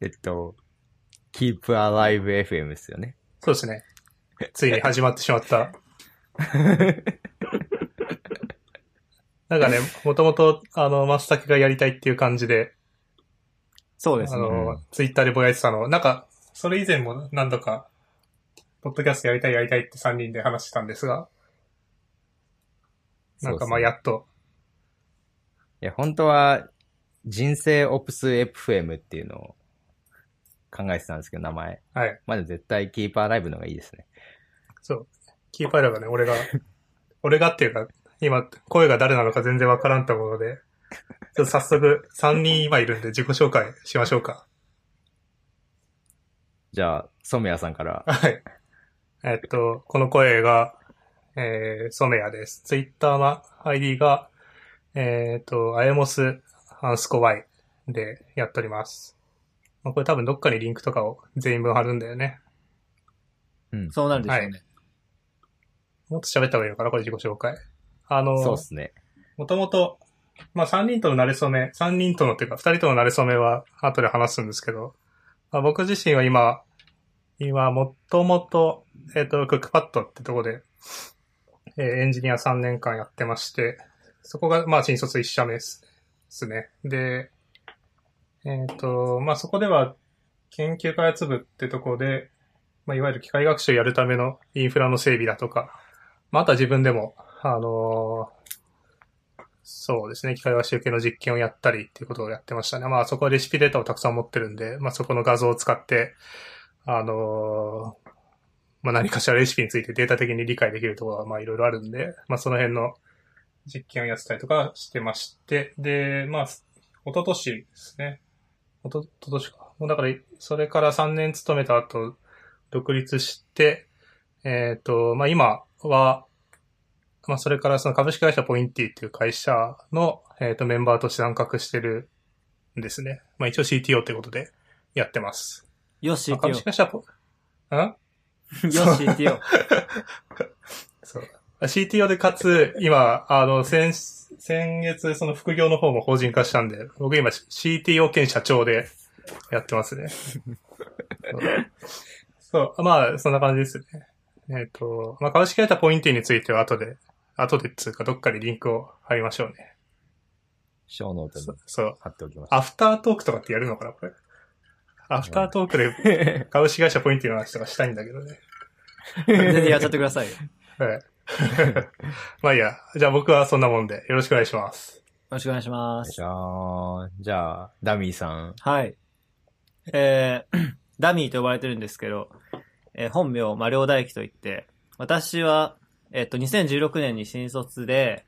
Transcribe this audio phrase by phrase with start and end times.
[0.00, 0.54] えっと、
[1.32, 3.16] Keep Alive FM ですよね。
[3.40, 3.84] そうですね。
[4.54, 5.72] ついに始まってしまった。
[9.48, 12.78] なんかね、もともと、あの、マスタケがやりたいっていう感じで、あ
[13.96, 14.40] そうですね。
[14.40, 15.88] の、ツイッターでぼやいてたの。
[15.88, 17.88] なんか、それ以前も何度か、
[18.82, 21.28] ポッドキャストやりたいやりたいって3人で話してたんですが、
[23.42, 24.26] なんかまあやっと、
[25.80, 26.68] いや、本当は、
[27.24, 29.56] 人生オプス FM っていうのを
[30.78, 31.82] 考えてたんですけど、名前。
[31.92, 32.20] はい。
[32.26, 34.06] まだ絶対 Keep Alive の方がいいですね。
[34.80, 35.06] そう。
[35.50, 36.34] キーパイラがね、俺が、
[37.24, 37.88] 俺がっていうか、
[38.20, 40.60] 今、声が誰なのか全然わからんと思うので、
[41.34, 44.46] ちょっと早速、3人今いるんで自己紹介しましょうか。
[46.72, 48.04] じゃあ、ソメヤさんから。
[48.06, 48.42] はい。
[49.24, 50.76] えっと、この声が、
[51.34, 52.62] えー、ソメヤです。
[52.62, 54.28] ツイッターの ID が、
[54.94, 56.40] えっと、アエモス
[56.80, 57.44] アンスコ Y
[57.88, 59.17] でやっております。
[59.82, 62.40] まあ、これ多分どっかにリンクとかを全員分貼るんだよね。
[63.72, 63.90] うん。
[63.90, 64.62] そうなるでしょうね。
[66.08, 67.56] もっと喋った方がいいのかなこれ自己紹介。
[68.08, 68.92] あの、そうですね。
[69.36, 69.98] もともと、
[70.54, 74.94] まあ3人との馴れ初め、3人とのっていうか2人との馴れ初めは後で話すんですけど、
[75.50, 76.62] まあ、僕自身は今、
[77.38, 80.62] 今、もともと、えっ、と、クックパッドってとこで、
[81.76, 83.78] えーエンジニア3年間やってまして、
[84.22, 85.88] そこが、まあ、新卒1社目ですで
[86.28, 86.68] すね。
[86.84, 87.30] で、
[88.44, 89.94] えっ、と、まあ、そこでは、
[90.50, 92.30] 研究開発部ってとこで、
[92.86, 95.70] まあ、いわゆる機械学習やるためのインフラの整備だとか、
[96.30, 98.38] まあ、あとは自分でも、あのー
[99.70, 102.88] そうですね、機械学習系の実験をやったりっていうことをやってましたね。
[102.88, 106.14] まあ、そこはレシピデータをたくさん持ってるんで、まあ、そこの画像を使って、
[106.86, 108.10] あのー
[108.80, 112.94] まあ、何かしらレシピについてデータ的に理解できるところは、まあ、いろいろあるんで、まあ、その辺の
[113.66, 116.62] 実験をやってたりとかしてまして、で、まあ、一
[117.04, 118.22] 昨年ですね。
[118.82, 119.72] おと、一昨年か。
[119.78, 122.16] もうだから、それから3年勤めた後、
[122.70, 123.86] 独立して、
[124.44, 126.26] えっ、と、まあ、今は、
[127.26, 132.08] まあ、それからその株式会社ポインティっていう会社の、えっ、と、メンバーとして参画してる
[132.78, 133.22] んですね。
[133.38, 134.50] まあ、一応 CTO ってことで
[134.94, 135.66] やってます。
[136.00, 136.64] よし、まあ、株 CTO 式。
[136.64, 136.98] 会社ポ、
[137.74, 137.76] ん？
[137.76, 137.96] よ
[138.70, 139.40] し、CTO。
[141.02, 141.37] そう。
[141.60, 148.86] CTO でかつ、今、あの、先、先月、その副業の方も法人化したんで、僕今 CTO 兼社長で
[149.50, 150.08] やってますね。
[150.10, 152.82] そうそう。
[152.82, 154.06] まあ、そんな感じですね。
[154.50, 156.96] えっ、と、まあ、株式会社ポインティについては後で、
[157.36, 159.74] 後でっつうかどっかにリンクを貼りましょうね。
[160.86, 161.96] 小ノートにそそう。
[162.00, 162.54] 貼っておきます。
[162.54, 164.12] アフタートークとかってやるのかな、これ。
[165.08, 168.38] アフタートークで株式会社ポインティの話とかしたいんだけどね。
[169.26, 170.32] 全然やっちゃってくださいよ。
[170.32, 170.38] よ
[170.86, 171.02] はい。
[172.42, 172.78] まあいいや。
[172.96, 174.98] じゃあ僕はそんなもんでよろしくお願いします。
[175.30, 176.12] ろしくお願いします。
[176.12, 178.54] じゃあ、じゃあ、ダミーさん。
[178.58, 178.94] はい。
[179.92, 180.58] えー、
[180.98, 182.30] ダミーと呼ばれてるんですけど、
[182.94, 185.76] えー本名、マリオ大輝と言って、私は、
[186.12, 188.24] えっ、と、2016年に新卒で、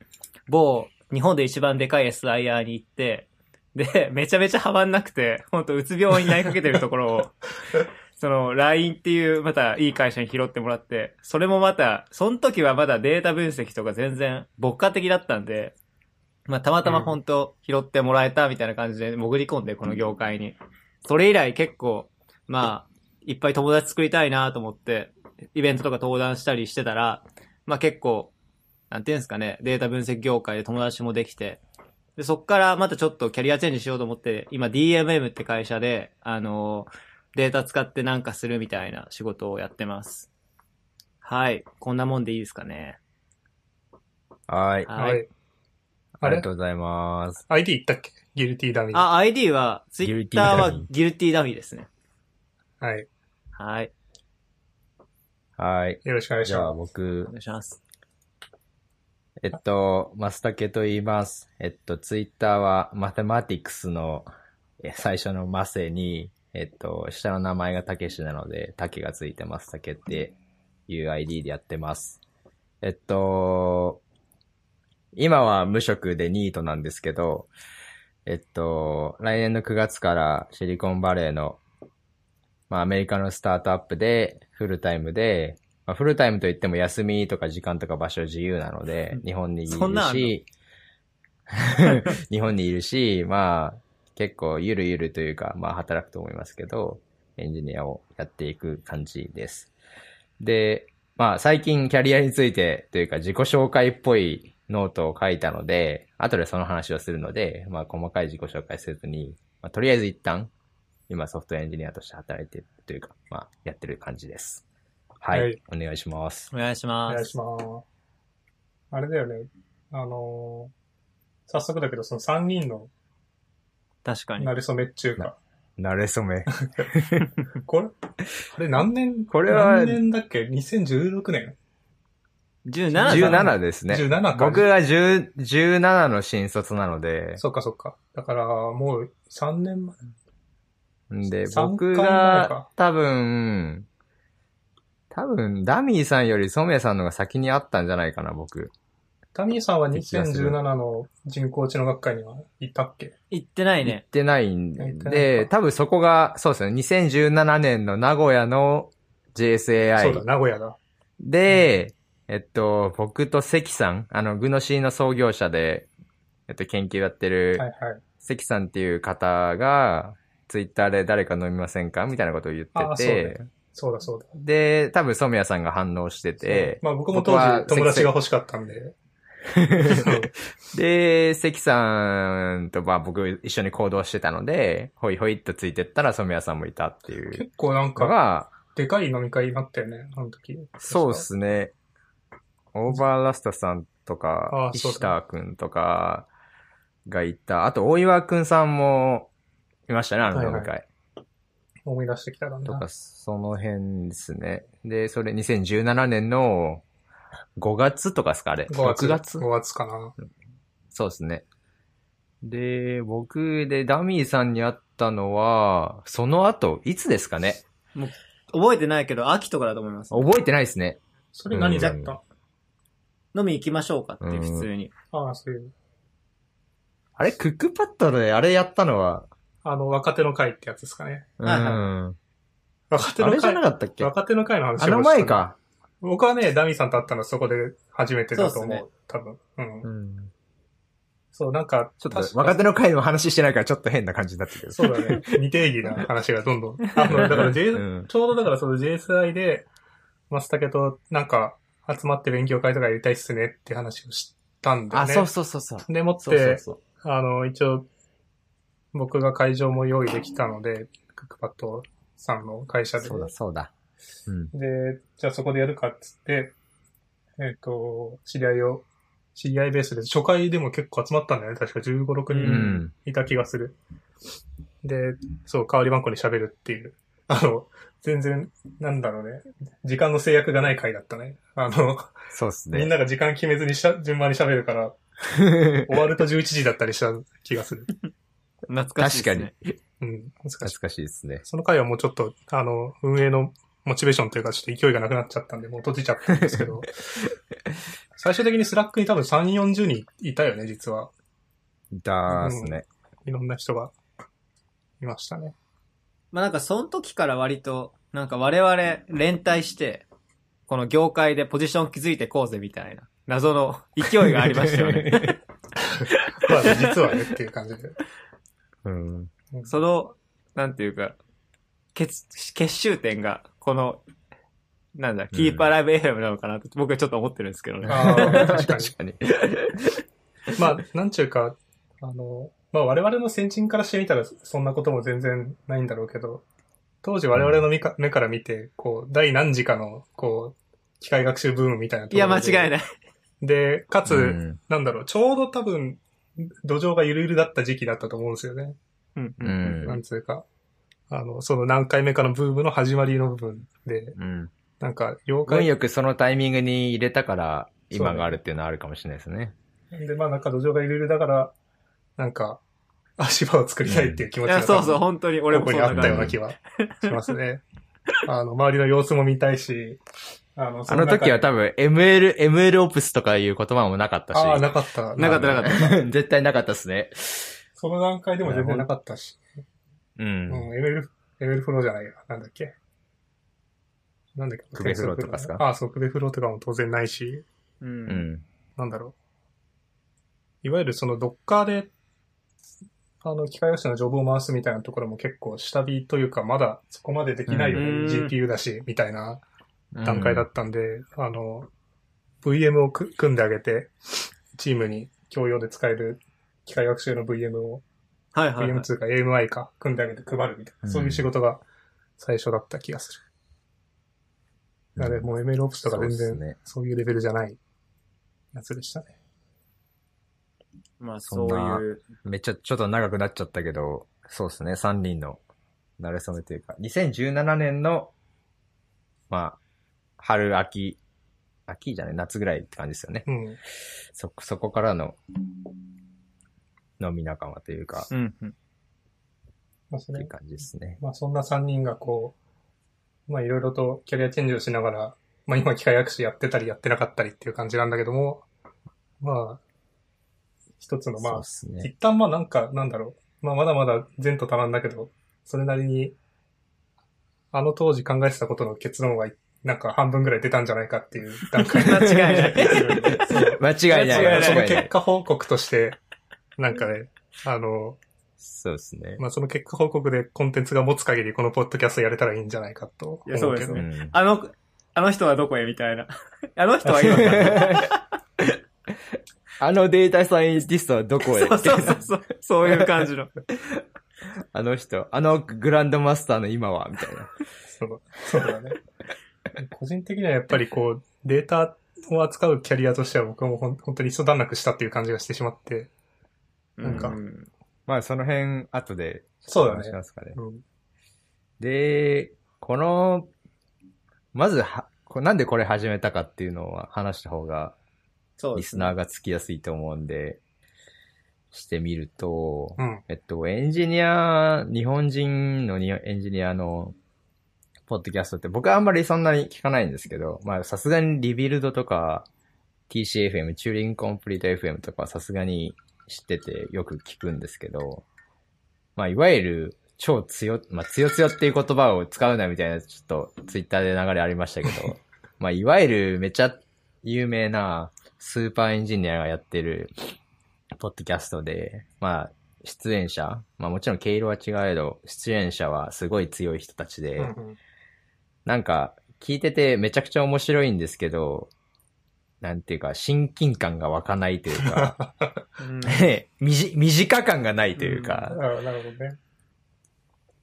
[0.49, 3.29] 某、日本で一番でかい SIR に行って、
[3.75, 7.31] で、めちゃめちゃハマんなくて、本当うつ病になりかけてるところを、
[8.21, 15.75] その、LINE っていう、またいい会社に拾ってもらって、それもまた、その時はまだデータ分析とか全然、牧歌的だったんで、
[16.45, 20.55] まあ、たまたま本当拾ってもらえたみたいな感じで潜り込んで、この業界に。
[21.07, 22.11] それ以来結構、
[22.47, 22.91] まあ、
[23.23, 25.13] いっぱい友達作りたいなと思って、
[25.55, 27.25] イベントとか登壇したりしてたら、
[27.65, 28.35] まあ結構、
[28.91, 31.61] なんていうんですかね、データ分析業界で友達もできて、
[32.17, 36.87] で、そっからまたちょっとキャリアチェンジしようと思って、今 DMM って会社で、あの
[37.37, 40.31] データ使ってなんかするみたいな仕事をやってます。
[41.21, 41.65] はい。
[41.79, 42.99] こんなもんでいいですかね。
[44.47, 44.87] はい。
[44.87, 45.29] はい。
[46.21, 47.47] ありがとうございます。
[47.49, 48.11] ID 言ったっけ？
[48.35, 48.99] ギルティダミー。
[48.99, 51.87] あ、ID は、ギルティ Twitter はギルティダミーですね。
[52.79, 53.07] はい。
[53.51, 53.93] はい。
[55.57, 56.01] はい。
[56.05, 57.83] よろしくお願いしじゃあま僕お、願いします。
[59.43, 61.49] えっと、マスタケと言います。
[61.59, 64.25] えっと、ツイッターはマテマティクスの
[64.83, 69.71] え最初のマセに、えっと、下の名前がたけしなので、たけがついてます。
[69.71, 70.33] たけって
[70.89, 72.21] いう ID でやってます。
[72.83, 74.01] えっと、
[75.15, 77.47] 今は無職でニートなんですけど、
[78.27, 81.59] えっと、来年の9月からシリコンバレーの、
[82.69, 90.45] まあアメリカのスタートアップでフルタイムで、まあ、フルタイムといっても休みとか時間とか場所自由なので、日本にいるし、
[92.31, 93.90] 日本にいるし、まあ、
[94.21, 97.01] 結構ゆるゆるというか、まあ働くと思いますけど、
[97.39, 99.73] エンジニアをやっていく感じです。
[100.43, 110.51] で、まあ最近キャリアについてというか自己紹介っぽいノートを書いたので、後でその話をするので、まあ細かい自己紹介せずに、まあ、とりあえず一旦、
[111.09, 114.67] 今ソフトウェアエンジニアとして働いてるというか、まあ、やってる感じです。
[115.19, 115.41] はい。
[115.41, 116.51] はいお願いします。
[116.53, 117.15] お願いしおます。
[117.15, 117.65] 願いします。
[118.91, 119.47] あれだよね。
[119.93, 120.81] あのー
[121.53, 122.87] 早速だけど、その3人の
[124.05, 124.47] 確かに。
[124.47, 125.37] 慣れ初めっちゅうか。
[125.79, 126.45] 慣れ初め。
[127.67, 127.89] これ、
[128.57, 131.57] あれ何年これは何年だっけ ?2016 年
[132.67, 133.95] 17だ17ですね。
[133.95, 137.97] 17か僕が10 17の新卒なので、そっかそっか。
[138.15, 141.31] だから、もう3年前。
[141.31, 143.87] で、三僕がか多分、
[145.09, 148.71] 多分、ダミーさんよりソメさんのが先にあったんじゃないかな、僕。
[149.33, 153.15] タミーさんは気がする2017の人工知能学会にはいたっけ？
[153.31, 154.07] 行ってない行っね。
[154.11, 158.91] てないん行ってないで、か多分そこが、そうですね、2017年の名古屋の
[159.35, 160.77] そうだ、JSAI 名古屋だ。
[161.21, 161.95] で、
[162.29, 165.87] えっと、僕と関さん、あの、グノシーの創業者で、
[166.49, 168.01] えっと、研究やってるはいはい。
[168.19, 170.15] 関さんっていう方が、
[170.49, 172.07] ツイッターで誰か飲みませんか？
[172.07, 174.27] みたいなことを言ってあそうて、ねそうだそうだ。
[174.35, 178.95] で、多分染谷さんが反応してて、まあ僕も当僕は時友達が欲しかったんで。
[180.77, 190.59] で、関さんとまあ僕一緒に行動してたので、ほいほいっとついてったら染谷さんもいたっていう結構なんのか、が、でかい飲み会になったよね、あの時。
[190.79, 191.73] そうっすね。
[192.75, 196.27] オーバーラストさんとあか石田くんとか
[197.09, 197.67] がいた。
[197.67, 199.31] あと、大岩くんさんも
[199.89, 200.69] いましたね、あの飲み会。
[200.69, 200.87] はい
[201.85, 202.65] 思い出してきたらな。
[202.65, 204.65] とか、その辺ですね。
[204.85, 206.83] で、それ2017年の
[207.59, 208.67] 5月とかですか、あれ。
[208.71, 209.07] 5月。
[209.07, 210.15] 6月 ?5 月かな。
[210.89, 211.45] そうですね。
[212.43, 217.55] で、僕でダミーさんに会ったのは、その後、いつですかね？
[218.53, 220.11] 覚えてないけど、秋とかだと思います。
[220.11, 220.99] 覚えてないですね。
[221.33, 222.23] それ何だった？
[223.35, 224.91] 飲み行きましょうかって普通に。
[225.13, 225.71] ああ、そういう。
[227.15, 229.27] あれ、クックパッドであれやったのは、
[229.63, 231.27] あの、若手の会ってやつですかね。
[231.39, 232.17] うん。
[232.89, 233.61] 若手の会れじゃな。
[233.61, 234.03] かったっけ？
[234.03, 235.25] 若手の会の話をあの前。
[235.25, 235.57] か。
[236.01, 238.77] 僕はね、ダミーさんと会ったのはそこで初めてだと思う。
[238.79, 239.39] そうね多分。
[239.59, 239.83] うん。
[239.83, 240.31] うん。
[241.33, 244.73] そう、なんか、ちょっと、若手の会の話してないからちょっと変な感じになってるけど。
[244.73, 245.23] そうだね。
[245.25, 246.77] 未定義な話がどんどん。
[246.97, 249.67] あの、だから J、うんちょうどだからその JSI で、
[250.29, 251.57] マスタケとなんか
[251.89, 255.15] 集まって勉強会とかやりたいっすねって話をしたんだよあ、ね。
[255.15, 255.93] そうそうそうそう。
[255.93, 257.11] でもって、そうそうそう。
[257.11, 257.87] あの、一応、
[258.93, 261.83] 僕が会場も用意できたので、クックパッド
[262.17, 263.09] さんの会社で。
[263.09, 263.73] そうだ、そうだ。
[264.27, 264.51] うん。
[264.51, 266.53] で、じゃあそこでやるかっつって、
[267.39, 268.85] えっ、と、知り合いを、
[269.35, 271.59] 知り合いベースで、初回でも結構集まったんだよね。
[271.59, 272.53] 確か15、6う人
[272.85, 272.93] ん。
[273.07, 273.75] いた気がする。
[274.85, 275.15] で、
[275.47, 276.93] そう、代わりばんこに喋るっていう。
[277.29, 277.67] あの、
[278.03, 278.51] 全然、
[278.81, 279.43] なんだろうね。
[279.85, 281.37] 時間の制約がない回だったね。
[281.55, 281.99] あの、
[282.31, 282.87] そうっすみんね。
[282.87, 284.93] なが時間決めずにしゃ順番に喋るから、
[285.37, 287.13] 終わると11時だったりした
[287.43, 287.87] 気がする。
[288.63, 289.79] 懐かしいです確かにね。。
[290.01, 290.71] うん、難しい懐。
[290.81, 291.41] かしいですね。
[291.45, 293.53] その回はもうちょっと、あの、運営の
[293.85, 296.81] モチベーションというか、ちょっと勢いがなくなっちゃったんで、もう閉じちゃったんですけど、
[298.17, 301.11] 最終的に Slack に多分3、40人いたよね、実は。
[301.93, 302.85] だーすね。
[303.27, 303.91] いろんな人が
[305.03, 305.55] いましたね。
[306.33, 308.77] まあなんかその時から割と、なんか我々
[309.09, 310.07] 連帯して、
[310.67, 315.11] この業界でポジション築いてこうぜみたいな、謎の勢いがありましたよね。
[316.49, 317.91] まあ、実はねっていう感じで。
[318.85, 319.31] うん。
[319.65, 320.15] その、
[320.55, 321.15] なんていうか、
[321.95, 324.01] 結、結集点が、この、
[324.97, 326.57] なんだ、キーパーライブ FM なのかな？
[326.57, 327.87] って、僕はちょっと思ってるんですけどね。
[327.89, 328.83] ああ、確かに。
[328.85, 329.15] 確かに。
[330.59, 331.55] まあ、なんちゅうか、
[332.01, 336.43] あの、まあ我々の先人からしてみたらそんなことも全然ないんだろうけど、
[337.03, 342.71] 当時我々の目か目から見て、こう、第何次かの、こう、機械学習ブームみたいなといや、間違いない。
[342.71, 342.81] ない。
[343.43, 345.99] で、かつ、うんなんだろう、ちょうど多分、
[346.65, 348.75] 土壌がゆるゆるだった時期だったと思うんですよね。
[349.17, 349.45] うんう
[349.87, 350.45] なんんつうか、
[351.11, 354.51] あの、その何回目かのブームの始まりの部分で、うん。
[354.79, 359.53] なんか、妖怪運よくそのタイミングに入れたから、今があるっていうのはあるかもしれないですね。
[359.91, 361.53] で、まあなんか土壌がゆるゆるだから、
[362.17, 362.61] なんか、
[363.17, 366.27] 足場を作りたいっていう気持いや、ちが、そうそう、本当に俺ここにあもそうだから。
[366.27, 367.61] ったような気はしますね。
[368.29, 369.99] あの、周りの様子も見たいし、
[370.57, 374.37] あの、あの時は多分 ML、ML オプスとかいう言葉もなかったし。
[374.37, 375.17] ああ、なかった。
[375.17, 376.05] なかったなかった。
[376.09, 377.11] 絶対なかったっすね。
[377.75, 379.40] その段階でも全然なかったし。
[380.25, 380.29] う。
[380.29, 381.09] うんん、ML、
[381.41, 382.13] ML フローじゃないよ。
[382.29, 382.75] なんだっけ？
[384.37, 384.65] なんだっけ？
[384.77, 385.57] クベフローとかっすか？
[385.59, 387.45] ああ、そう、クベフローとかも当然ないし、
[387.81, 387.87] う。
[387.87, 388.43] うんん。
[388.77, 389.15] なんだろ
[390.63, 390.67] う。
[390.67, 391.89] いわゆるその Docker で、
[393.23, 397.87] あの、機械学習のジョブを回すみたいなところも結構下火というか、まだそこまでできないよね。
[397.87, 399.41] うん GPU だし、みたいな
[399.93, 401.69] 段階だったんで、あの、
[402.43, 403.91] VM をく組んであげて、
[404.57, 406.19] チームに共用で使える
[406.65, 407.83] 機械学習の VM を
[408.33, 408.81] はいはい、はい。
[408.81, 411.61] PM2 か AMI か組んであげて配るみたいな、うんそういう仕事が
[412.17, 413.23] 最初だった気がす
[414.97, 415.05] る。
[415.05, 416.57] あれ、もう MLOps とか全然そうですね。
[416.65, 417.57] そういうレベルじゃない
[418.55, 419.19] やつでしたね。
[420.99, 422.03] まあそうそんないう。
[422.25, 425.39] めっちゃちょっと長くなっちゃったけど、そうですね、3人の
[426.01, 428.11] 慣れ初めというか、2017年の、
[429.29, 429.59] まあ、
[430.19, 430.99] 春、秋、
[431.67, 433.25] 秋じゃない、夏ぐらいって感じですよね。
[433.27, 433.57] うん。
[434.13, 435.15] そ、そこからの
[437.01, 438.55] 飲み仲間というか、うん、うん。
[439.91, 440.99] まあそれっていう感じですね。
[441.01, 442.35] まあそんな3人がこ
[443.29, 445.15] う、まあいろいろとキャリアチェンジをしながら、
[445.47, 448.43] まあ今機械学習やってたりやってなかったりっていう感じなんだけども、
[449.21, 449.61] まあ、
[450.79, 451.89] 一つのまあそうで、すね。
[451.91, 453.47] 一旦まあなんか、なんだろう。
[453.47, 455.11] まあまだまだ前途多難だけど、
[455.45, 456.15] それなりに、
[457.53, 459.29] あの当時考えてたことの結論は、
[459.65, 462.55] なんか半分ぐらい出たんじゃないかっていう段階間違いない
[463.29, 464.19] そう間違いない。
[464.19, 464.83] 間違いないその間違いない。
[464.83, 465.99] 結果報告として、
[466.59, 467.09] なんかね、
[467.45, 467.97] あの、
[468.37, 469.17] そうですね。
[469.19, 473.33] まあその結果報告でコンテンツが持つ限りこのポッドキャストやれたらいいんじゃないかと思うけど。
[473.33, 474.49] いやそうですねうんあの、
[474.95, 476.07] あの人はどこへみたいな。
[476.57, 477.17] あの人は今、
[479.61, 482.25] あのデータサイエンティストはどこへそうそうそうそう。
[482.41, 483.29] そういう感じの。
[484.53, 487.29] あの人、あのグランドマスターの今はみたいな。
[487.79, 488.73] そうそうだね。
[489.71, 491.77] 個人的にはやっぱりこう、データ
[492.11, 495.89] を扱うキャリアとしては僕はもう本当に一段落したっていう感じがしてしまって。
[496.83, 497.51] なんかう
[497.87, 500.33] まあその辺、後で、そうだね話しますかね。
[500.37, 500.61] うん。
[501.59, 503.27] で、この、
[504.33, 507.75] まずは、こなんでこれ始めたかっていうのは話した方が、
[508.37, 508.57] そう。
[508.59, 510.39] リスナーがつきやすいと思うんで、
[511.51, 513.03] してみると、うん。
[513.09, 516.95] えっと、エンジニア、日本人のにエンジニアの、
[517.87, 522.25] ポッドキャストって僕はあんまりそんなに聞かないんですけど、まあさすがにリビルドとか
[522.89, 525.75] TCFM、チューリングコンプリート FM とかはさすがに
[526.11, 528.03] 知っててよく聞くんですけど、
[528.97, 534.97] まあいわゆる超強、まあ強強っていう言葉を使うなみたいなちょっとツイッターで流れありましたけど、
[535.39, 536.59] まあいわゆるめちゃ
[537.05, 539.91] 有名なスーパーエンジニアがやってる
[540.79, 542.33] ポッドキャストで、まあ
[542.65, 547.59] 出演者、まあもちろん毛色は違えど、出演者はすごい強い人たちで、うんうん。
[548.45, 551.49] なんか、聞いててめちゃくちゃ面白いんですけど、
[552.41, 555.15] なんていうか、親近感が湧かないというか、
[555.61, 555.81] うん。
[556.41, 559.19] みじ、短感がないというあか、あなるほどね。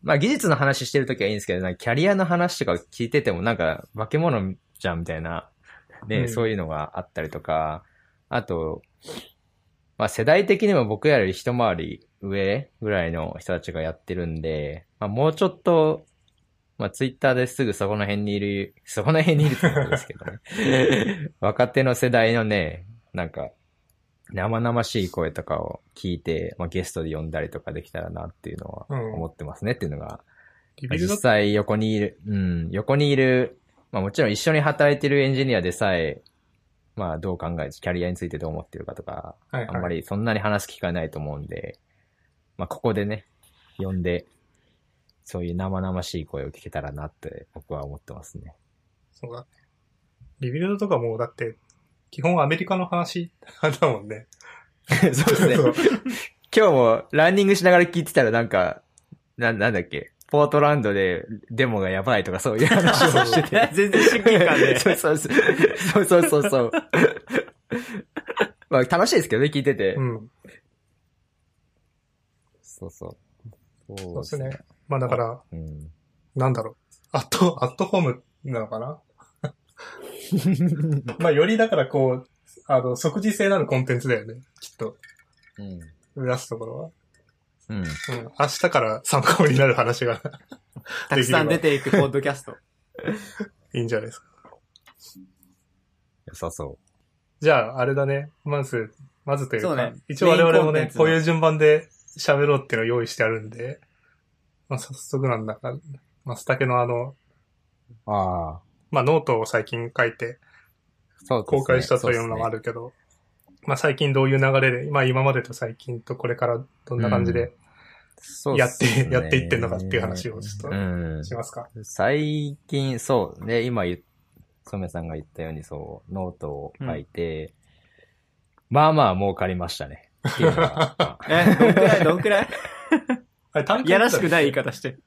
[0.04, 5.50] まあ技術の話してるときはいいんですけど、なんかキャリアの話とか聞いててもなんか化け物じゃんみたいな、
[6.08, 6.30] ね、うん。
[6.30, 7.84] そういうのがあったりとか、
[8.30, 8.84] あと、
[9.98, 16.06] まあ世代的にも僕より一回り上ぐらいの人たちがやってるんで、まあもうちょっと、
[16.78, 21.32] まあツイッターですぐそこの辺にいる、そこの辺にいるってことですけどね。
[21.42, 23.50] 若手の世代のね、なんか、
[24.32, 29.14] 生々しい声とかを聞いて、まあゲストで呼んだりとかできたらなっていうのはうん。
[29.16, 30.22] 思ってますねっていうのが、
[30.78, 33.60] Rebuild 実際横にいる、うん、横にいる、
[33.92, 36.22] まあもちろん一緒に働いてるエンジニアでさえ、
[36.96, 39.76] まあどう考えて、キャリアについてどう思ってるかとか、はいはい。
[39.76, 41.80] あんまりそんなに話す機会ないと思うんで、
[42.58, 43.26] まあここでね、
[43.78, 44.28] 呼んで、
[45.30, 48.56] そういう生々しい声を聞けたらなって僕は思ってますね。
[49.12, 49.48] そうだね。
[50.40, 51.58] Rebuild とかも、だって、
[52.12, 53.30] 基本アメリカの話
[53.82, 54.26] だもんね。
[54.88, 55.56] そうですね。
[56.56, 58.82] 今日もランニングしながら聞いてたらなんか、
[59.36, 63.70] な、なんだっけ、ポートランドでデモがやばいとかそういう話をしてて。
[63.74, 64.80] 全然親近感で。
[64.80, 65.34] そうそうそう。
[65.78, 66.72] そうそうそうそう。
[68.70, 69.96] まあ楽しいですけどね、聞いてて。
[69.96, 70.32] うん。
[72.62, 73.27] そうそう。
[73.88, 74.60] そそうですね。
[74.88, 75.92] まあだから、うん。
[76.36, 76.76] なんだろう。
[77.12, 79.00] アット、アットホームなのかな？
[81.20, 82.28] まあよりだからこう、
[82.68, 84.36] あの、即時性のあるコンテンツだよね。
[84.60, 84.98] きっと。
[85.58, 85.80] うん。
[86.16, 86.90] 目指すところは。
[87.70, 87.78] うん。
[87.78, 87.86] うん。
[88.40, 90.20] 明日から参考になる話が
[91.10, 92.58] たくさん出ていくポッドキャスト。
[93.74, 94.28] いいんじゃないですか。
[96.26, 96.78] 良さそ
[97.40, 98.32] じゃあ、あれだね。
[98.44, 98.94] まず、
[99.26, 103.80] まずというか、そうね一応我々もね、こういう順番で喋ろうっていうのを用意してあるんで、
[104.70, 105.78] まあ早速なんだか、
[106.26, 108.12] まあ、スタケのあの、う。
[108.12, 108.60] ああ。
[108.90, 110.40] まあノートを最近書いて
[111.26, 112.94] そうね公開したというのもあるけど、
[113.64, 117.52] まあ最近どういう流れで、まあ今までと最近とこれからどんな感じで
[118.18, 121.24] そうやって、すねやっていってんのかっていう話をちょっうんと。
[121.24, 121.68] しますか？
[121.84, 124.00] 最近、そうね、今言っ、
[124.66, 127.54] ソメさんが言ったようにそう、ノートを書いて、
[128.70, 130.07] まあまあ儲かりましたね。
[130.28, 132.48] っていうのがまあえ、どんくらいどんくらい？
[133.54, 134.98] あれ単価いやらしくない言い方して。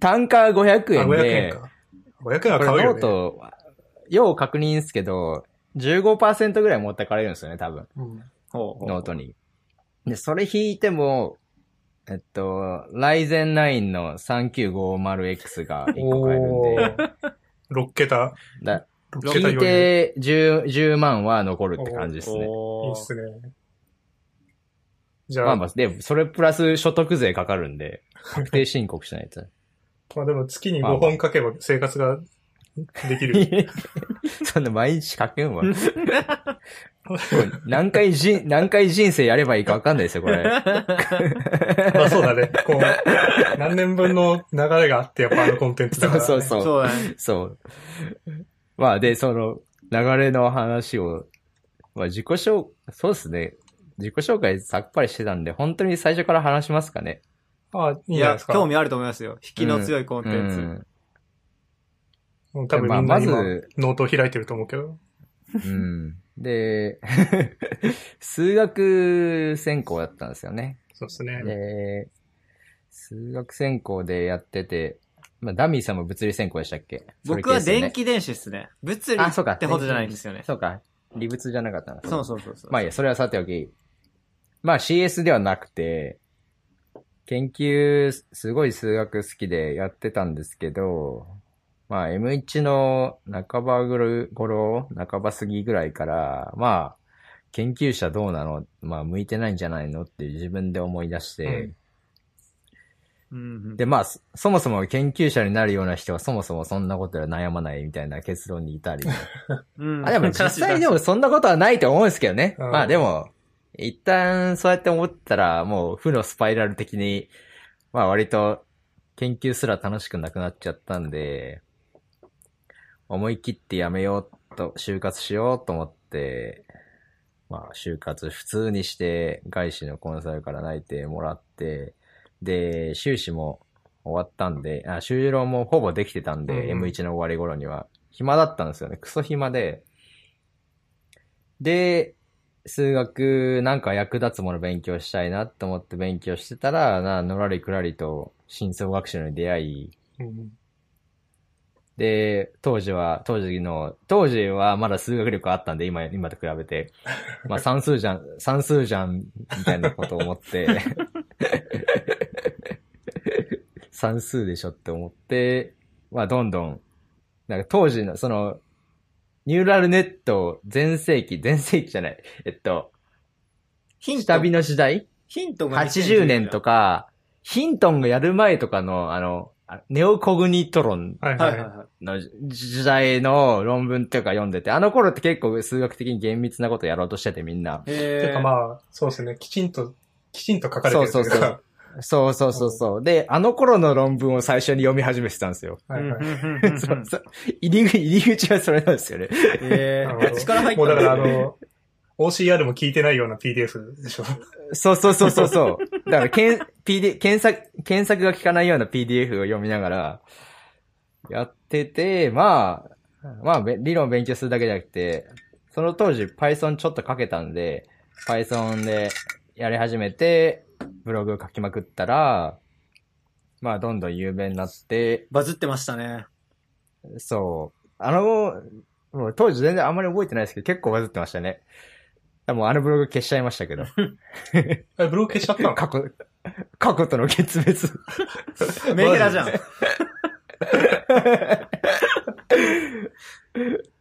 [0.00, 1.70] 単価500あ、円500円で、か。
[2.22, 3.00] 500円はこれノー買うよね。
[3.00, 3.40] ト、
[4.08, 5.44] 要確認ですけど、
[5.76, 7.88] 15%ぐらい持ってかれるんですよね、多分。
[7.96, 9.34] うんほうほうノートに。
[10.06, 11.36] で、それ引いても、
[12.08, 17.12] えっと、 Ryzen 9の 3950X が1個お買えるんで、ー。
[17.70, 18.32] 6桁？
[18.62, 19.58] だ6桁聞い余裕。
[19.60, 22.38] て 10, 10万は残るって感じですね。
[22.38, 23.22] いいっすね。
[25.28, 29.42] じゃあ、ままあまあ、で、それプラス所得税かかるんで、 確定申告しないと。
[30.20, 32.18] あでも月にまあ5本書けば生活が
[33.08, 33.68] できる。
[34.44, 35.62] そんな毎日書けんわ。
[37.66, 40.42] 何回人、何回人生やればいいかわかんないですよ、これ。
[41.94, 42.50] まあそうだね。
[42.66, 46.26] こう、何年分の流れがあって、やっぱあのコンテンツだから、ね。
[46.26, 46.62] そうそうそう。
[46.62, 47.14] そうだね。
[47.16, 47.58] そう。
[48.76, 49.58] まあ、で、その、
[49.90, 51.26] 流れの話を、
[51.94, 53.54] まあ、自己紹、そうですね。
[53.98, 57.20] 自己紹介さっぱりしてたんで、本当に最初から話しますかね。
[57.72, 58.52] あいいんいやじゃないです、か。
[58.54, 59.38] 興味あると思いますよ。
[59.42, 60.56] 引きの強いコンテンツ。
[60.56, 60.86] うんうん
[62.54, 64.98] 多分まあみんな今、まずノートを開いてると思うけど。
[65.54, 66.16] うん。
[66.38, 66.98] で、
[68.20, 70.78] 数学専攻だったんですよね。
[70.94, 71.42] そうですね。
[71.44, 72.08] で、
[72.90, 74.98] 数学専攻でやってて、
[75.40, 77.06] まあ、ダミーさんも物理専攻でしたっけ？
[77.26, 78.70] 僕は電気電子っすね。
[78.82, 79.52] 物理あ、そうか。
[79.52, 80.42] ってほどじゃないんですよね。
[80.44, 80.80] そうか。
[81.14, 82.00] 理物じゃなかったな。
[82.02, 82.72] そうそうそうそう。
[82.72, 83.70] まあいいや、それはさておき。
[84.62, 86.18] まあ CS ではなくて、
[87.26, 91.26] 研究、すごい数学好きでやってたんですけど、
[91.88, 96.96] まあ M1 の半ばぐる頃、半ば過ぎぐらいから、まあ、
[97.52, 101.52] 研究者どうなのまあ向いてないんじゃないのって自分で思い出して、うん
[103.30, 103.40] うんう
[103.74, 109.06] んで、まあ、そそもそも研究者になるような人はそもそもそんなことでは悩まないみたいな結論にいたり。
[109.76, 112.56] う んあ、でも実際でもそんなことはないと思うんですけどね。
[112.58, 113.28] うんまあでも、
[113.74, 117.28] 一旦そうやって思ったら、もう負のスパイラル的に、
[117.92, 118.64] まあ割と
[119.16, 121.62] 研究すら楽しくなくなっちゃったんで、
[123.08, 126.64] 思い切ってやめようと、就活しようと思って、
[127.48, 131.94] まあ就活普通にして、外資のコンサルから内定もらって、
[132.42, 133.60] で、修士も
[134.04, 137.86] 終わったんで、あ、就労もほぼできてたんで、うんうん M1 の終わり頃には。
[138.10, 138.96] 暇だったんですよね。
[138.96, 139.84] クソ暇で。
[141.60, 142.14] で、
[142.68, 150.52] 数学なんか役立つもの勉強したいなと思って勉強してたら、な、のらりくらりと深層学習に出会い、うん。
[151.98, 156.92] で、当時は、当時の、当時はまだ数学力あったんで、今、今と比べて。
[157.48, 159.24] まあ 算数じゃん、算数じゃん、
[159.58, 160.68] みたいなことを思って、
[163.90, 165.74] 算数でしょって思って、
[166.12, 166.80] まあどんどん、
[167.48, 168.60] なんか当時の、その、
[169.48, 172.92] ニューラルネット全盛期、全盛期じゃない、えっと、
[173.98, 175.08] ヒント下火の時代？
[175.26, 177.06] ヒントが80年とか。
[177.06, 177.08] か、
[177.42, 181.58] ヒントンがやる前とかの、あの、あネオコグニトロンはいはいい。
[181.60, 182.04] ははいはい。
[182.04, 187.78] の時代の論文とか読んでて、あの頃って結構数学的に厳密なことやろうとしててみんな。
[187.86, 189.36] てへかまあ、そうですね。
[189.40, 189.94] きちんと、
[190.30, 191.64] きちんと書かれてるそうそうそう
[192.00, 193.02] そうそうそうそう。
[193.02, 195.78] で、あの頃の論文を最初に読み始めてたんですよ。
[195.88, 196.78] はいはい。
[196.78, 197.24] そうそう
[197.60, 199.28] 入り口、入り口はそれなんですよね。
[199.62, 201.56] えー、力入ったもうだからあの、
[202.18, 204.24] OCR も聞いてないような PDF でしょ。
[204.72, 206.10] そうそうそうそうそう。
[206.10, 210.20] だから、けん、PD、検索、検索が効かないような PDF を読みながら、
[211.30, 212.84] やってて、ま
[213.22, 215.26] あ、まあ、べ理論を勉強するだけじゃなくて、
[215.72, 217.86] その当時 Python ちょっと書けたんで、
[218.26, 219.10] Python で
[219.54, 220.64] やり始めて、
[221.04, 222.58] ブログ書きまくったら、
[223.60, 226.26] まあ、どんどん有名になって、バズってましたね。
[227.18, 227.90] そう。
[227.98, 228.62] あの、
[229.12, 231.60] もう当時全然あんまり覚えてないですけど、結構バズってましたね。
[232.46, 233.84] でもあのブログ消しちゃいましたけど。
[234.54, 235.74] え、ブログ消しちゃったの？
[235.74, 236.10] 過去、
[236.78, 237.92] 過去との決別。
[238.94, 239.48] メンヘラじゃん。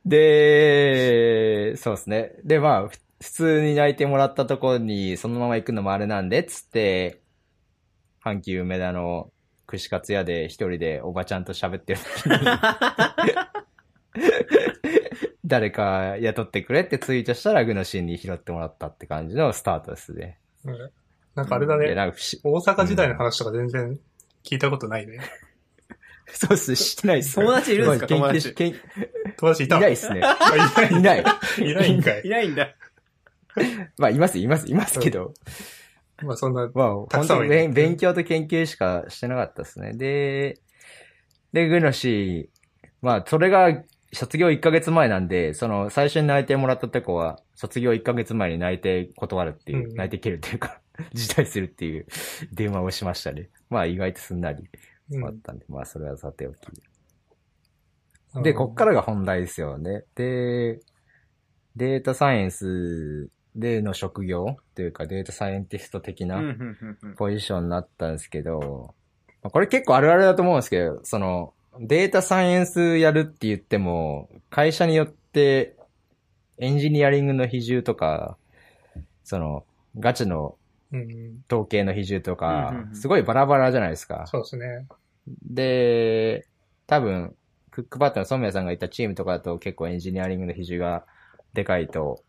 [0.06, 2.36] で、そうですね。
[2.44, 7.20] で、まあ、ふ普通に泣いてもらったところに、そのまま行くのもあれなんで、つって、
[8.24, 9.32] 阪急梅田の
[9.66, 12.38] 串カツ屋で一人でおばちゃんと喋ってる時に、
[15.46, 20.40] 誰か雇ってくれってツイートしたらグノシンに拾ってもらったって感じのスタートですね。
[20.63, 20.90] うん
[21.36, 21.96] なんかあれだでね。
[21.96, 24.00] なんか大阪時代の話とか全然
[24.44, 25.20] 聞いたことないね。
[26.34, 27.36] そうっす、してないっす。
[27.36, 28.16] 友達いるんですか？
[28.18, 28.54] まあ友達
[29.38, 29.78] 友達いた？
[29.78, 30.22] いないっすね。
[30.24, 31.24] あいないいない。
[31.60, 32.30] いないんかいい。
[32.30, 32.74] ないんだ。
[33.98, 35.34] まあ、います、います、いますけど。
[36.24, 39.93] まあそんな、まあ、本当に勉勉強と研究しかしてなかったですね。
[39.93, 40.60] で、
[41.54, 50.82] で、グノシー、まあ、それが卒業1ヶ月前なんで、その、最初に内定もらったとこは、卒業1ヶ月前に内定断るっていう、うん内定切るっていうか、
[51.13, 52.08] 辞退するっていう
[52.52, 53.50] 電話をしましたね。
[53.70, 54.70] まあ、意外とすんなり
[55.12, 56.58] うんあったんで、まあ、それはさておき。
[58.43, 60.04] で、こっからが本題ですよね。
[60.15, 60.80] で、
[61.76, 66.41] データサイエンスでの職業というかデータサイエンティスト的な
[67.17, 68.93] ポジションになったんですけど、
[69.41, 75.76] まあこれ結構あるあるだと思うんですけど、その、データサイエンスやるって言っても、会社によって
[76.60, 78.38] エンジニアリングの比重とか、
[79.24, 79.65] その、
[80.00, 80.56] ガチの
[80.91, 81.43] うん。
[81.52, 84.26] 統計の比重とうんかすごいバラバラじゃないですか。
[84.28, 84.88] そうですね。
[85.43, 86.48] で、
[86.86, 87.36] 多分、
[87.72, 91.06] クックパッドのソムヤさんがいたチームとかだと結構エンジニアリングの比重が
[91.54, 92.24] でかいと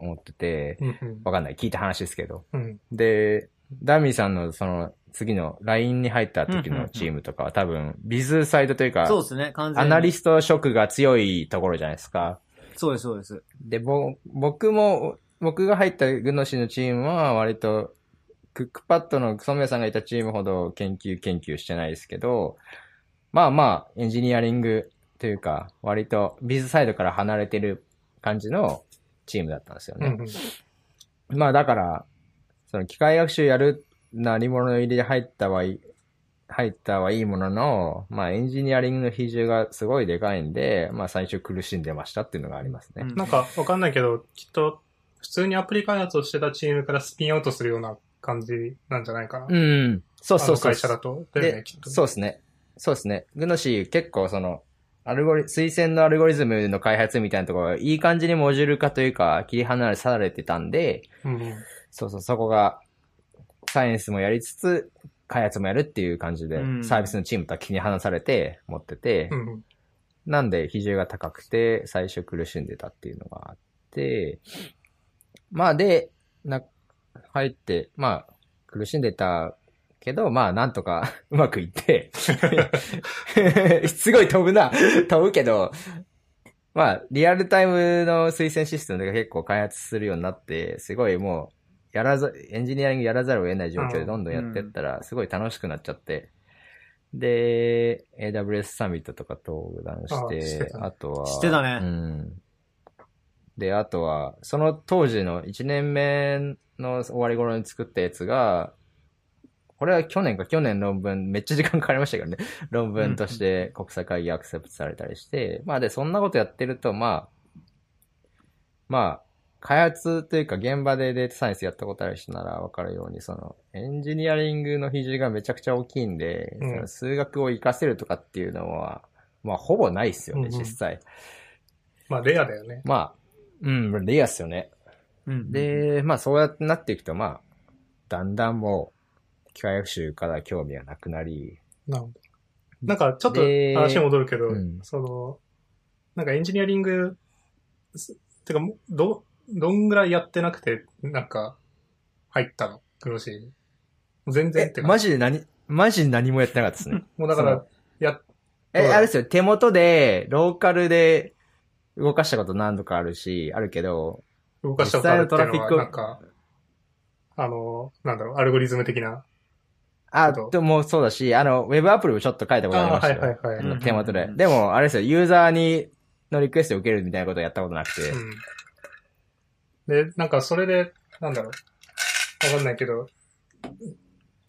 [0.00, 0.78] 思ってて。
[1.24, 1.54] わかんない。
[1.54, 2.44] 聞いた話ですけど。
[2.52, 2.80] うん。
[2.92, 3.48] で、
[3.82, 9.86] ダミーさんのその次の LINE に入った時のチームとかは多分、ビズサイドというか、そうですね、完全に。
[9.86, 12.40] アナリスト職が強いところじゃないですか。
[12.76, 13.42] そうです、そうです。
[13.60, 17.94] で、ぼ、僕も、僕が入ったグノシのチームは割と、
[18.52, 22.56] クックパッドのソメさんがいたチームほど研究研究してないですけど、
[23.32, 27.84] まあまあ、エンジニアリングというか、割とビズサイドから離れてる
[28.20, 28.82] 感じの
[29.30, 30.06] チームだったんですよね。
[30.08, 31.38] うんうん。
[31.38, 32.04] まあだから、
[32.68, 35.80] その機械学習やるなり物入りで入ったはいい、
[36.48, 43.02] 入ったはいいものの、まあエンジニアリングの比重がすごいでかいんで、まあ最初苦しんでましたっていうのがありますね。
[43.02, 44.82] うんなんか、わかんないけど、きっと、
[45.18, 49.46] 普通にアプリ開発をしてたチームからスピンアウトするような感じなんじゃないかな。
[49.48, 50.02] うん。
[50.20, 50.72] そうそうそう。
[50.72, 51.26] 会社だと。
[51.82, 52.40] そうですね。
[52.76, 53.26] そうですね。
[53.36, 54.62] グノシー結構その、
[55.10, 61.54] アルゴリ、推薦のアルゴリズムの開発みたいなところがいい感じにモジュール化というか切り離されてたんで、うんうん。
[61.90, 62.78] そうそう、そこが、
[63.68, 64.92] サイエンスもやりつつ、
[65.26, 69.64] 開発もやるっていう感じで、うんサービスのチームとは切り離されて持ってて、うんうん。
[70.26, 73.56] なんで比重が高くて、最初苦しんでたっていうのがあっ
[73.90, 74.38] て、
[75.50, 76.10] まあで、
[76.44, 76.62] な、
[77.32, 78.34] 入って、まあ、
[78.68, 79.56] 苦しんでた
[80.00, 82.10] けど、まあなんとか うまくいって、
[83.88, 84.70] すごい飛ぶな、
[85.08, 85.70] 飛ぶけど、
[86.72, 91.50] まあ、リアルタイムの推薦システムが結構開発するようになって、すごいも
[91.92, 96.30] う、やらざ、エンジニアリングやらざるを得ない状況でどんどんやってったら、すごい楽しくなっちゃって、
[97.12, 101.80] で、AWS サミットとか登壇しあて、してたあとは、してたね。
[101.82, 102.32] うん。
[103.58, 108.72] で、あとは、その当時の1年目の終わり頃に作ったやつが、
[109.80, 112.36] これは去年か去年論文、めっちゃ時間かかりましたけどね。
[112.70, 117.60] 論文として国際会議アクセプトされたりして、まあで、そんなことやってると、まあ、
[118.88, 119.22] まあ、
[119.60, 129.00] 開発というか現場でデータサイエンスやったことある人ならわかるように、その、エンジニアリングの比重がめちゃくちゃ大きいんで、うんその数学を活かせるとかっていうのは、
[129.42, 131.00] まあ、ほぼないっすよね、うんうん実際。
[132.10, 132.82] まあ、レアだよね。
[132.84, 133.14] まあ、
[133.62, 134.70] うん、レアっすよね。
[135.26, 137.40] うん、で、まあそうやってなっていくと、まあ、
[138.10, 138.99] だんだんもう、
[139.54, 142.20] 機械学習から興味がなくなり、なるほど。
[142.82, 145.38] なんか、ちょっとで話戻るけど、うんその、
[146.16, 147.16] なんかエンジニアリング、
[147.94, 151.56] すてか、ど、どんぐらいやってなくて、なんか、
[152.30, 152.80] 入ったの？
[153.02, 153.52] グロシーに。
[154.28, 157.04] 全然っえて、かマジで何、マジで何もやってなかったですね。
[157.18, 157.64] もうだから、
[157.98, 158.20] や、
[158.72, 161.34] え、あれですよ、手元で、ローカルで
[161.96, 164.22] 動かしたこと何度かあるし、あるけど、
[164.62, 166.20] 動かしたことあるっていうのは、なんか、
[167.36, 169.24] あの、なんだろう、アルゴリズム的な。
[170.10, 173.22] あ、でもそうだし、あの、ウェブアプリもちょっと書いたことありましたよ。
[173.22, 174.36] あはいはいはいあのうん手元でうん。
[174.36, 175.88] でも、あれですよ、ユーザーに、
[176.32, 178.10] のリクエストを受けるみたいなことをやったことなくて。
[178.10, 178.30] うん。
[179.86, 183.06] で、なんかそれで、なんだろう、わかんないけど、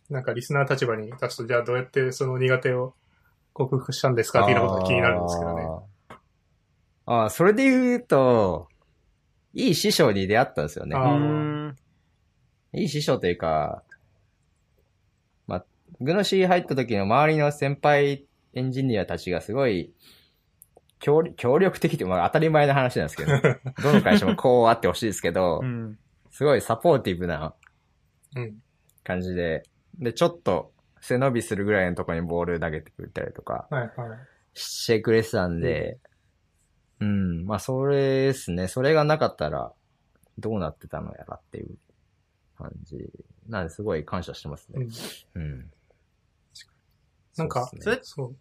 [0.10, 2.94] なんかリスナー立場に立つと、じゃあどうやってその苦手を
[3.54, 5.64] 克服したんですかっていうことが気になるんですけどね。
[5.64, 7.24] あー。
[7.24, 8.68] あーそれで言うと、
[9.54, 10.96] いい師匠に出会ったんですよね。
[12.74, 13.91] いい師匠というか、まあ、
[16.02, 19.94] グノシー入った時の周りの先輩エンジニアたちがすごい、
[21.00, 23.32] 協力協力的って、まあ当たり前の話なんですけど、
[23.82, 25.98] どの会社もこうあってほしいですけどう、ん。
[26.32, 27.54] すごいサポーティブな
[28.36, 28.62] うん。
[29.04, 29.64] 感じで、
[30.00, 33.68] で、ちょっと背伸びするぐらいのところにボール投げてくれたりとか。
[34.54, 36.00] してくれてたんで、
[37.00, 38.68] うん、まあそれですね。
[38.68, 39.72] それがなかったら
[40.38, 41.78] どうなってたのやらっていう
[42.58, 43.10] 感じ。
[43.48, 44.88] なんですごい感謝してますね。
[45.36, 45.72] うん。
[47.42, 48.36] なんかそうっすねそう。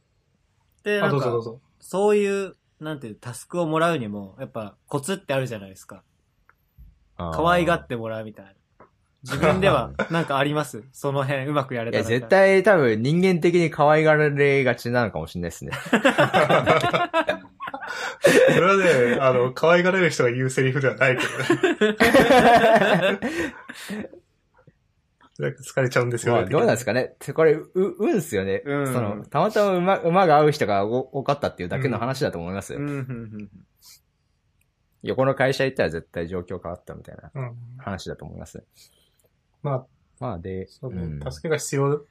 [0.85, 1.61] で、あ、なんかどうぞどう、ぞ。
[1.81, 6.03] そういう、なんていう、タスクをもらうにも、やっぱコツってあるじゃないですか。
[7.17, 8.53] 可愛がってもらうみたいな。
[9.23, 10.83] 自分では、 なんかあります？
[10.93, 12.17] その辺うまくやれいや、たら。
[12.17, 12.27] 絶。
[12.29, 15.73] 対多分人間的に可愛がられがちなのかもしれないですね。
[15.91, 15.99] そ
[18.61, 21.31] れはね、あの、可愛がれる人が言うセリフではないけど
[21.93, 21.99] ね。
[25.49, 28.63] 疲れちゃうんですよまあどうなんですかねこれ、う、運っすよね。
[28.65, 32.79] うんその、たまたま馬、馬が合う人が多多かったっていうだけの話だと思いますよ。
[32.79, 33.51] うん、うん、うん。
[35.03, 37.57] 横の会社行ったら絶対状況変わったみたいなうん。
[37.79, 38.63] 話だと思います。
[39.63, 39.87] まあ、
[40.19, 42.05] まあで、そう助けが必要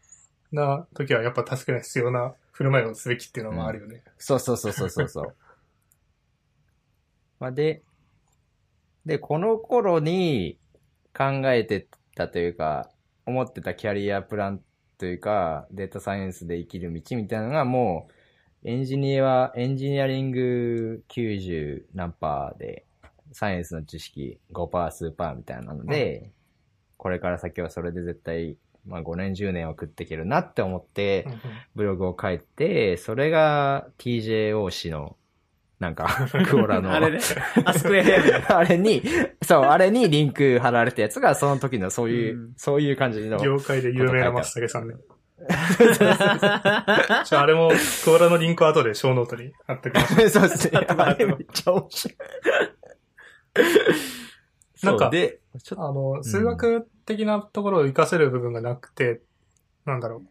[0.51, 4.03] な時はやっぱ助けが必要な振る舞いをすべきっていうのもあるよね。
[4.17, 5.35] そうそうそうそうそうそう。
[7.39, 7.83] まあで、
[9.05, 10.57] で、この頃に
[11.15, 12.89] 考えてたというか、
[13.29, 14.61] 思ってたキャリアプラン
[14.97, 18.13] というか、データサイエンスで生きる道みたいなのがもう、
[18.69, 22.85] エンジニアは、エンジニアリング90何パーで、
[23.31, 26.31] サイエンスの知識5%数パーみたいなので、
[26.97, 31.25] これから先はそれで絶対、まあ5年10年は食っていけるなって思って、
[31.75, 35.15] ブログを書いて、それが TJO 氏の、
[35.79, 37.19] なんか、 クオラの、あれね。
[37.63, 38.43] アスクエヘム。
[38.53, 39.01] あれに、
[39.41, 43.37] そう、あれにリンク貼られたやつが、その時のそういう、うんそういう感じの。
[43.37, 44.95] 業界で有名な松茸さんね。
[45.39, 47.71] じゃああれも、
[48.03, 50.79] Quora のリンク後でショーノートに貼っておきましょそうですね。
[50.97, 52.17] あれめっちゃ面白い。
[54.83, 55.81] なんかそうで、ちょっう。
[55.81, 59.21] あの、数学的なところを活かせる部分がなくて、
[59.85, 60.23] なんだろ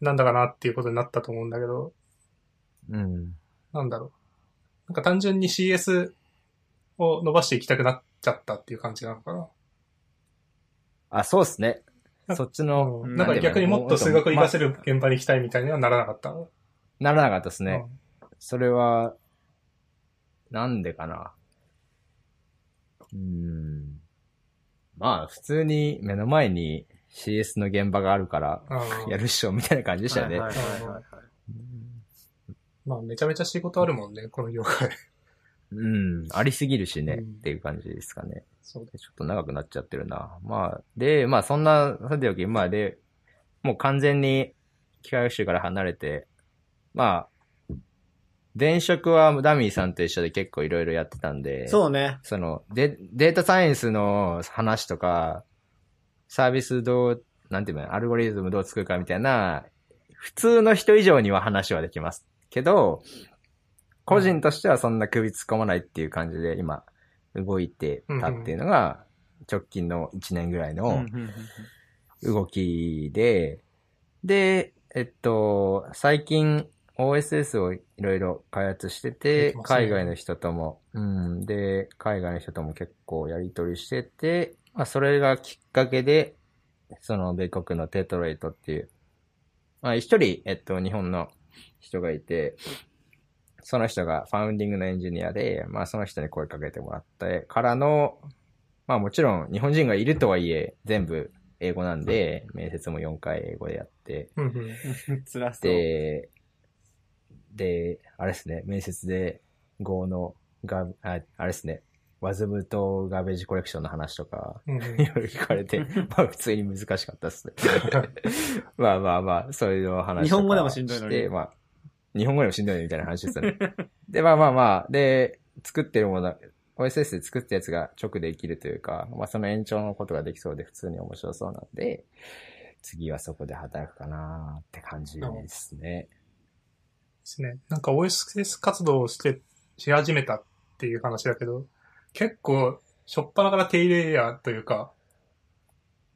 [0.00, 0.04] う。
[0.04, 1.92] なんだかなっていうことになったと思うんだけど、と、
[2.90, 3.34] うん。
[3.74, 4.17] なんだろう。
[4.88, 6.12] なんか単純に CS
[6.96, 9.48] を伸ばしていきたくなっちゃったっていう感じなのかな。
[11.10, 11.82] あ、そうですね。
[12.34, 16.34] そっちの、うんなんか逆にもっと数学を活かせる現場に行きたいみたいにはならなかった。
[17.00, 17.84] ならなかったですね。
[18.38, 19.14] それは、
[20.50, 21.32] なんでかな。
[23.12, 24.00] うーん。
[24.96, 30.40] まあ、普通に目の前に CS の現場があるから、うんやるっしょ、みたいな感じでしたよね。
[32.88, 34.88] まあめちゃめちゃ仕事あるもんね、この業界。
[35.70, 38.44] うん、ありすぎるしね、うんっていう感じですかね。
[38.62, 40.38] そうちょっと長くなっちゃってるな。
[40.42, 42.98] まあ、で、まあそんな、さておき、まあで、
[43.62, 44.54] もう完全に
[45.02, 46.26] 機械学習から離れて、
[46.94, 47.28] ま
[47.70, 47.74] あ、
[48.58, 52.18] 前職はダミーさんと一緒で結構いろいろやってたんで、そうね。
[52.22, 55.44] そのデ、データサイエンスの話とか、
[56.28, 59.64] サービスどう、なんていうの、アルゴリズムどう作るかみたいな、
[60.14, 62.26] 普通の人以上には話はできます。
[62.50, 63.02] けど、
[64.04, 66.84] 個人としてはそんな首突っ込まないっていう感じで今、
[67.34, 69.04] 動いてたっていうのが、
[69.50, 71.04] 直近の1年ぐらいの
[72.22, 73.62] 動きで、
[74.24, 76.66] で、えっと、最近
[76.98, 86.34] OSS をいろいろ開発してでて海外の人とも、うん、で、海外の人とも結構やりとりしてて、まあ、それがきっかけで、
[87.00, 88.90] その米国のテトレイトっていう、
[89.80, 91.28] まあ、一人、えっと、日本の
[91.80, 92.56] 人がいて、
[93.62, 98.18] その人がファウンディングのエンジニアで、まあその人に声かけてもらってからの、
[98.86, 104.30] まあもちろん日本人がいるとはいえ、全部英語なんで、面接も4回英語でやって、
[105.54, 105.70] そう。
[105.70, 106.28] で、
[107.54, 109.40] で、あれですね、面接で
[109.80, 111.82] Go のガああれですね、
[112.20, 115.80] ワズムとガーベージコレクションの話とか、いろいろ聞かれて、
[116.16, 117.54] まあ普通に難しかったですね。
[118.76, 121.52] まあまあまあ、そういう話とか日本語でもしんどいのにしてまあ、
[122.16, 123.58] 日本語でもしんどいのみたいな話ですよね。
[124.08, 126.36] で、まあまあまあ、で、作ってるもの、
[126.76, 132.04] OSS で作ったやつが直で生きるというか、まあその延長のことができそうで普通に面白そうなんで、
[132.82, 136.02] 次はそこで働くかなって感じですね。
[136.02, 136.08] で
[137.24, 137.58] すね。
[137.68, 139.40] なんか OSS 活動をして、
[139.76, 140.42] し始めたっ
[140.78, 141.66] ていう話だけど、
[142.12, 144.92] 結構、しょっぱなから低レイヤーというか、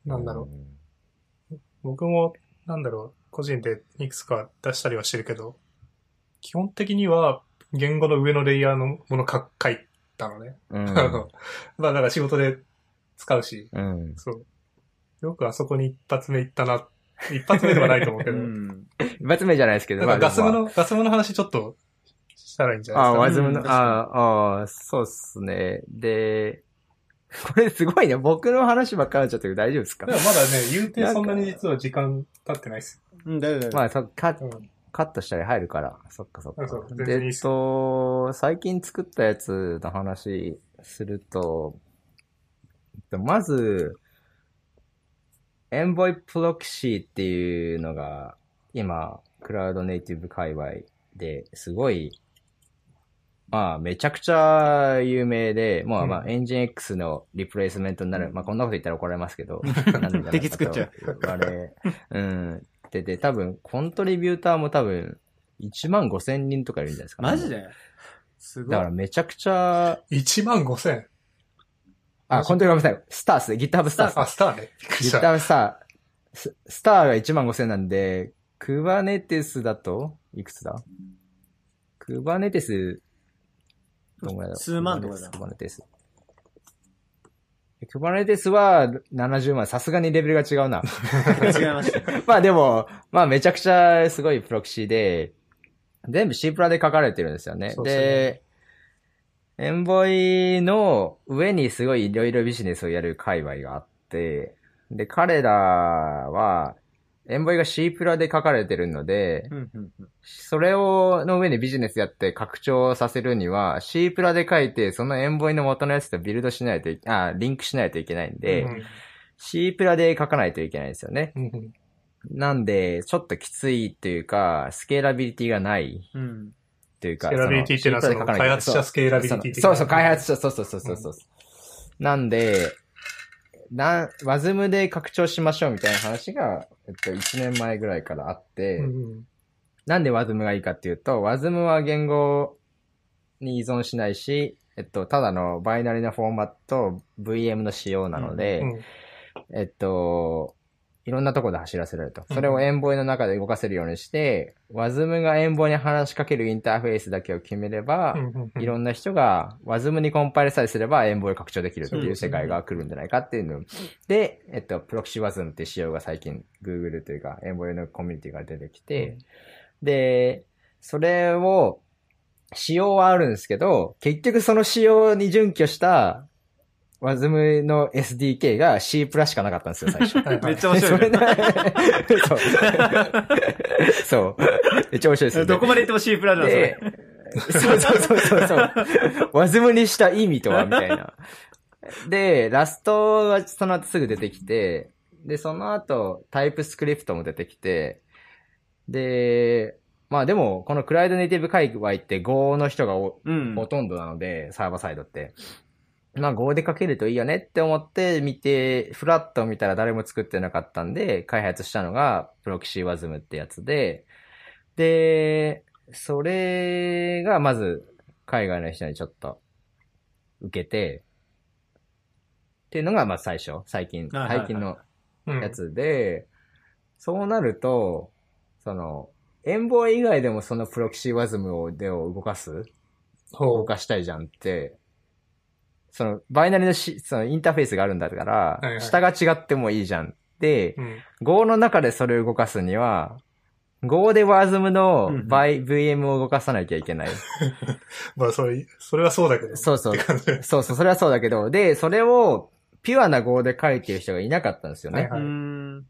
[0.07, 0.49] なんだろ
[1.51, 1.57] う。
[1.83, 2.35] 僕も、
[2.67, 5.57] なんだろう、個人でいくつか出したりはしてるけど、
[6.43, 7.41] 基本的には
[7.73, 9.79] 言語の上のレイヤーのものか書い
[10.19, 10.57] たのね。
[10.71, 10.85] うん。
[11.79, 12.59] まあ、だから仕事で
[13.17, 14.15] 使うし、うん。
[14.17, 14.45] そう。
[15.23, 16.87] よくあそこに一発目行ったな。
[17.31, 18.39] 一発目ではないと思うけうど。
[18.43, 18.87] ん。
[19.21, 21.77] 一発目じゃないですけど、ガスムまあの、ガスムの話ちょっと
[22.37, 24.19] したらいいんじゃああ、ないですか、ワズムの、うんああ、
[24.59, 25.83] ああ、そうっすね。
[25.89, 26.65] で、
[27.55, 28.17] これすごいね。
[28.17, 30.07] 僕の話ばっかりになっちゃってる大丈夫ですか？
[30.07, 33.73] でもまだね、言うてそんなに実は時間経ってないっすうん、だよだよ。
[33.73, 34.01] まあ、そ。
[34.01, 34.11] うん。
[34.93, 35.97] カットしたり入るから。
[36.11, 36.67] そっかそっか
[37.05, 41.75] で、えっと、最近作ったやつの話すると、
[42.95, 43.97] えっとまず、
[45.71, 48.37] エンボイプロクシーっていうのが、
[48.75, 50.67] 今、クラウドネイティブ界隈
[51.17, 52.21] ですごい、
[53.49, 58.31] まあ、めちゃくちゃ有名で、まあまあ、うんエンジン X のリプレイスメントになる。
[58.33, 59.63] まあ、こんなこと言ったら怒られますけど、
[60.31, 61.19] 敵作っちゃう。
[61.27, 61.73] あれ、
[62.11, 62.67] うん。
[62.93, 65.19] で、で、多分、コントリビューターも多分、
[65.61, 67.67] 1万5千人とかいるんじゃないですか、マジで？
[68.39, 68.91] すごいだから。
[68.91, 71.07] めちゃくちゃ、1万5千？
[72.29, 73.57] あ、コントリビューター、スターっすね。
[73.57, 74.71] GitHub スターっすあ、スターね。
[75.01, 75.83] GitHub スター。
[76.35, 80.83] ススターが1万5千なんで、Kubernetes だと、いくつだ
[82.01, 82.99] ?Kubernetes
[84.23, 84.57] どんぐらいだろう？
[84.57, 85.39] 数万とかだク
[87.83, 87.93] バネテス。
[87.93, 89.67] クバネテスは70万。
[89.67, 90.83] さすがにレベルが違うな。
[91.43, 92.01] 違いました。
[92.27, 95.33] まあでも、まあめちゃくちゃすごいプロキシで、
[96.09, 97.69] 全部 C プラで書かれてるんですよね。
[97.69, 98.43] ですねで、
[99.59, 104.55] エンボイの上にすごいいろいろビジネスをやる界隈があって、
[104.91, 106.77] で、彼らは、
[107.29, 118.83] エンボイが C プラで書かれてるので、うんうんうんそれを、の上にビジネスやって拡張させるには、C プラで書いて、そのエンボイの元のやつとビルドしないとい、あ、リンクしないといけないんで、うん
[119.45, 121.33] C プラで書かないといけないんですよね。
[121.35, 121.73] うんうん
[122.31, 126.53] なんで、ちょっときついというか、スケーラビリティがないうん。
[127.01, 131.13] というか、スケーラビリティっていうのはその開発者スケーラビリティそうそう、開発者、そうそうそうそうそう。
[131.99, 132.73] なんで、
[133.73, 139.27] なん、ワズムで拡張しましょうみたいな話が、えっと、1年前ぐらいからあって、うんうん。
[139.87, 142.57] なんでワズムがいいかっていうと、ワズムは言語
[143.41, 148.81] に依存しないし、えっと、ただのバイナリなフォーマット、VM の仕様なので、うん。
[149.57, 150.55] えっと、
[151.05, 152.25] いろんなとこで走らせられると。
[152.29, 158.17] うんそれをエンボイの中で動かせるようにして、ワズムがエンボイに話しかけるインターフェースだけを決めれば、
[158.59, 163.61] いろんな人が、ワズムにコンパイルさえすれば、エンボイ拡張できるっていう世界が来るんじゃないかっていうの。
[164.09, 169.19] で、えっと、プロキシワズムって仕様が最近、Google というか、エンボイのコミュニティが出てきて、
[169.83, 170.45] で、
[170.81, 171.81] それを、
[172.55, 176.27] 仕様はあるんですけど、結局その仕様に準拠した、
[177.03, 180.25] ワズムの SDK が C プラしかなかったんですよ、 最初。
[180.47, 181.19] めっちゃ面白いね。
[182.29, 182.39] そう。
[184.07, 184.37] そう。
[184.93, 185.47] めっちゃ面白いですよね。
[185.47, 186.79] どこまで行っても C プラだ、そでれ。、
[187.41, 188.71] そうそうそうそうそう。
[189.35, 191.13] ワズムにした意味とは、みたいな。
[192.09, 194.91] で、ラストはその後すぐ出てきて、
[195.25, 198.01] で、その後、タイプスクリプトも出てきて、
[198.89, 199.77] で、
[200.09, 203.55] まあでも、このクラウドネイティブ界隈って Go の人がおうん。
[203.57, 205.33] ほとんどなので、サーバーサイドって。
[206.15, 214.05] まあ Go で書けるといいよねって思って見て、フラット見たら誰も作ってなかったんで、開発したのがプロキシーワズムってやつで、
[214.77, 217.87] で、それがまず
[218.27, 219.41] 海外の人にちょっと
[220.41, 221.03] 受けて、
[222.67, 224.77] っていうのがまあ最初、最近、最近の
[225.25, 225.41] うん。
[225.41, 226.27] やつで、
[226.99, 228.11] そうなると、
[228.65, 229.09] その、
[229.45, 232.65] エンボイ以外でもそのプロキシーワズムを、でを動かす？
[233.33, 234.77] 動ほかしたいじゃんって、
[235.93, 240.81] その、バイナリのし、そのインターフェースがあるんだから、いはい下が違ってもいいじゃんって、う。
[240.81, 243.19] うん Go の中でそれを動かすには、
[243.85, 247.09] Go で WASM のうんバイ VM を動かさなきゃいけない。
[248.17, 249.57] まあ、それ、それはそうだけど。
[249.57, 252.51] そうそうそうそう、それはそうだけど、で、それを、
[252.83, 255.03] ピュアな Go で書いてる人がいなかったんですよね。
[255.03, 255.87] はいはいうーん。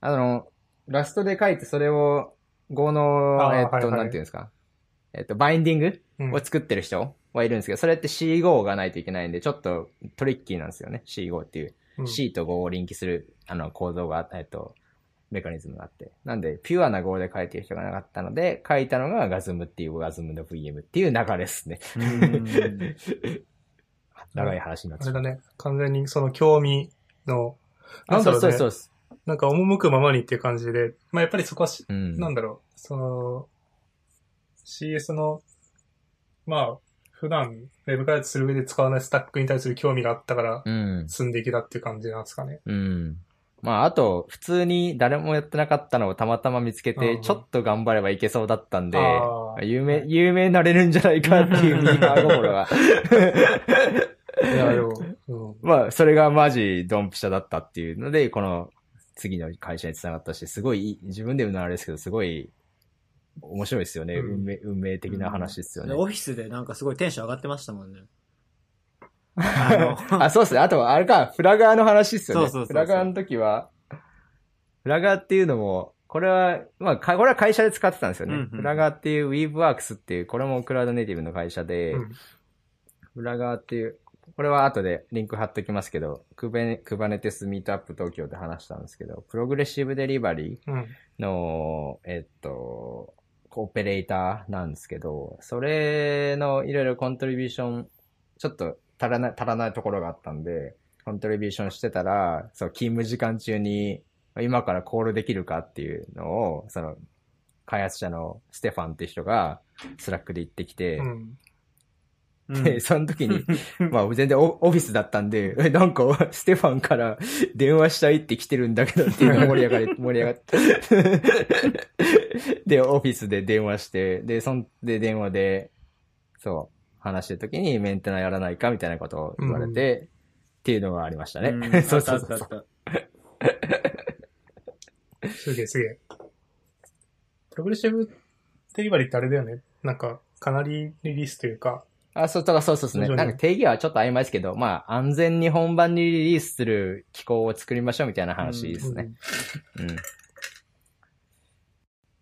[0.00, 0.46] あの、
[0.86, 2.34] ラストで書いてそれを、
[2.70, 4.50] Go の、えっと、はいはいなんていうんですか。
[5.14, 11.02] えっと、バインディングうんを作ってる人はいるんですけど、それって C5 がないといけないんで、ちょっとトリッキーなんですよね。
[11.06, 11.66] C5 っていう。
[11.66, 14.74] うん C と Go をリンクする、あの、構造があった、えっと、
[15.30, 16.10] メカニズムがあって。
[16.24, 21.78] なんで、ピュアな Go で書いてる人がなかったので、書いたのが GASM っていう GASM の VM っていう流れですね。
[24.34, 25.14] 長い話になっちゃう。
[25.14, 25.40] あれだね。
[25.56, 26.90] 完全にその興味
[27.26, 27.56] の、
[28.08, 29.16] なあ、んだろうねそうそうそう。
[29.26, 32.18] なんか赴くままにっていう感じで、まあやっぱりそこはし、うん。
[32.18, 33.48] なんだろう、その、
[34.64, 35.42] CS の、
[36.46, 36.78] まあ、
[37.24, 37.56] 普段、
[37.86, 41.06] ウェブ開発する上で使わないスタックに対する興味があったから、うん。
[41.08, 42.60] 進んでいけたっていう感じなんですかね。
[42.66, 43.16] うん。
[43.62, 48.98] まあ、あと、普通に誰もやってなかったのをたまたま見つけて、うんちょっと頑張ればいけそうだったんで
[49.62, 52.68] 有名、有名になれるんじゃないかっていうミーハー心が。
[54.42, 54.92] いや、 でも、
[55.28, 55.66] うん。
[55.66, 58.68] まあ、それがマジドンピシャだったっていうので、この
[59.14, 62.50] 次の会社に繋がったし、すごい、自分で言うのはあれですけど、すごい
[63.40, 64.14] 面白いですよね。
[64.14, 65.94] うん運命、運命的な話ですよね。
[65.94, 68.00] オフィスでなんかすごいテンション上がってましたもんね。
[69.36, 70.60] あ のあ、そうっすね。
[70.60, 72.48] あと、あれか、フラガーの話っすよね。
[72.48, 73.70] そうそうそうそうフラガーの時は、
[74.82, 78.34] フラガーっていうのも、これは、まあ、かこれは会社で使ってたんですよね。
[78.34, 82.12] うんうんフラガーっていう Weaveworks っていう、これもクラウドネイティブの会社で、うん
[83.14, 83.96] フラガーっていう、
[84.36, 90.86] これは後でリンク貼っときますけど、クベネ、クバネテスミートアップ東京で話したんですけど、プログレッシブデリバリーうん。
[91.20, 93.14] の、えっと、
[93.62, 97.88] オペレーターなんですけど、それのいろいろコントリビューション、
[98.38, 100.74] ちょっと足らない、足らないところがあったんで、
[101.04, 104.02] コントリビューションしてたら、そう、勤務時間中に、
[104.40, 106.96] 今からコールできるかっていうのを、その、
[107.66, 109.60] 開発者のステファンって人が、
[109.98, 111.38] Slack で言ってきて、うん。
[112.48, 113.44] うんで、その時に、
[113.90, 117.18] まあ全然オオフィスだったんで、え、 なんか、ステファンから
[117.54, 120.58] 電話したいって来てるんだけどっていうのが盛り上がり、 盛り上がって。
[122.66, 125.70] で、オフィスで電話して、で、そんで電話で、
[126.38, 130.08] そう、話してる時にメンテナやらないかみたいなことを言われて、
[130.60, 131.48] っていうのがありましたね。
[131.48, 132.64] うんそうそうそうあったあったあっ
[135.22, 135.98] たすげえすげえ。
[137.50, 138.10] プログレッシブ
[138.74, 139.62] デリバリーってあれだよね。
[139.82, 141.84] なんか、かなりリリースというか、
[142.14, 143.08] あ、そう、だからそうそうですね。
[143.08, 149.10] なんか定義はちょっと曖昧ですけど、まあ、安全に本番にリリースする機構を作りましょうみたいな話ですね。
[149.80, 149.96] うん。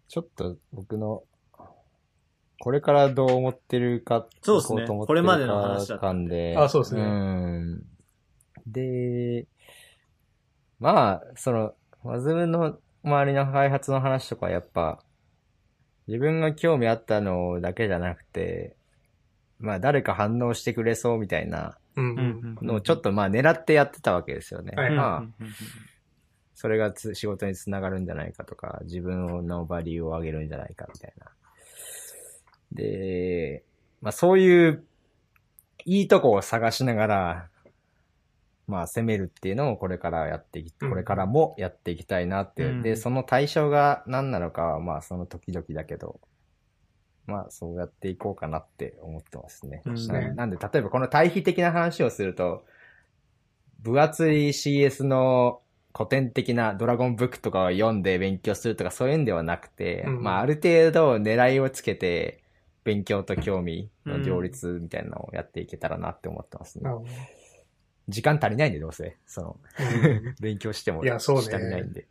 [0.09, 1.25] ちょっと僕の、
[2.59, 6.57] これからどう思ってるか、そうですねこと思ってるこれまでの話だった感で。
[6.57, 7.83] あそうですねん。
[8.67, 9.47] で、
[10.81, 15.03] まあ、その、マズムの周りの開発の話とかやっぱ、
[16.07, 18.77] 自分が興味あったのだけじゃなくて、
[19.63, 24.75] まあ誰か反応してくれそうみたいなのをちょっとまあ狙ってやってたわけですよね。
[24.77, 25.45] はいまあ、
[26.55, 31.27] それがつ仕事につながるんじゃないかとか、自分のバリューを上げるんじゃないかみたいな。
[32.73, 33.63] で、
[34.01, 34.85] まあそういう、
[35.85, 37.49] いいとこを探しながら、
[38.67, 40.91] まあ攻めるっていうのをこれからやっていき、うん。
[40.91, 42.63] これからもやっていきたいなって。
[42.63, 42.69] いう。
[42.71, 42.83] うん。
[42.83, 46.21] で、その対象が何なのかはまあその時々だけど、
[47.27, 49.83] まあそうやっていこうかなって思ってますね。
[49.85, 52.65] うんななんで、例えばこの対比的な話をすると、
[53.81, 55.61] 分厚い CS の
[55.95, 62.43] 古典的なドラゴンブックとかを読んで勉強するとかそういうんではなくて、うんまあある程度狙いをつけて
[62.85, 66.85] 勉強と興味の両立みたいなのをやっていけたらなって思ってますね。
[66.85, 67.07] なるほ
[68.09, 69.57] 時間足りないんでどうせ、その、
[70.03, 72.07] どうん 勉強してもいやそうね足りないんで。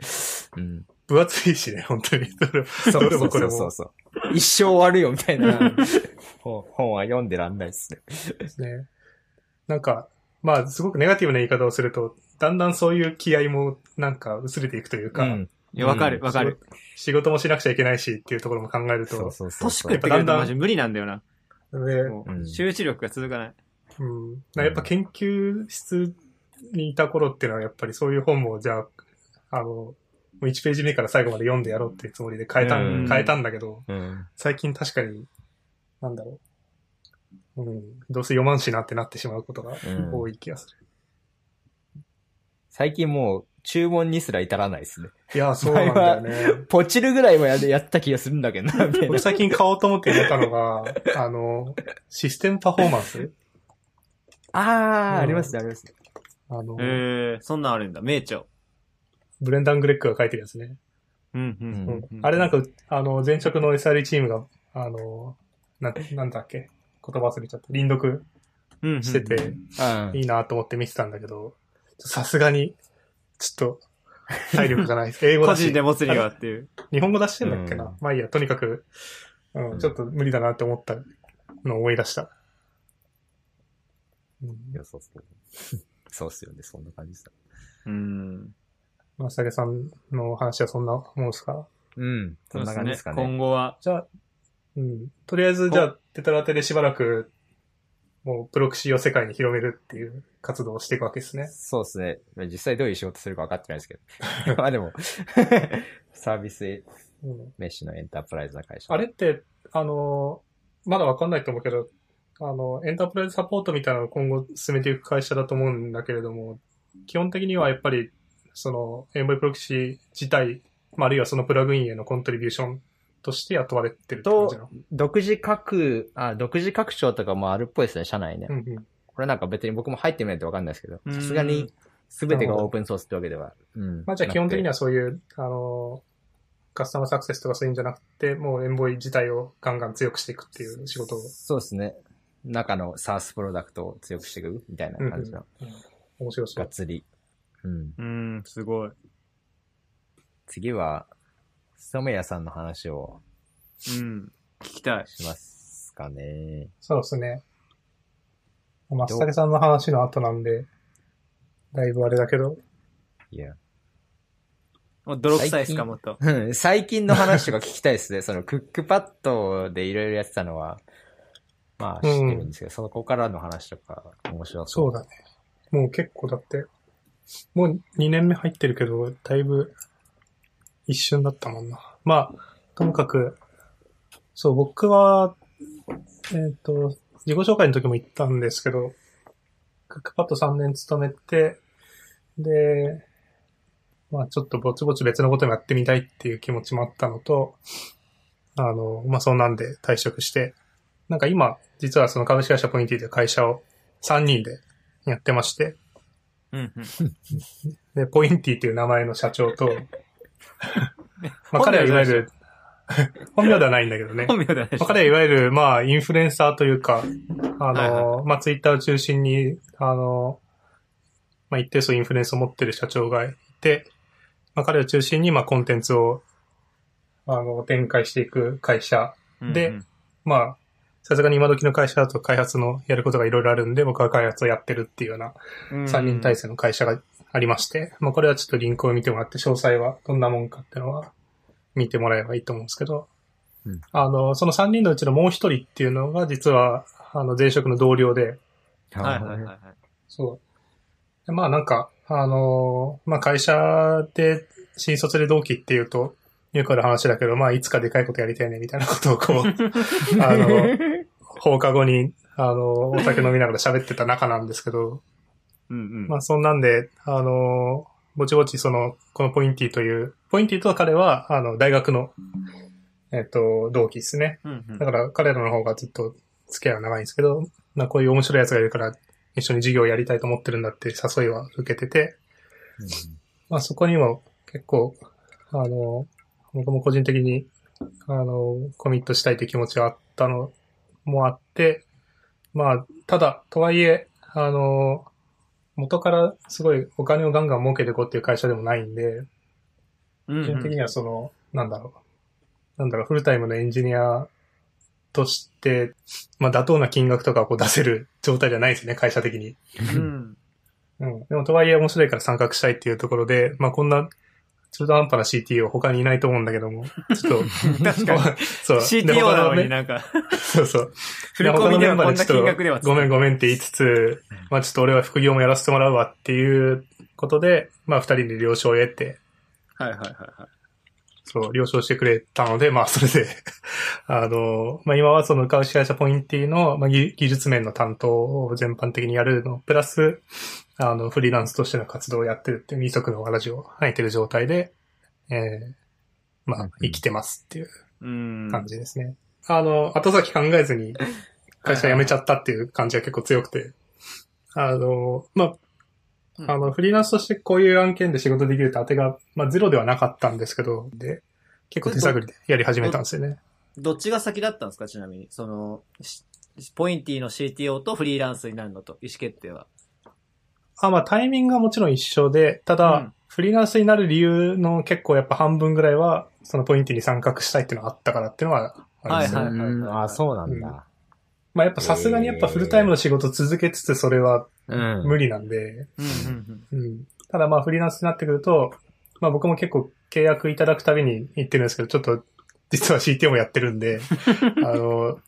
[0.58, 0.86] うん。
[1.08, 2.30] 分厚いしね、本当に。
[2.38, 3.92] どれそうどれそうもこれもそうそう。
[4.34, 5.60] 一生終わるよみたいな
[6.40, 8.00] 本本は読んでらんないですね。
[8.40, 8.88] ですね。
[9.68, 10.08] なんか、
[10.42, 15.50] まあ、すごくネガティブな言い方をすると、だんだんそういう気合もなんか薄れていくというか、うん。
[15.74, 16.60] いや、わかる、うんわかる。
[16.96, 19.70] 仕事もしなくちゃいけないしっていうところも考えると、そうそうそうそう。
[19.70, 21.22] 年食ってくるとマジ無理なんだよな。
[21.74, 23.54] で集中力が続かない。
[24.00, 26.14] うん、やっぱ研究室
[26.74, 28.88] にいた頃っていうのはやっぱりそういう本もじゃあ、
[29.52, 29.96] あの、も
[30.48, 34.28] う1ページ目から最後まで読んでやろうっていうつもりで変えたん、うん変えたんだけど、うん。
[34.36, 35.26] 最近確かに、
[36.02, 36.40] なんだろ
[37.58, 37.62] う。
[37.64, 40.78] うん、どうせ読まんしなってなってしまうことがうん多い気がする。
[42.70, 45.10] 最近もう注文にすら至らないですね。
[45.36, 46.66] いや、そうなんだよね。
[46.70, 49.20] ポチるぐらいはややった気がするんだけどな、 みたいな僕。
[49.20, 50.84] 最近買おうと思ってやったのが、
[51.16, 51.76] あの、
[52.10, 53.32] システムパフォーマンス
[54.54, 55.94] あうんー、ありますね、ありますね。
[56.50, 58.02] あの、えー、そんなんあるんだ。
[58.02, 58.44] 名著。
[59.42, 60.76] ブレンダン・グレッグが書いてるやつね。
[61.34, 62.26] うん、ううんん、うん。
[62.26, 65.36] あれなんか、あの、前職の SRE チームが、あの、
[65.80, 66.70] な、なんだっけ？
[67.06, 67.68] 言葉忘れちゃった。
[67.70, 68.24] 輪読
[68.84, 69.52] うん、うんしてて、う
[70.12, 70.12] ん。
[70.16, 71.56] いいなと思って見てたんだけど、
[72.00, 72.76] さすがに、
[73.40, 73.80] ちょっと、
[74.54, 75.26] 体力がないです。
[75.28, 75.64] 英語個だし。
[75.64, 76.70] 人で持つにはっていう。
[76.92, 77.86] 日本語出してんだっけな？
[77.86, 78.86] うんまあいいや、とにかく、
[79.54, 80.96] うん、ちょっと無理だなって思った
[81.66, 82.30] のを思い出した。
[84.44, 85.24] うんいや、そうそう。
[86.10, 87.32] そうっすよね、そんな感じです。
[87.86, 88.56] うん。
[89.22, 91.68] まさげさんの話はそんなもんですか？
[91.98, 92.38] うん。
[92.52, 93.24] そんな感じですかね。
[93.24, 94.08] 今後は、じゃあ、
[94.78, 95.08] うん。
[95.26, 97.32] とりあえず、じゃあ、テトラテでしばらく、
[98.24, 101.48] もう、プロクシーを世界に広めるっていう活動をしていくわけですね。
[101.48, 102.20] そうですね。
[102.48, 104.56] 実際どういう仕事するか分かってないですけど。
[104.58, 104.94] まあでも、
[106.14, 106.84] サービス
[107.24, 108.94] うん、メッシュのエンタープライズな会社。
[108.94, 110.42] あれって、あの、
[110.86, 111.90] まだわかんないと思うけど、
[112.40, 116.60] あの、エンタープライズサポートみたいなのを今後進めていく会社だと思うんだけれども、
[117.06, 118.12] 基本的にはやっぱり、
[118.54, 120.62] その、エンボイプロキシー自体、
[120.96, 122.82] まあ、あるいはそのプラグインへのコントリビューション
[123.22, 124.70] として雇われてるって感じなの？
[124.92, 128.48] 独自拡、あ、独自拡張とかもあるっぽいですね、社内ね。
[128.50, 128.88] うんうん。
[129.08, 131.72] これなんか別に僕も入ってみないと分かんないですけど、うんさすがに
[132.10, 133.54] 全てがオープンソースってわけでは。
[133.76, 134.04] うん。
[134.06, 134.70] まあ、じゃあ基本的には。
[134.70, 136.04] はそういう、あの、
[136.74, 141.20] カスタマーサクセスとかそういうんじゃなくて、もうエンボイ自体をガンガン強くしていくっていう仕事を。
[141.20, 141.96] そうですね。
[142.44, 145.46] 中の SaaS プロダクトを強くしていくみたいな感じの、
[146.20, 146.60] 面白そう。
[146.60, 147.06] がっつり。
[147.64, 147.94] うん。
[147.98, 148.04] う
[148.40, 148.92] ん、すごい。
[150.48, 151.08] 次は、
[151.78, 153.22] 染谷さんの話を
[154.00, 154.32] うん。
[154.60, 155.08] 聞きたい。
[155.08, 156.70] しますかね。
[156.80, 157.44] そうですね。
[158.90, 160.66] 松竹さんの話の後なんで、
[161.74, 162.58] だいぶあれだけど、
[163.32, 163.54] いや。
[165.06, 166.18] もう泥臭いですか、もっと。
[166.20, 168.22] うん 最近の話とか聞きたいですね。
[168.22, 170.80] そのクックパッドでいろいろやってたのは、
[171.80, 174.74] まあ知ってるんですけど、そこからの話とか面白そ。
[174.74, 175.08] そううだね。
[175.72, 176.66] もう結構だって、
[177.54, 179.74] もう2年目入ってるけど、だいぶ
[180.88, 181.80] 一瞬だったもんな。
[182.04, 182.34] まあ、
[182.76, 183.38] ともかく、
[184.34, 185.36] そう、僕は、
[186.34, 188.94] えっ、と、自己紹介の時も言ったんですけど、
[189.88, 191.60] クックパッド3年勤めて、
[192.38, 193.06] で、
[194.10, 197.56] まあちょっとぼちぼち別のこともやってみたいっていう気持ちもあったのと、
[198.56, 200.54] あの、まあそうなんで退職して、
[201.10, 203.62] なんか今、実はその株式会社ポインティという会社を
[204.04, 204.60] 3人で
[205.06, 205.76] やってまして、
[206.52, 206.86] うんうん。
[207.96, 209.70] で、ポインティっていう名前の社長と、
[211.52, 212.32] まあ彼はいわゆる、
[213.36, 214.26] 本名ではないんだけどね。
[214.28, 217.04] 本名ではない彼はいわゆる、まあ、インフルエンサーというか、
[217.60, 220.40] あの、はいまあ、ツイッターを中心に、あの、
[221.50, 223.88] まあ、一定数インフルエンスを持ってる社長がいて、
[224.56, 226.24] まあ、彼を中心に、まあ、コンテンツを、
[227.28, 229.14] あの、展開していく会社。
[229.42, 229.86] でうんうん
[230.24, 230.58] まあ、
[231.04, 235.34] さすがに今時の会社だと開発のやることがいろいろあるんで、僕は開発をやってるっていうような
[235.72, 241.12] 3人体制の会社がありまして、まあ、これはちょっとリンクを見てもらって、詳細はどんなもんかっていうのは
[241.76, 243.08] 見てもらえばいいと思うんですけど、
[243.66, 248.38] うんあの、その3人のうちのもう一人っていうのが、実は、あの、前職の同僚で、
[248.94, 249.58] はいはいはいはい。
[250.08, 251.26] そう。
[251.26, 256.16] でまあなんか、あの、まあ会社で新卒で同期っていうと、
[256.54, 259.44] よくある話だけど、まあいつかでかいことやりたいねみたいなことをこう、
[260.22, 260.91] あの、
[261.42, 265.02] 放課後に、あの、お酒飲みながら喋ってた仲なんですけど、
[265.72, 266.08] うんうん。
[266.08, 272.14] まあそんなんで、あの、ぼちぼちその、このポインティという、ポインティとは彼は、あの、大学の、
[273.12, 274.40] えっと、同期ですね。
[274.44, 276.16] うんうんだから彼らの方がずっと
[276.48, 278.94] 付き合いは長いんですけど、まあこういう面白い奴がいるから、
[279.36, 282.18] 一緒に授業をやりたいと思ってるんだって誘いは受けてて、
[283.50, 284.96] まあそこにも結構、
[285.52, 286.06] あの、
[286.54, 287.48] 僕も個人的に、
[288.06, 290.52] あの、コミットしたいという気持ちがあったの
[291.06, 291.86] もあって、
[292.54, 295.06] まあ、ただ、とはいえ、あの、
[295.76, 299.24] 元からすごいお金をガンガン儲けていこうっていう会社でもないんで、
[300.28, 301.94] うん基本的にはその、なんだろ
[302.78, 302.82] う。
[302.82, 304.28] なんだろう、フルタイムのエンジニア
[305.12, 305.94] として、
[306.40, 309.56] まあ妥当な金額とかをこう出せる状態じゃないですね、会社的に。
[309.96, 310.38] うん。
[311.00, 311.26] うん。
[311.26, 314.10] でもとはいえ面白いから参画したいっていうところで、まあこんな
[314.72, 317.44] 中途半端な CTO 他にいないと思うんだけども、ちょっと、
[317.84, 318.22] 確かに。
[318.64, 318.80] そう。
[318.80, 320.04] で CTO 他なのにね、なんか、
[320.40, 320.94] そうそう。
[321.34, 322.80] 振り込みではこんな金額では。
[322.80, 326.86] ごめんごめんって言いつつ、まあちょっと俺は副業もやらせてもらうわっていう
[327.18, 329.18] ことで、まあ二人で了承を得て、
[329.76, 330.61] はいはいはいはい。
[331.32, 333.30] そう、了承してくれたので、まあ、それで、
[334.08, 340.22] あの、まあ、今はその株式会社ポインティの、まあ、技技術面の担当を全般的にやるの、プラス、
[340.78, 344.74] あの、フリーランスとしての活動をやってるっていう二足のわらじを履いてる状態で、
[345.30, 345.74] えー、
[346.46, 347.70] まあ、生きてますっていう
[348.02, 348.50] うん。
[348.52, 349.16] 感じですね。
[349.48, 350.94] あの、後先考えずに
[351.64, 353.72] 会社辞めちゃったっていう感じが結構強くて、
[354.54, 355.56] あの、まあ、
[356.48, 361.22] あの、フリーランスとしてこういう案件で仕事できるって当てが、まあ、ゼロではなかったんですけど、で、
[361.70, 363.38] 結構手探りでやり始めたんですよね。
[363.78, 364.88] どっちが先だったんですか？
[364.88, 365.28] ちなみに。
[365.30, 366.24] その、し
[366.76, 369.68] ポインティの CTO とフリーランスになるのと、意思決定は。
[370.80, 379.42] あ、まあ、タイミングはもちろん一緒で、ただ、うんフリーランスになる理由の結構やっぱ半分ぐらいは、そのポインティに参画したいっていうのがあったからっていうのはありますね。
[379.42, 380.86] はいはいうんあ、そうなんだ。
[381.54, 384.46] まあ、やっぱさすがにやっぱフルタイムの仕事続けつつそれはうん。
[384.68, 385.88] 無理なんで。
[387.30, 388.74] ただまあフリーランスになってくると、
[389.20, 392.24] まあ僕も結構契約いただくたびに言ってるんですけど、ちょっと
[392.70, 394.00] 実は CTO もやってるんで、
[394.64, 395.20] あの、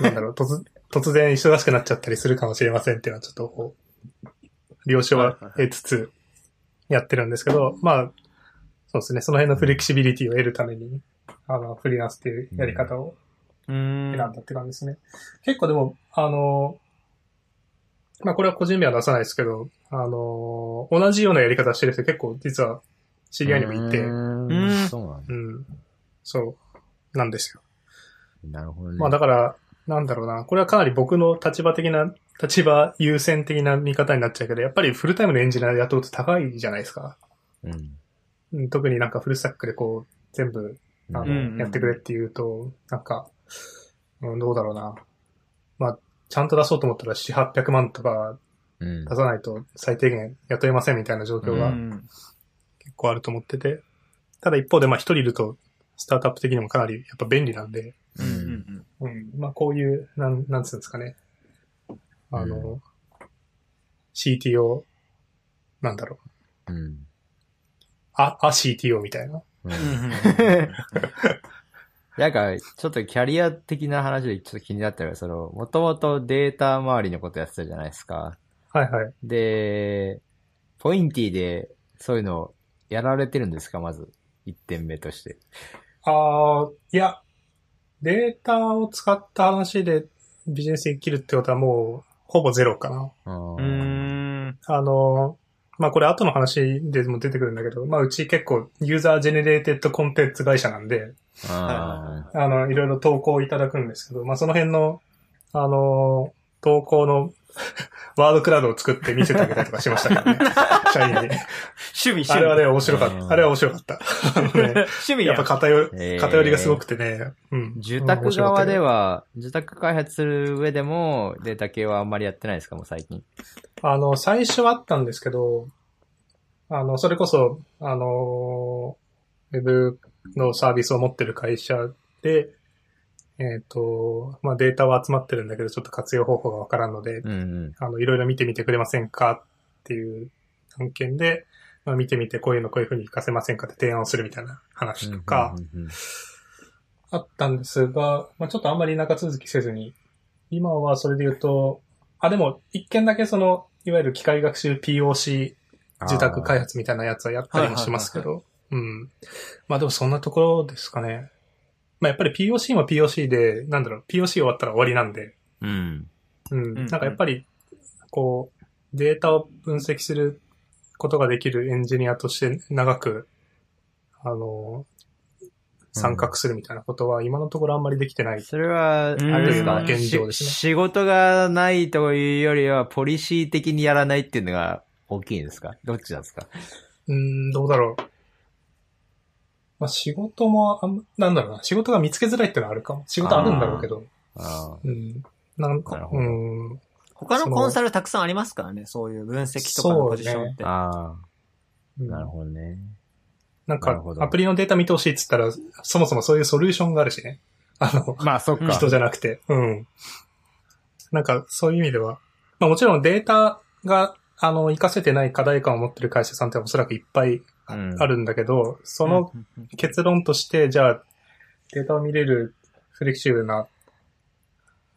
[0.00, 3.74] なんだろう、突突然忙しくなっちゃったりするかもしれませんっていうのはちょっと
[4.86, 6.10] 了承は得つつ
[6.88, 8.12] やってるんですけど、まあ、
[8.88, 11.00] そうですね、その辺のフレキシビリティを得るために、
[11.46, 13.14] あの、フリーランスっていうやり方を
[13.68, 14.12] うん。
[14.14, 14.98] 選んだって感じですね。
[15.44, 16.78] 結構でも、あの、
[18.24, 22.80] まあこれは個人名は出さないですけど、あの、同じようなやり方してる人結構実は
[23.30, 25.64] 知り合いにもいて、うん、うんそうなんだ。
[26.22, 26.56] そ
[27.14, 27.62] う、なんですよ。
[28.44, 28.98] なるほどね。
[28.98, 29.56] まあだから、
[29.86, 37.16] なんだろうな、これはかなり僕の立場的な、立場優先的な見方になっちゃうけど、やっぱりフルタイムのエンジニア雇うと高いじゃないですか。
[37.64, 37.72] うん。
[38.52, 40.76] うん特になんかフルスタックでこう、全部、
[41.12, 43.28] あの、うんやってくれっていうと、なんか、
[44.20, 44.94] うん、どうだろうな。
[45.78, 45.98] まあ、
[46.32, 48.38] ちゃんと出そうと思ったら4、800万とか
[48.80, 52.08] うん出さないと最低限雇えませんみたいな状況がうん
[52.78, 53.82] 結構あると思ってて。
[54.40, 55.56] ただ一方で、まあ一人いると、
[55.96, 61.14] スタートアップ的にもかなりやっぱ便利なんで、うんうんうん、まあこういう、なん、なんつうんですかね。
[62.32, 62.80] あの、う
[64.14, 64.82] CTO、
[65.80, 66.18] なんだろ
[66.66, 66.72] う。
[66.72, 67.06] うん。
[68.14, 69.42] あ、あ CTO みたいな。
[72.18, 78.36] なんか、ちょっとキャリア的な話でちょっと気になったのが、その、もともとデータ周りのことやってたじゃないですか。
[78.72, 79.12] はいはい。
[79.22, 80.20] で、
[80.78, 82.52] ポインティでそういうの
[82.90, 83.80] やられてるんですか？
[83.80, 84.10] まず、
[84.44, 85.38] 一点目として。
[86.04, 87.20] ああ、いや、
[88.02, 90.04] データを使った話で
[90.46, 93.12] ビジネスできるってことはもう、ほぼゼロかな。
[93.26, 94.58] うん。
[94.66, 95.38] あの、
[95.78, 101.12] まあこれ後の話でも出てくるんだけど、まあうち結構 user generated contents 会社なんで、
[101.48, 105.00] ああの、いろいろ投稿いただくんですけど、まあその辺の、
[105.52, 107.32] あの、投稿の
[108.16, 110.38] word cloud を作って見せてあげたりとかしましたけどね。
[110.92, 111.14] 社員に。
[111.16, 112.32] 趣味、趣味。
[112.32, 113.32] あれはね、面白かっうんた。
[113.32, 113.94] あれは面白かった。
[114.40, 115.44] ね、趣味ややっぱ。
[115.44, 117.32] 偏り、えー偏りがすごくてね。
[117.50, 117.74] うん。
[117.78, 118.92] 住宅側では。
[118.92, 123.22] は、住宅開発する上でも、データ系はあんまりやってないですかもう最近。
[123.82, 125.68] あの、最初はあったんですけど、
[126.70, 128.96] あの、それこそ、あの、
[129.52, 129.98] ウェブ
[130.36, 131.88] のサービスを持ってる会社
[132.22, 132.50] で、
[133.38, 137.34] えっ、と、まあ、データは集まってるんだけど、ちょっと活用方法がわからんので、うんう
[137.70, 137.72] ん。
[137.78, 139.42] あの、いろいろ見てみてくれませんか？
[139.82, 140.30] っていう
[140.78, 141.46] 案件で、
[141.84, 145.56] まあ、見てみてこういうのこういう風に活かせませんかって提案をするみたいな話とか
[147.10, 149.92] あったんですが、まあ、ちょっとあんまり長続きせずに、
[150.50, 151.80] 今はそれで言うと、
[152.20, 155.54] あ、でも一件だけその、いわゆる機械学習 POC
[156.08, 159.10] 住宅開発みたいなやつはやったりもしますけど、うん。
[159.68, 161.30] まあでもそんなところですかね。
[162.00, 166.08] まあやっぱり POC も POC で、なんだろう、POC 終わったら終わりなんで、うん。
[166.50, 166.64] うん。
[166.64, 167.46] うんなんかやっぱり、
[168.10, 168.64] こう、
[168.96, 170.40] データを分析する
[170.98, 173.28] ことができるエンジニアとして長く、
[174.24, 174.84] あの、
[175.92, 178.40] 参画するみたいなことは今のところあんまりできてない。
[178.42, 179.76] それは、あれですか？
[179.76, 185.74] うん現状ですねし仕事がないというよりは、ポリシー的にやらないっていうのが大きいんですか？
[185.84, 186.46] どっちなんですか？
[187.08, 188.02] うーん、どうだろう。
[189.82, 193.04] まあ仕事もあん、なんだろうな、仕事が見つけづらいってのはあるかも。
[193.06, 194.04] 仕事あるんだろうけど。
[194.36, 195.22] あうん。
[195.58, 196.80] なんかうどん。
[197.14, 200.64] 他のコンサルたくさんありますからね、そういう分析とかのポジションって。
[200.64, 201.14] あ
[202.00, 202.78] うんー、なるほどね。
[203.66, 205.50] なんかアプリのデータ見てほしいっつったら、
[205.82, 207.38] そもそもそういうソリューションがあるしね。
[207.78, 208.68] あの、まあ、そっか。
[208.72, 209.40] 人じゃなくて。
[209.48, 209.86] うん。
[211.10, 212.18] なんか、そういう意味では。
[212.58, 217.42] まあもちろんデータが、あの、活かせてない課題感を持ってる会社さんっておそらくいっぱい
[217.72, 219.32] あるんだけど、その
[219.76, 221.02] 結論として、じゃあ、
[221.72, 222.54] データを見れる
[222.90, 223.66] フレキシブルな、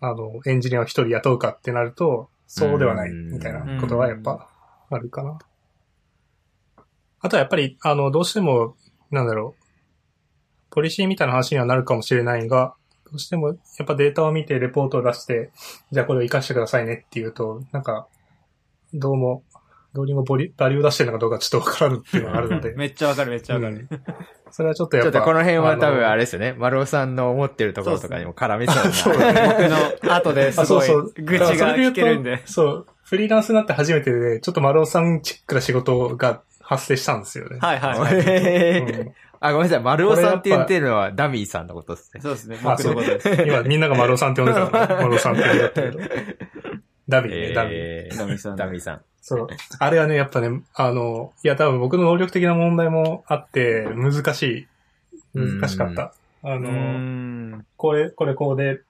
[0.02, 3.32] あの、エンジニアを一人雇うかってなると、そうではない、うん。
[3.32, 4.50] みたいなことはやっぱ
[4.90, 5.40] あるかな。
[7.20, 8.76] あとはやっぱり、あの、どうしても、
[9.10, 9.66] なんだろう、
[10.70, 13.54] ポリシーみたいな話にはなるかもしれないが、どうしてもや
[13.84, 15.52] っぱデータを見てレポートを出して、
[15.92, 18.08] じゃあこれを活かしてくださいねっていうと、なんか、
[18.94, 19.44] どうも、
[19.96, 23.88] どうにもボリバリューを出してるのかどうかちょっとわからんっていうのがあるので、 めっちゃわかるめっちゃわかる。
[23.90, 24.02] うん
[24.52, 25.12] それはちょっとやっぱ。
[25.12, 26.56] ちょっとこの辺は多分あれれですよね。
[26.58, 29.34] 丸尾さんの思ってるところとかにも絡みそうそうな。
[29.34, 29.94] だね。
[30.00, 31.14] 僕の後です あ、そごいうそう。
[31.18, 32.42] 愚痴が聞けるんで。
[32.46, 32.86] そう。
[33.04, 37.58] フリーランスになって初めてで、ちょっと丸尾さんチックな仕事が発生したんですよね。
[37.60, 38.80] はいはいはい。
[38.80, 39.84] うんあ、ごめんなさい。
[39.84, 42.22] 丸尾さんって言ってるのはダミーさんのことですね。
[42.22, 43.44] そうですね、あ僕のことです。
[43.46, 46.00] 今みんなが丸尾さんって呼んでたから、丸尾さんって呼んでたけど。
[47.08, 47.74] ダビーね、ダビー。
[47.76, 49.02] えーダミーさんダミーさん。
[49.22, 49.48] そう。
[49.80, 54.68] あれはね、やっぱね、あの、いや多分僕の能力的な問題もあって、難しい。
[55.34, 56.14] 難しかった。
[56.44, 57.66] あの、ん。
[57.76, 58.82] これ、これこうで、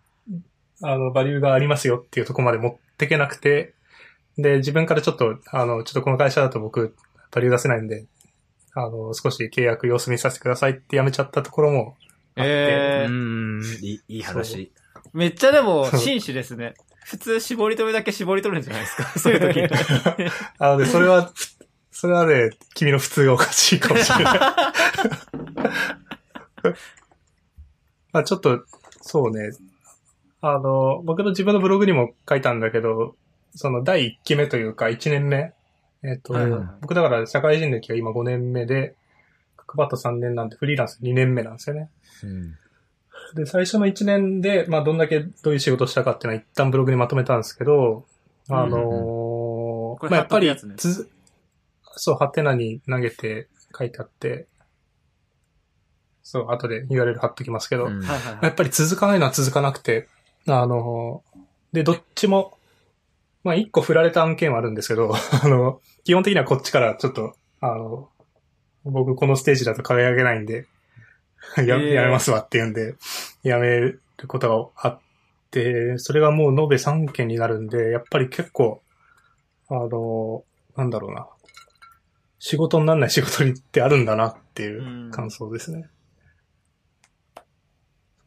[0.81, 3.73] あの、バリューがありますよっていうところまで持ってけなくて、
[4.37, 6.95] で、自分からちょっと、あの、ちょっとこの会社だと僕、
[7.31, 8.05] バリュー出せないんで、
[8.73, 11.95] あの、少し契約様子見させてくださいってやめちゃったところも、
[12.35, 13.63] えー、うん。
[13.81, 14.71] いい、いい話。
[15.13, 16.73] めっちゃでも、紳士ですね。
[17.05, 19.03] 普通、絞り止めだけ絞り取るんじゃないですか？
[19.19, 19.61] そういう時。
[20.57, 21.31] あのね、それは、
[21.91, 24.39] それはね、君の普通がおかしいかもしれない。
[28.11, 28.63] まあちょっと、
[29.01, 29.51] そうね。
[30.41, 33.15] あの、僕の自分のブログにも書いたんだけど、
[33.53, 35.53] その第1期目というか1年目。
[36.03, 38.95] えっ、と、はいはいはい僕だから社会人歴が今5年目で、
[39.57, 41.89] クックパッド3年なんでフリーランス2年目なんですよね。
[42.23, 42.57] うん。
[43.35, 48.05] で、最初の1年で、まあ、どんだけどういう仕事をしたかっていうのは一旦ブログにまとめたんですけど、
[48.49, 51.09] あのーまあ、やっぱりつ
[51.97, 54.47] そう、ハテナに投げて書いてあって、
[56.23, 58.01] そう、後で URL 貼っときますけど、うん。
[58.01, 58.45] はいはいはい。
[58.45, 60.07] やっぱり続かないのは続かなくて、
[60.47, 62.57] あのーで、どっちも、
[63.43, 65.13] まあ、一個振られた案件はあるんですけど、
[65.43, 68.09] あの、基本的にはこっちからちょっと、あの、
[68.85, 70.67] 僕このステージだと輝けないんで、
[71.65, 72.95] や、えーやめますわって言うんで、
[73.43, 74.99] やめることがあっ
[75.51, 78.81] て、それがもう延べ3件になるんで、やっぱり結構、
[79.69, 80.43] あの、
[80.75, 81.27] なんだろうな。
[82.39, 85.89] 仕事にならない仕事にってあるんだなっていう感想ですね。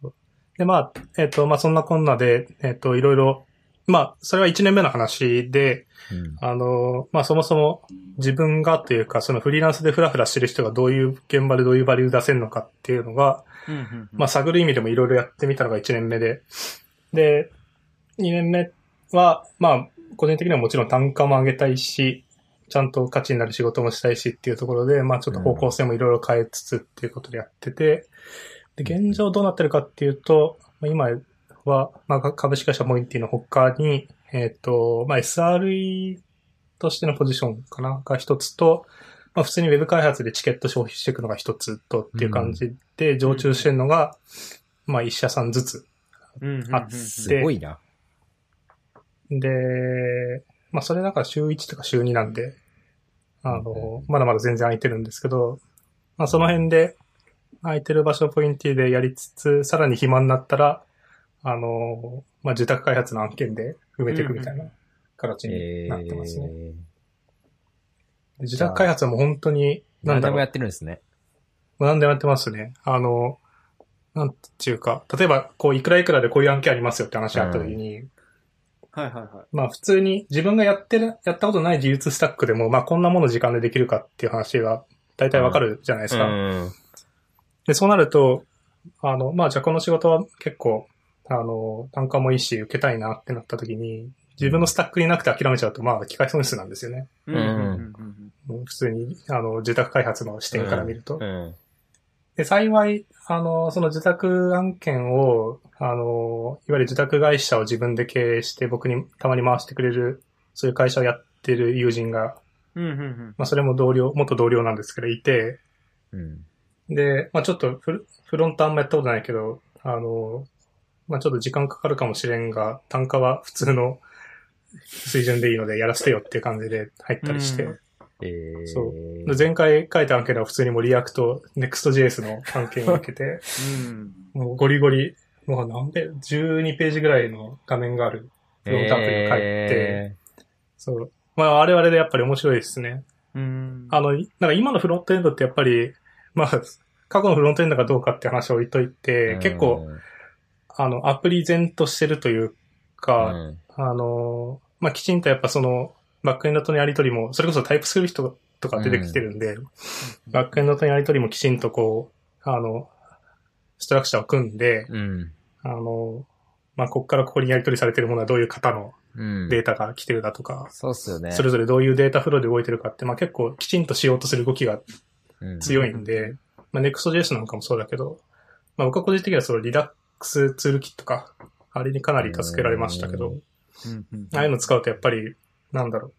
[0.02, 0.14] そう
[0.56, 3.46] で、まあ、えっ、と、まあそんなこんなで、えっ、と、いろいろ、
[3.89, 6.36] まあ、それは1年目の話で、うん。
[6.41, 7.82] あの、まあそもそも
[8.18, 14.09] 自分がというか、そのフリーランスでフラフラしてる人がどういう現場でどういうバリュー出せるのかっていうのが、うんうんうん。
[14.12, 16.43] まあ探る意味でもいろいろやってみたのが1年目で、
[17.12, 17.51] で、
[18.18, 18.70] 2年目
[19.12, 22.24] は、まあ、個人的にはもちろん単価も上げたいし、
[22.68, 28.07] ちゃんと価値になる仕事もしたいしっていうところで、まあちょっと方向性もいろいろ変えつつっていうことでやってて、
[28.76, 31.09] で、現状どうなってるかっていうと、まあ今、
[31.68, 36.18] は、まあ、株式会社ポインティの他に、えっ、と、まあ、SRE
[36.78, 38.86] としてのポジションかなが一つと、
[39.34, 44.16] まあ、普通にウェブ開発でチケット消費していくのが一つとっていう感じで、常駐してるのが、
[44.86, 45.86] まあ、一社さんずつ
[46.40, 46.96] うんあって。
[46.96, 47.78] すごいな。
[49.30, 50.42] で、
[50.72, 52.54] まあそれだから週1とか週2なんで、
[53.42, 55.58] あの、まだまだ全然空いてるんですけど、
[56.16, 56.96] まあその辺で
[57.62, 60.82] 空いてる場所をポインティでやりつつ、さらに暇になったら、
[61.43, 64.64] あの、まあ住宅開発の案件で埋めていくみたいな
[65.16, 66.47] 形にえなってますね。
[66.47, 66.72] ー、
[68.41, 71.01] で住宅開発はもう本当に、何でもや、ってるんですね。
[71.78, 72.74] 何でもやってますね。
[72.84, 73.39] あの、
[74.14, 78.05] なんていうか、例えば、こう、いくらいくらでこういう案件ありますよって話があった時に、
[78.91, 79.47] はいはいはい。
[79.53, 84.84] まあ普通に自分がやってる、やったことない技術スタックでも、まあこんなもの時間でできるかっていう話が
[85.16, 86.24] 大体わかるじゃないですか。
[86.24, 86.72] うん。
[87.66, 88.45] で、そうなると、
[89.03, 90.89] あの、まあじゃあこの仕事は結構、
[91.29, 94.11] あの、単価もいいし受けたいなってなった時に、
[94.41, 97.09] 自分のスタックになくて諦めちゃうと、まあ機械損失なんですよね。
[97.26, 97.35] うん。
[97.35, 97.45] うん。
[97.47, 98.33] うん。
[98.47, 101.18] もう普通に、あの、住宅開発の視点から見ると。
[101.20, 101.55] うん。
[102.37, 110.22] で、幸い、あの、その自宅案件を、あの、いわゆる自宅会社を自分で経営して僕にたまに回してくれる、
[110.55, 112.37] そういう会社をやってる友人が、
[112.76, 112.85] うん。
[112.85, 112.91] うん。
[112.91, 113.35] うん。
[113.37, 114.76] まあそれも同僚、元同僚なん。
[114.76, 115.59] ですけど、いて、
[116.12, 116.45] うん。
[116.89, 118.74] で、まあちょっとフロントあん。
[118.74, 120.47] まやったことないけど、あの、
[121.09, 123.98] まあちょっと時間かかるかもしれんが、単価は普通の
[124.84, 127.78] 水準でいいのでやらせてよっていう感じで入ったりして、うん。
[128.20, 129.36] えー、そう。
[129.36, 133.40] で前回書いた案件では普通にもう React、Next.js の案件を受けて、
[133.86, 134.12] うん。
[134.34, 135.14] もうゴリゴリ、
[135.46, 138.28] もう何ペ ?12 ページぐらいの画面がある
[138.64, 140.16] フロントアプリを書いて、え
[140.76, 141.12] そう。
[141.36, 143.04] まあ、あれはあれでやっぱり面白いですね。
[143.34, 143.88] うん。
[143.90, 145.92] あの、なんか今のフロントエンドってやっぱり、
[146.34, 146.62] まあ、
[147.09, 149.88] 過去のフロントエンドがどうかって話を置いといて、ー結構、、
[150.81, 152.55] あの、アプリ然としてるというう
[152.97, 159.57] か、んあの、まあ、きちんとやっぱその、バックエンドとのやりとりも、それこそタイプスクリプトとか出てきてるんで、
[160.29, 162.12] バックエンドとのやりとりもきちんとこ
[162.45, 162.89] う、あの、
[163.79, 165.33] ストラクチャーを組んで、うん。
[165.62, 166.24] あの、
[166.76, 169.49] まあ、ここからここにやり取りされてるものはどういう型のうん。
[169.49, 171.33] データが来てるだとか、そうっすよね。
[171.33, 174.81] それぞれどういうデータフローで動いてるかって、まあ、結構きちんとしようとする動きが
[175.41, 176.37] うん強いんで、
[176.72, 178.18] まあ、Next.js なんかもそうだけど、
[178.76, 181.32] まあ、僕は個人的にはそのリラックスツールキットか、
[181.72, 183.34] あれにかなり助けられましたけど、
[184.34, 185.34] ああいうの使うとやっぱり、
[185.72, 186.12] なんだろ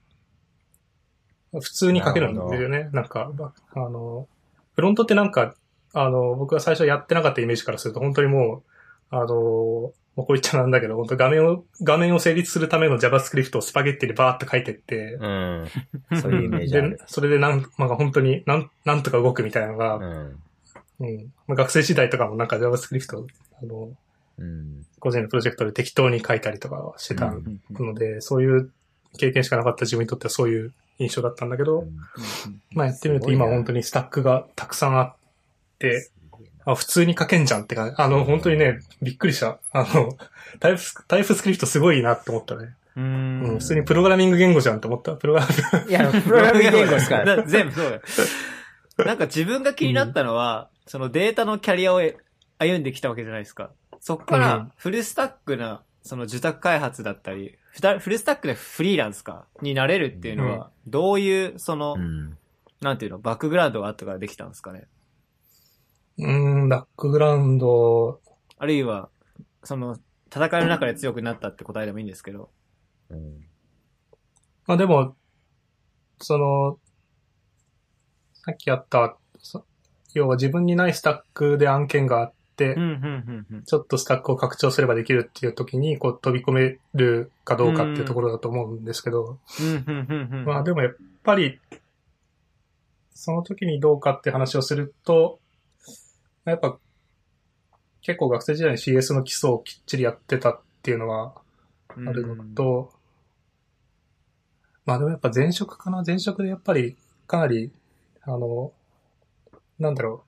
[1.54, 1.62] う。
[1.62, 2.90] 普通に書けるんですよね。
[2.94, 3.32] なんか、
[3.74, 4.28] あの、
[4.76, 5.56] フロントってなんか、
[5.94, 8.64] あの、僕が最初やってなかったイメージからすると、本当にも
[9.12, 9.94] う、あの、も
[10.24, 15.68] うこう言っちゃなんだけど、本当画面を、画面を成立するための JavaScript をスパゲッティでバーって書いてって、うん。
[16.22, 20.40] そういうイメージあでる。、それでなん、まあ本当になん、なんとか動くみたいなのが、うん。
[21.00, 21.34] うん。
[21.48, 23.26] まあ、学生時代とかもなんか JavaScript、
[23.62, 23.90] あの、
[24.38, 24.86] うん。
[25.00, 28.72] 個人のプロジェクトで適当に書いたりとかしてたうんので、そういう
[29.18, 31.86] 経験しかなかった自分にとってはそういう印象だったんだけど、
[32.72, 35.16] まあやってみると今本当にスタックがたくさんあっ
[35.80, 36.10] て、
[36.66, 37.96] あ、普通に書けんじゃんって感じ。
[37.98, 39.60] あの、本当にね、びっくりした。
[39.72, 40.18] あの、
[40.60, 42.76] タイプス、タイプスクリプトすごいなって思ったね。
[42.96, 45.14] ううん、ん普通にプログラミング言語じゃんって思った。
[45.14, 45.90] プログラミング。
[45.90, 47.38] いや、プログラミング言語ですから。
[47.38, 48.02] だ 全部そうだよ。
[49.06, 52.02] なんか自分が気になったのは、そのデータのキャリアを
[52.58, 53.72] 歩んできたわけじゃないですか。
[54.00, 62.38] そっかうんら、フルスタックな、その受託開発だったり、ふたフルスタックでフリーランスか、になれるっていうのは、どういう、その、うん。
[62.82, 64.88] なんていうの、バックグラウンドがあったからできたんですかね？
[66.18, 68.20] うーん、バックグラウンド、
[68.58, 69.10] あるいは、
[69.64, 69.96] その、
[70.34, 72.50] 戦いの中で強くなったって答えでもいいんですけど。
[73.12, 73.46] うん
[74.66, 75.16] まあでも、
[76.20, 76.80] その、
[78.34, 79.19] さっきやった、そ
[80.14, 82.36] 要は自分にないスタックで案件があって。
[82.60, 89.40] ちょっとスタックを拡張すればできるっていう時に、こう飛び込めるかどうかっていうところだと思うんですけど。
[90.46, 91.58] まあでもやっぱり、
[93.14, 95.40] その時にどうかって話をすると、
[96.44, 96.78] やっぱ
[98.02, 101.34] 結構学生時代に CS の基礎をきっちりやってたっていうのは
[101.88, 102.92] あるのと、
[104.86, 106.04] まあでもやっぱ前職かな？
[106.06, 107.72] 前職でやっぱりかなり、
[108.24, 108.74] あの、
[109.80, 110.24] なんだろ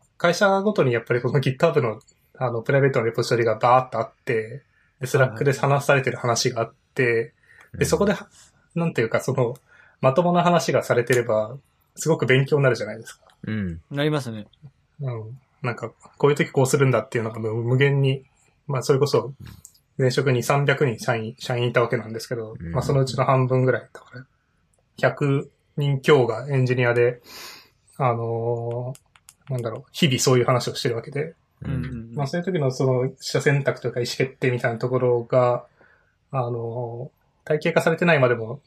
[0.00, 2.00] う、会社ごとにやっぱりこの GitHub の
[2.34, 4.62] あのプライベートのレポジトリがバーっとあって、
[5.00, 7.34] で、 Slack で話されてる話があって、
[7.74, 8.14] で、そこで、
[8.74, 9.54] なんていうかその、
[10.00, 11.56] まともな話がされてれば、
[11.94, 13.26] すごく勉強になるじゃないですか。
[13.44, 13.80] うん。
[13.90, 14.46] なりますね。
[15.00, 15.40] うん。
[15.62, 18.24] なんか、こういう時こうするんだっていうのがもう無限に、
[18.66, 19.34] まあそれこそ、
[19.98, 24.26] 前職に300人社員、社員いたわけなんですけど、うんまあそのうちの半分ぐらいだから、
[25.10, 27.20] 100人強がエンジニアで、
[27.98, 29.12] あのー
[29.52, 35.64] なんだろう、日々そういう話をしてるわけで、うんうんまあそういう時のその視者選択とか意思決定みたいなところが、
[36.30, 37.10] あの、
[37.44, 38.60] 体系化されてないまでも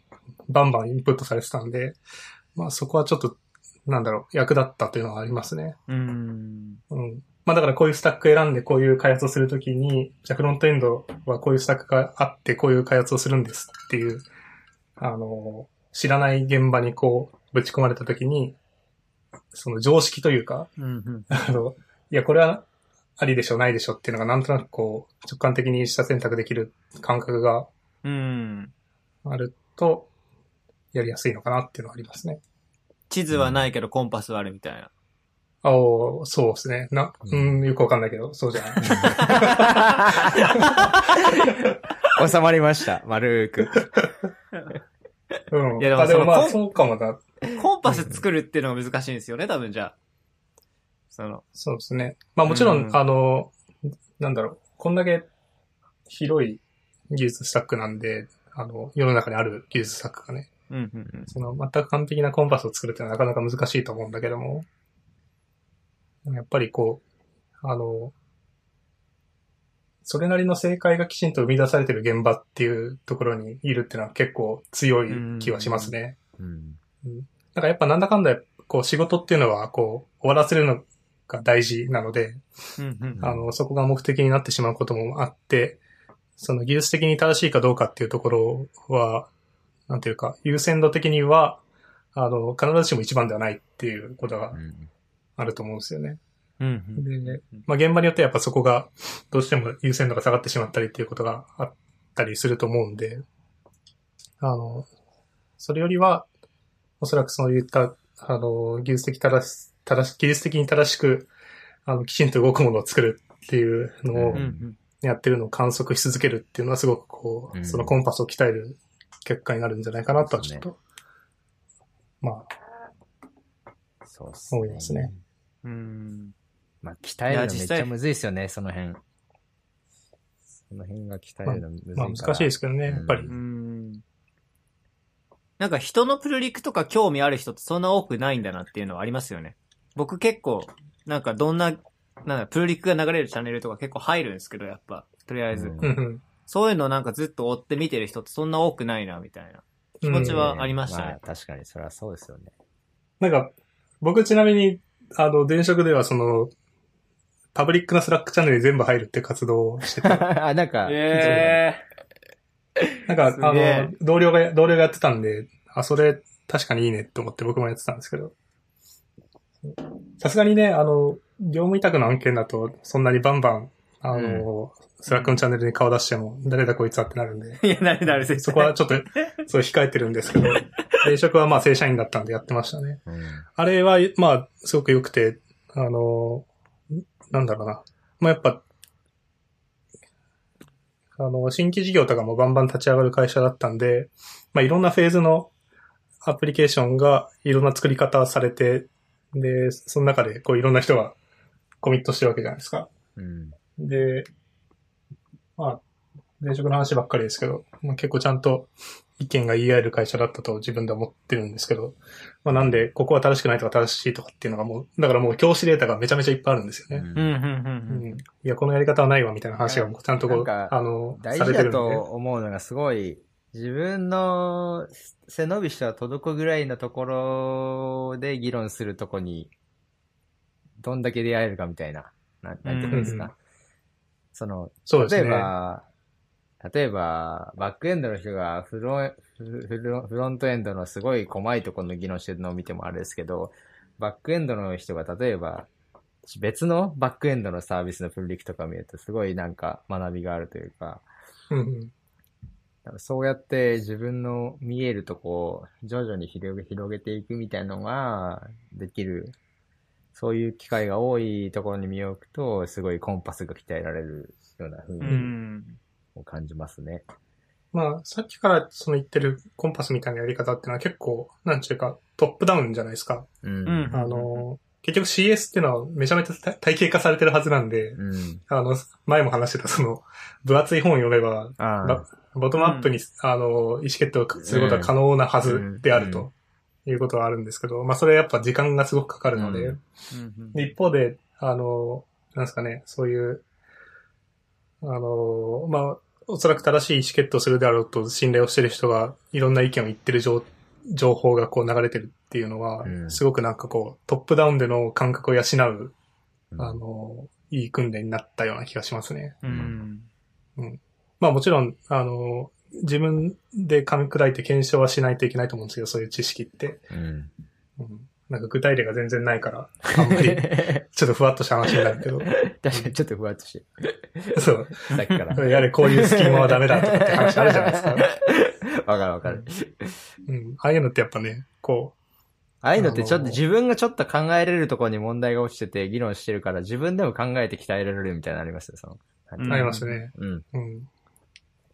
[0.50, 1.94] バンバンインプットされてたんで、
[2.56, 3.38] まあそこはちょっと、
[3.86, 5.76] なんだろう、役立ったというのはありますね。
[5.88, 6.78] うん。
[6.90, 7.24] うん。
[7.46, 14.20] まあだからこういうスタック選んでこういう開発をするときに、じゃあフロントエンドはこういうスタックがあってこういう開発をするんですっていう、
[14.96, 18.56] あの、知らない現場にこうぶち込まれたときに、
[19.54, 21.26] その常識というか、うんうん。
[21.30, 21.76] あの、
[22.12, 22.64] いや、これは
[23.18, 27.68] ありでしょ、ないでしょっていうのがなんとなくこう、直感的にした選択できる感覚が
[28.04, 28.72] うん。
[29.26, 30.08] あると、
[30.94, 32.40] やりやすいのかなっていうのはありますね。
[33.10, 34.90] 地図はないけどコンパスはあるみたいな。
[35.64, 36.88] あおそうですね。
[36.92, 38.68] な、うん、よくわかんないけど、そうじゃな
[42.28, 42.30] い。
[42.30, 43.02] 収まりました。
[43.08, 43.68] 丸く。
[45.52, 45.82] うん。
[45.82, 47.18] いやでもあ、でもまあ、そそうかもな。
[47.62, 49.96] コンパス作るっていうのが難しいんですよね、多分じゃあ。
[51.10, 52.18] その、そうですね。
[52.36, 53.52] まあもちろん、うんあの、
[54.20, 55.24] なんだろう、こんだけ
[56.08, 56.60] 広い
[57.12, 61.26] 技術スタックなんで、あの、世の中にある技術スタックがね、うんうんうん。
[61.28, 64.66] その全く完璧なコンパスを作るっていうのはなかなか難しいと思うんだけども、
[66.34, 67.02] やっぱりこ
[67.64, 68.12] う、あの、
[70.04, 76.18] それなりの正解がきちんと生み出されてる現場っていうところにいるっていうのは結構強い気はしますね。
[76.40, 76.78] うん。
[77.56, 78.38] なんかやっぱなんだかんだ、
[78.68, 80.84] こう仕事っていうのはこう終わらせるの
[81.28, 82.36] が大事なので、
[82.78, 85.80] うんうんあの、そこが目的になってしまうこともあって、
[86.36, 89.28] その技術的に正しいかどうかっていうところは、
[89.88, 91.60] なんていうか、優先度的には、
[92.14, 94.90] あの、必ずしも一番ではないっていうことがうん
[95.38, 96.18] あると思うんですよね。
[96.60, 97.26] うんうん。
[97.26, 98.88] で、まあ現場によってやっぱそこが
[99.32, 101.74] どうしても優先度が下がってしまったりっていうことがあっ
[102.16, 103.22] たりすると思うんで、
[104.40, 104.86] あの、
[105.58, 106.26] それよりは、
[107.02, 111.28] おそらくそういった、あの、技術的正し、正し、技術的に正しく、
[111.86, 114.36] あの、きちんと動くものを作るっていうのを。
[115.06, 118.76] やってるのを観測し続けるっていうのはすごくこう、うんそのコンパスを鍛える
[119.24, 120.78] 結果になるんじゃないかなとはちょっと、
[122.22, 122.44] ま
[123.64, 123.68] あ、
[124.06, 124.62] そうっすね。
[124.62, 125.14] 思いますね。
[125.64, 126.32] うん。
[126.82, 128.94] まあ、鍛えるのめっちゃむずいっすよね、その辺。
[130.42, 132.10] その辺が鍛えるのむずいから。
[132.10, 133.28] まあ難しいですけどね、やっぱり。
[133.28, 134.04] ううん。
[135.58, 139.56] なんか人のプルリクとか興味ある人ってそんな多くないんだなっていうのはありますよね。
[139.96, 140.66] 僕結構、
[141.06, 141.72] なんかどんな、
[142.26, 145.68] なんだ、プルリクが流れるチャンネルとか結構入るんですけど、やっぱ、とりあえず。
[145.68, 149.64] うんうんうんそういうのなんかずっと追って見てる人ってそんな多くないな、みたいな
[150.00, 151.18] 気持ちはありましたね。
[151.22, 152.44] あ、確かに、それはそうですよね。
[153.20, 153.52] なんか、
[154.02, 154.80] 僕ちなみに、
[155.18, 156.50] あの、電職ではその、
[157.54, 161.76] パブリックな Slack チャンネルに全部入るって活動をしてて、 あ、なんか、え
[163.08, 168.34] なんか、あえの、同僚が、同僚がやってたんで、あ、それ確かにいいねって思って僕もやってたんですけど、
[170.20, 173.70] さすがにね、あの、業務委託の案件だと、そんなにバンバン、
[174.02, 174.72] あの、
[175.02, 177.68] Slack のチャンネルに顔出しても、誰だこいつはってなるんで、ー。
[177.68, 178.96] いや、なるなる、絶対そこはちょっと、
[179.48, 180.50] そう控えてるんですけど、
[181.04, 183.00] 前職はまあ正社員だったんでやってましたね。
[183.06, 183.24] うん。
[183.56, 185.40] あれは、まあ、すごく良くて、
[185.74, 186.46] あの、
[187.32, 187.84] なんだろうな。
[188.20, 188.62] まあ、やっぱ、
[191.18, 194.10] あの、新規事業とかもバンバン立ち上がる会社だったんで、
[194.54, 195.50] まあ、いろんなフェーズの
[196.22, 198.88] アプリケーションがいろんな作り方されて、
[199.34, 201.14] で、その中で、こう、いろんな人が
[201.80, 202.90] コミットしてるわけじゃないですか。
[203.16, 203.54] うん。
[203.78, 204.24] で、
[205.58, 205.80] まあ、
[206.42, 208.68] 前職の話ばっかりですけど、まあ、結構ちゃんと
[209.20, 211.94] 意見が言い合える会社だったと自分では思ってるんですけど、
[212.46, 216.98] まあなんで、ここは正しくないとか正しいとかっていうのがもう、だからもう教師データがめちゃめちゃいっぱいあるんですよね。
[216.98, 218.18] うん、うん、うんうん。
[218.18, 221.40] いや、このやり方はないわみたいな話がもうちゃんとこう、あの、大。
[221.40, 223.18] 事だと思うのがすごい、
[223.56, 224.88] 自分の
[225.28, 229.50] 背伸びしたら届くぐらいのところで議論するとこに、
[230.82, 232.12] どんだけ出会えるかみたいな、
[232.44, 233.36] なんていうんですうんか。
[234.34, 234.70] その。
[235.10, 235.84] 例えば、
[236.72, 243.52] 例えば、バックエンドの人がフロンフフロントエンドのすごい細いところの議論してるのを見てもあれですけど、
[244.00, 245.68] バックエンドの人が例えば、
[246.40, 251.02] 別のバックエンドのサービスのプルリクとかを見るとすごいなんか学びがあるというか、
[252.98, 259.32] そうやって自分の見えるとこを徐々に広げ広げていくみたいなのができる、
[260.14, 265.78] そういう機会が多いところに身を置くと、すごいコンパスが鍛えられるような風うにん。
[266.24, 267.04] 感じますね。
[267.76, 273.26] まあ、さっきからその言ってるコンパスみたいなやり方っていうのは結構、なんちゅうか、トップダウンじゃないですか。
[273.44, 273.68] うん。
[273.68, 273.90] うん。
[273.94, 278.42] あの、結局 CS っていうのはめちゃめちゃ体系化されてるはずなんで、うん。
[278.48, 280.04] あの、前も話してたその、
[280.46, 281.52] 分厚い本を読めば、
[282.34, 286.32] ボトムアップに、あの、意思決定をすることは可能なはずであると
[286.86, 289.78] いうことはあるんですけど、まあそれやっぱ時間がすごくかかるので、う
[290.40, 290.54] ん。
[290.54, 292.06] で一方で、あの、
[292.36, 293.42] なんですかね、そういう、
[294.84, 295.98] あの、まあ、
[296.28, 300.44] おそらく正しい意思決定をするであろうと信頼をしてる人がいろんな意見を言ってる情
[300.94, 305.94] 情報がこう流れてるっていうのは、うんすごくなんかこう、トップダウンでの感覚を養う、
[306.52, 309.36] うんあの、いい訓練になったような気がしますね。
[309.42, 310.02] うん。
[311.20, 312.52] まあもちろん、あの、
[312.84, 316.80] 自分で噛み砕いて検証はしないといけないと思うんですけど、そういう知識って。
[316.92, 317.32] うん。
[317.80, 320.36] うん、なんか具体例が全然ないから、あんまり、
[320.92, 323.66] ちょっとふわっとした話になるけど、確かにちょっとふわっとして
[324.40, 324.68] そう。
[324.70, 324.76] る。
[324.76, 325.46] さっきから。
[325.48, 327.96] やれこういうスキーマはダメだとかって話あるじゃないですか。
[328.92, 329.44] わかるわかる。
[330.28, 330.56] うん。
[330.58, 331.94] ああいうのってやっぱね、こ
[332.62, 338.98] ああいうのってちょっと自分がちょっと考えれるところに問題が落ちてて議論してるから自分でも考えて鍛えられるみたいなのありますよ、その。
[339.30, 340.12] ありますね。
[340.18, 340.44] うん。
[340.54, 340.88] うん。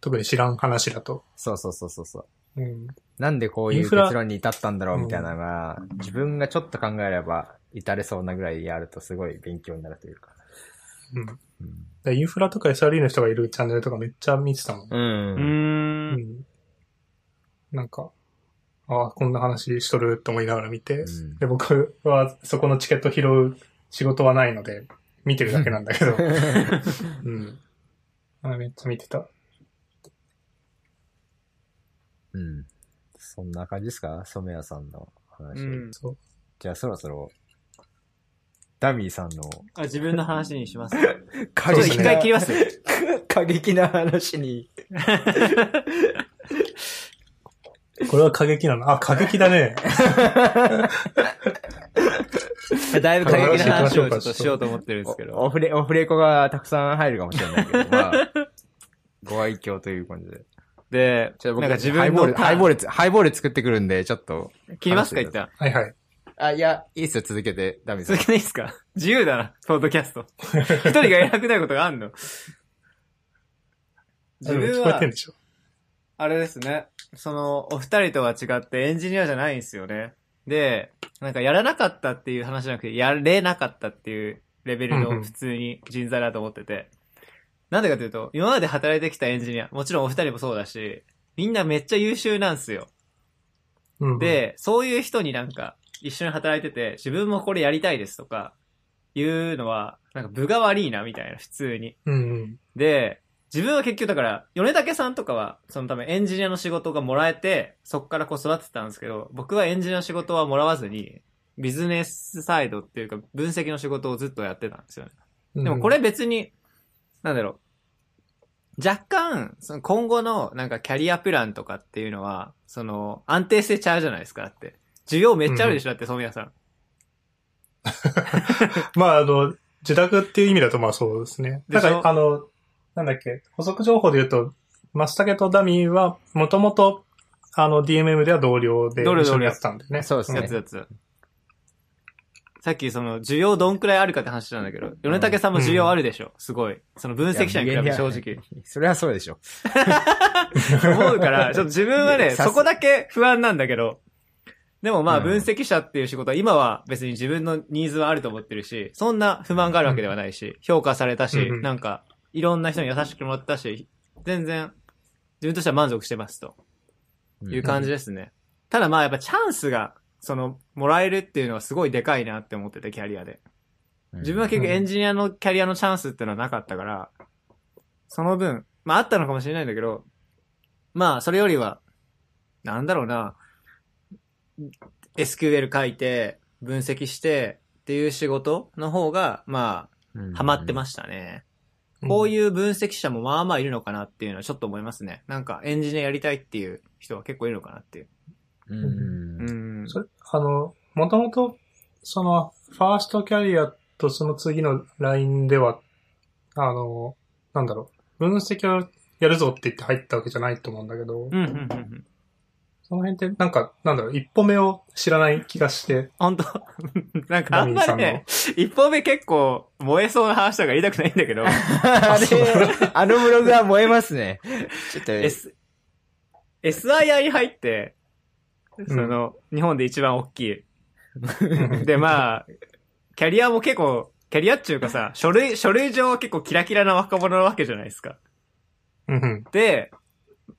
[0.02, 1.24] 特に知らん話だと。
[1.34, 2.26] そうそうそうそうそ
[2.56, 2.60] う。
[2.60, 2.86] うん。
[3.18, 10.30] なんでこういう結論に至ったんだろうみたいなのが、自分がちょっと考えれば至れそうなぐらいやるとすごい勉強になるというか。
[11.14, 11.22] うん。
[11.22, 11.86] うん。
[12.04, 14.88] でインフラとか SRE の人がいるチャンネルとかめっちゃ見てたもん。
[14.88, 14.88] う。
[14.90, 15.00] うん。
[15.00, 16.46] うんん。
[17.72, 18.10] なんか、
[18.88, 23.56] ああ、こんな話しとると思いながら見て、うんで、僕はそこのチケット拾う
[23.90, 24.86] 仕事はないので、
[25.24, 26.16] 見てるだけなんだけど、
[27.24, 27.58] うん。
[28.42, 29.28] あめっちゃ見てた。
[32.34, 32.66] うん。
[33.18, 34.22] そんな感じですか？
[34.24, 35.60] 染谷さんの話。
[35.60, 35.92] うん。
[35.92, 36.16] そう。
[36.58, 37.28] じゃあそろそろ、
[38.80, 39.42] ダミーさんの
[39.74, 40.96] あ、自分の話にします。
[41.54, 42.82] 過ちょっと一回切ります。
[43.28, 44.70] 過激な話に。
[48.10, 48.90] これは過激なの？
[48.90, 49.76] あ、過激だね。
[53.00, 55.34] だいぶ過激な話をちょっとしようと思ってるんですけど。
[55.38, 58.32] オフレ、オフレコがたくさん入るかもしれないけど、まあ、
[59.24, 60.40] ご愛嬌という感じで。
[60.92, 64.52] で、ちょっと僕なんか自分ハイボール、のターンハイボールつ、ハイボール作ってくるんで、ちょっと。
[64.78, 65.48] 切りますか一旦。
[65.56, 65.94] はいはい。
[66.36, 68.26] あ、いや、いいっすよ、続けて、ダミーさん続。
[68.26, 68.74] けていいですか？
[68.94, 70.26] 自由だな、ポッドキャスト。
[70.84, 72.12] 一人がやりたくないことがあんの。
[74.40, 75.34] 自分はでも聞こえてん、でしょ。
[76.18, 76.88] あれですね。
[77.14, 80.12] その、お二人とは違ってエンジニアじゃないんですよね。
[80.46, 86.90] で、なんかやらなかったっていう話じゃなくて、やれなかったっていうレベルうんうんの普通に人材だと思ってて。
[87.72, 91.04] なんでかというと、今まで働いてきたエンジニア、もちろんお二人もそうだし、
[91.36, 92.86] みんなめっちゃ優秀なんですよ。
[93.98, 98.52] うん、で、そういう人になんか、一緒に働いてて、自分もこれやりたいですとか、
[99.14, 101.96] いうのは、なんか部が悪いな、みたいな、普通に。
[102.04, 102.56] うんうん。
[102.76, 111.22] で、自分は結局だから、米竹さんとかは、そのためエンジニアの仕事がもらえて、そこからこう育ってたんですけど、僕はエンジニアの仕事はもらわずに、
[111.56, 115.12] ビジネスサイドっていうか、分析の仕事をずっとやってたんですよね。
[115.54, 116.52] うんでもこれ、別に、
[117.22, 118.86] なんだろう。
[118.86, 124.76] 若干、その今後のなんかキャリアプランとかっていうのは、その安定性ちゃうじゃないですかだって。
[125.06, 126.52] 需要めっちゃあるでしょ、だって、染谷さん。
[128.98, 131.64] まあ、あの、自宅っていう意味だとまあそうですね。
[131.68, 132.46] だから、あの、
[132.94, 134.54] なんだっけ、補足情報で言うと、
[134.92, 137.04] マスタケとダミーは、もともと、
[137.54, 140.02] あの、DMM では同僚で同僚一緒にやってたんでね。
[140.02, 140.54] そうですねやつ。
[140.54, 140.88] やつ。
[142.62, 146.80] さっきその需要どんくらいあるかって話したんだけど、米竹さんも需要あるでしょ、すごい。
[146.96, 148.38] その分析者に比べて正直。。
[148.62, 149.38] それはそうでしょ。
[150.84, 153.98] 思うから、 ちょっと自分はね、そこだけ不安なんだけど、
[154.80, 163.88] でもまあうん分析者っていう仕事は今は別に自分のニーズはあると思ってるし、そんな不満があるわけではないし、評価されたし、なんかいろんな人に優しくもらったし、
[164.24, 164.72] 全然
[165.40, 166.54] 自分としては満足してますと
[167.42, 168.30] いう感じですね。
[168.70, 173.40] ただまあやっぱチャンスが、その、もらえるっていうのはすごいでかいなって思ってて、キャリアで。
[174.14, 177.10] 自分は結局エンジニアのキャリアのチャンスっていうのはなかったから、
[178.06, 180.04] その分、まああったのかもしれないんだけど、
[180.94, 181.80] まあそれよりは、
[182.62, 183.34] なんだろうな、
[185.16, 191.44] SQL 書いて、分析してっていう仕事の方が、まうん、あ、ハマってましたね。
[192.06, 195.22] こういう分析者もまあまあいるのかなっていうのはちょっと思いますね。
[195.26, 198.08] なんかエンジニアやりたいっていう人は結構いるのかなっていう。
[198.68, 198.82] うん。
[199.48, 199.52] う
[199.82, 199.86] うん。
[199.86, 199.88] ん。
[199.88, 201.56] それ、あの、もともと、
[202.02, 205.80] その、ファーストキャリアとその次のラインでは、
[206.54, 207.16] あの、
[207.54, 208.88] なんだろう、分析を
[209.20, 212.04] やるぞって言って入ったわけじゃないと思うんだけど、うん、うん、うんうん。
[212.82, 216.44] その辺って、なんか、なんだろう、一歩目を知らない気がして、本当？
[217.28, 218.24] なんかあんまりね、
[218.56, 222.26] 一歩目結構燃えそうな話とか言いたくないんだけど、 あれ、
[222.92, 224.40] あのブログは燃えますね。
[224.92, 225.54] ちょっと、S、
[226.62, 227.94] SII 入って、
[228.88, 230.64] その、日本で一番大きい。
[231.84, 232.46] で、まあ、
[233.16, 238.16] キャリアも結構、キャリアっていうかさ、書類、書類上は結構キラキラな若者なわけじゃないですか。
[239.52, 239.90] で、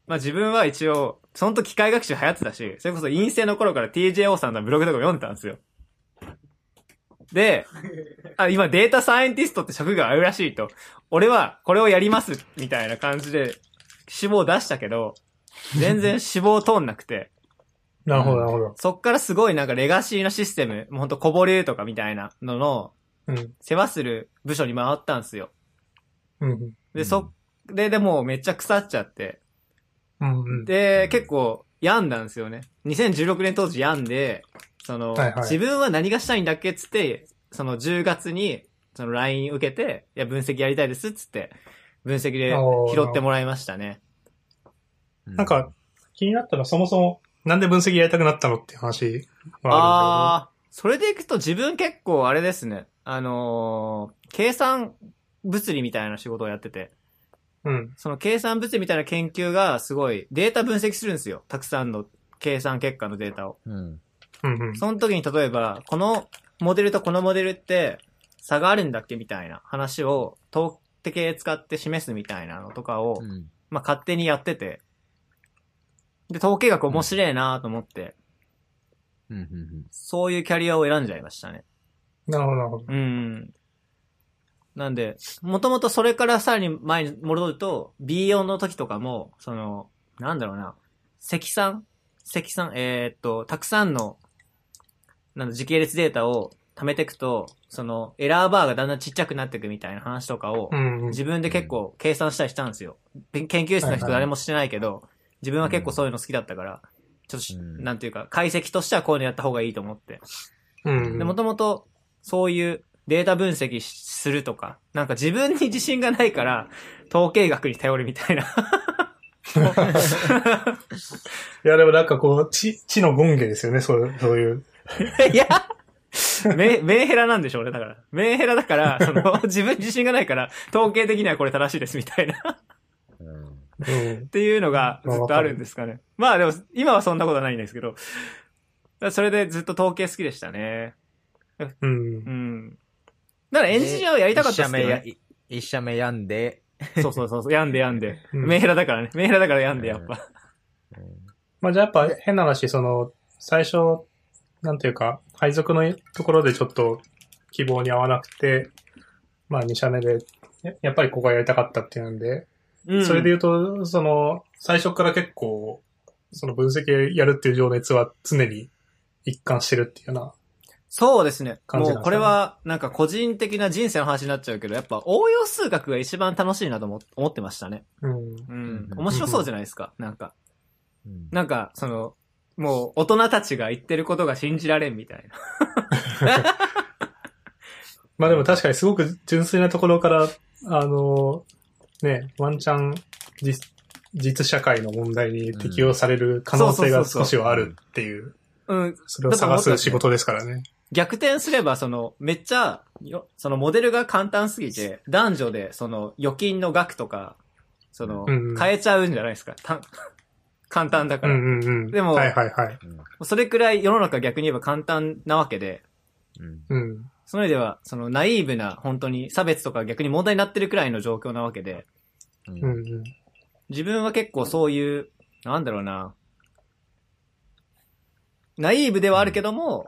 [0.06, 5.58] まあ自分は一応、その時機械学習流行ってたし、それこそ陰性の頃から TJO さんのブログとかも読んでたんですよ。
[7.32, 7.66] で、
[8.38, 10.70] あ、今データサイエンティストって職業あるらしいと。
[11.10, 13.56] 俺はこれをやります、みたいな感じで、
[14.08, 15.16] 志望出したけど、
[15.80, 17.32] 全然志望通んなくて、
[18.06, 18.74] なるほど、なるほど。
[18.76, 22.94] そっからすごいなんかレガシーなシステム、もうほんとこぼれとかみたいなのの
[23.28, 23.54] うん。
[23.62, 25.50] 世話する部署に回ったんですよ。
[26.42, 26.72] うん。
[26.94, 27.32] で、そ、
[27.68, 29.40] で、でもうめっちゃ腐っちゃって、
[30.20, 30.44] うん。
[30.44, 30.66] うん。
[30.66, 32.62] で、結構病んだんですよね。
[32.86, 34.44] 2016年当時病んで、
[34.86, 38.64] その、はいはい自分は何がしたいんだっけっつって、その10月に、
[38.96, 41.52] その LINE 受けて、いや、分析やりたいですっつって、
[42.04, 42.52] 分析で
[42.94, 44.02] 拾ってもらいましたね。
[45.26, 45.72] なんか、
[46.14, 49.28] 気になったらそもそも、なんで分析やりたくなったのっていう話
[49.62, 52.88] はああー、それでいくと自分結構あれですね。
[53.04, 54.94] あのー計算
[55.44, 56.92] 物理みたいな仕事をやってて。
[57.66, 57.94] うん。
[57.98, 61.44] その計算物理みたいな研究がすごいデータ分析するんですよ。
[61.48, 62.06] たくさんの
[62.40, 63.58] 計算結果のデータを。
[63.66, 63.74] うん。
[63.76, 64.00] うん。
[64.44, 64.76] うん。
[64.76, 66.28] その時に例えば、この
[66.60, 68.00] モデルとこのモデルって
[68.42, 73.50] 差があるんだっけみたいな話を統計系使って示すみたいなのとかを、うん。
[73.70, 74.80] まあ勝手にやってて、
[76.34, 78.16] で、統計学面白いなと思って、
[79.30, 79.38] うん。
[79.38, 79.86] うん。
[79.92, 81.64] そういうキャリアを選んじゃいましたね。
[82.28, 82.86] なるほど、なるほど。
[82.88, 83.54] うん。
[84.76, 90.76] なんで、もともとそれからさらに前に戻ると、B4 の時とかも、その、なんだろうな、
[91.20, 91.86] 積算？
[92.24, 94.18] 積算、えーっと、たくさんの、
[95.36, 101.02] なんだ、時系列データを貯めていくと、その、エラーバーがだんだんちっちゃくなっていくみたいな話とかをう、ん。
[101.04, 101.10] うん。
[101.10, 102.98] 自分で結構計算したりしたんですよ。
[103.32, 105.04] 研研究室の人誰もしてないけど、
[105.44, 106.82] 自分は結構そういうの好きだったから、
[107.28, 110.22] ちょっとし、うんなんていうか、解析としてはこういうのやった方がいいと思って。
[110.86, 111.18] うん。
[111.20, 111.86] で、もともと、
[112.22, 116.70] そういうデータ分析するとか、なんか自分に自信がないから、
[117.10, 118.44] 統計学に頼るみたいな。
[121.64, 124.64] いや、でもなんかこう、知、知の権下ですよね、そういう、そういう。
[125.32, 125.48] いや、
[126.56, 127.98] メメンヘラなんでしょうね、だから。
[128.12, 132.36] メンヘラだから、その、自分に自信がないから、統計的にはこれ正しいですみたいな。
[133.84, 134.28] っ。
[134.30, 136.02] ていうのがずっとあるんですかね。
[136.18, 137.96] まあでも、今はそんなことはないんですけど、
[139.12, 140.96] それでずっと統計好きでしたね。
[141.60, 141.88] うんう。
[142.30, 142.78] ん。
[143.52, 145.04] だからエンジニアをやりたかったですけど、ね。
[145.04, 146.64] 一社目や、一社目病んで、
[147.02, 148.20] そうそうそうそう、病んで病んで。
[148.34, 149.10] うんメンヘラだからね。
[149.14, 150.28] メンヘラだから病んで、やっぱ。
[151.62, 153.78] まあじゃあやっぱ変な話、その、最初、
[154.62, 157.02] なんていうか、配属のところでちょっと
[157.52, 158.70] 希望に合わなくて、
[159.50, 160.20] まあ2社目で、
[160.64, 162.48] ややっぱりここがやりたかったっていうんで、
[162.88, 163.06] うん。
[163.06, 165.82] それで言うと、その、最初から結構、
[166.32, 168.70] その分析やるっていう情熱は常に
[169.26, 170.34] 一貫してるっていうような。
[170.90, 171.60] そうですね。
[171.74, 177.86] もうこれは、なんか個人的な人生の話になっちゃうけど、やっぱ応用数学が一番楽しいなと思思ってましたね。
[178.02, 178.12] うん。
[178.12, 178.90] うん。
[178.92, 179.94] うん面白そうじゃないですか。
[179.98, 180.36] なんか、
[181.08, 182.16] うんなんか、その、
[182.58, 185.34] もう大人たちが言ってることが信じられんみたいな。
[188.20, 190.30] まあでも確かにすごく純粋なところから、
[190.68, 191.44] あの、
[192.04, 192.96] ね、ワンチャン
[193.42, 193.72] 実、
[194.14, 198.36] 実社会の問題に適用される可能性が少しはあるっていう、
[198.68, 198.96] うん。
[199.08, 200.64] それを探す仕事ですからね。
[200.92, 207.36] 逆転すれば、その、めっちゃ、よそのモデルが簡単すぎて、男女で、その、預金の額とか、
[207.92, 209.56] その、変えちゃうんじゃないですか。
[209.62, 209.82] た
[210.70, 211.36] 簡単だから。
[211.36, 211.92] うんうんうん。
[211.92, 212.80] でもはいはいはい。
[213.22, 215.84] それくらい世の中逆に言えば簡単なわけで、
[216.40, 216.62] うん。
[216.70, 217.12] うん。
[217.26, 221.86] その意味では、そのナイーブな、本当に差別とか逆に問題になってるくらいの状況なわけで、
[222.48, 223.04] うんうんうん。
[223.70, 225.10] 自分は結構そういう、
[225.44, 226.14] なんだろうな、
[228.58, 229.88] ナイーブではあるけども、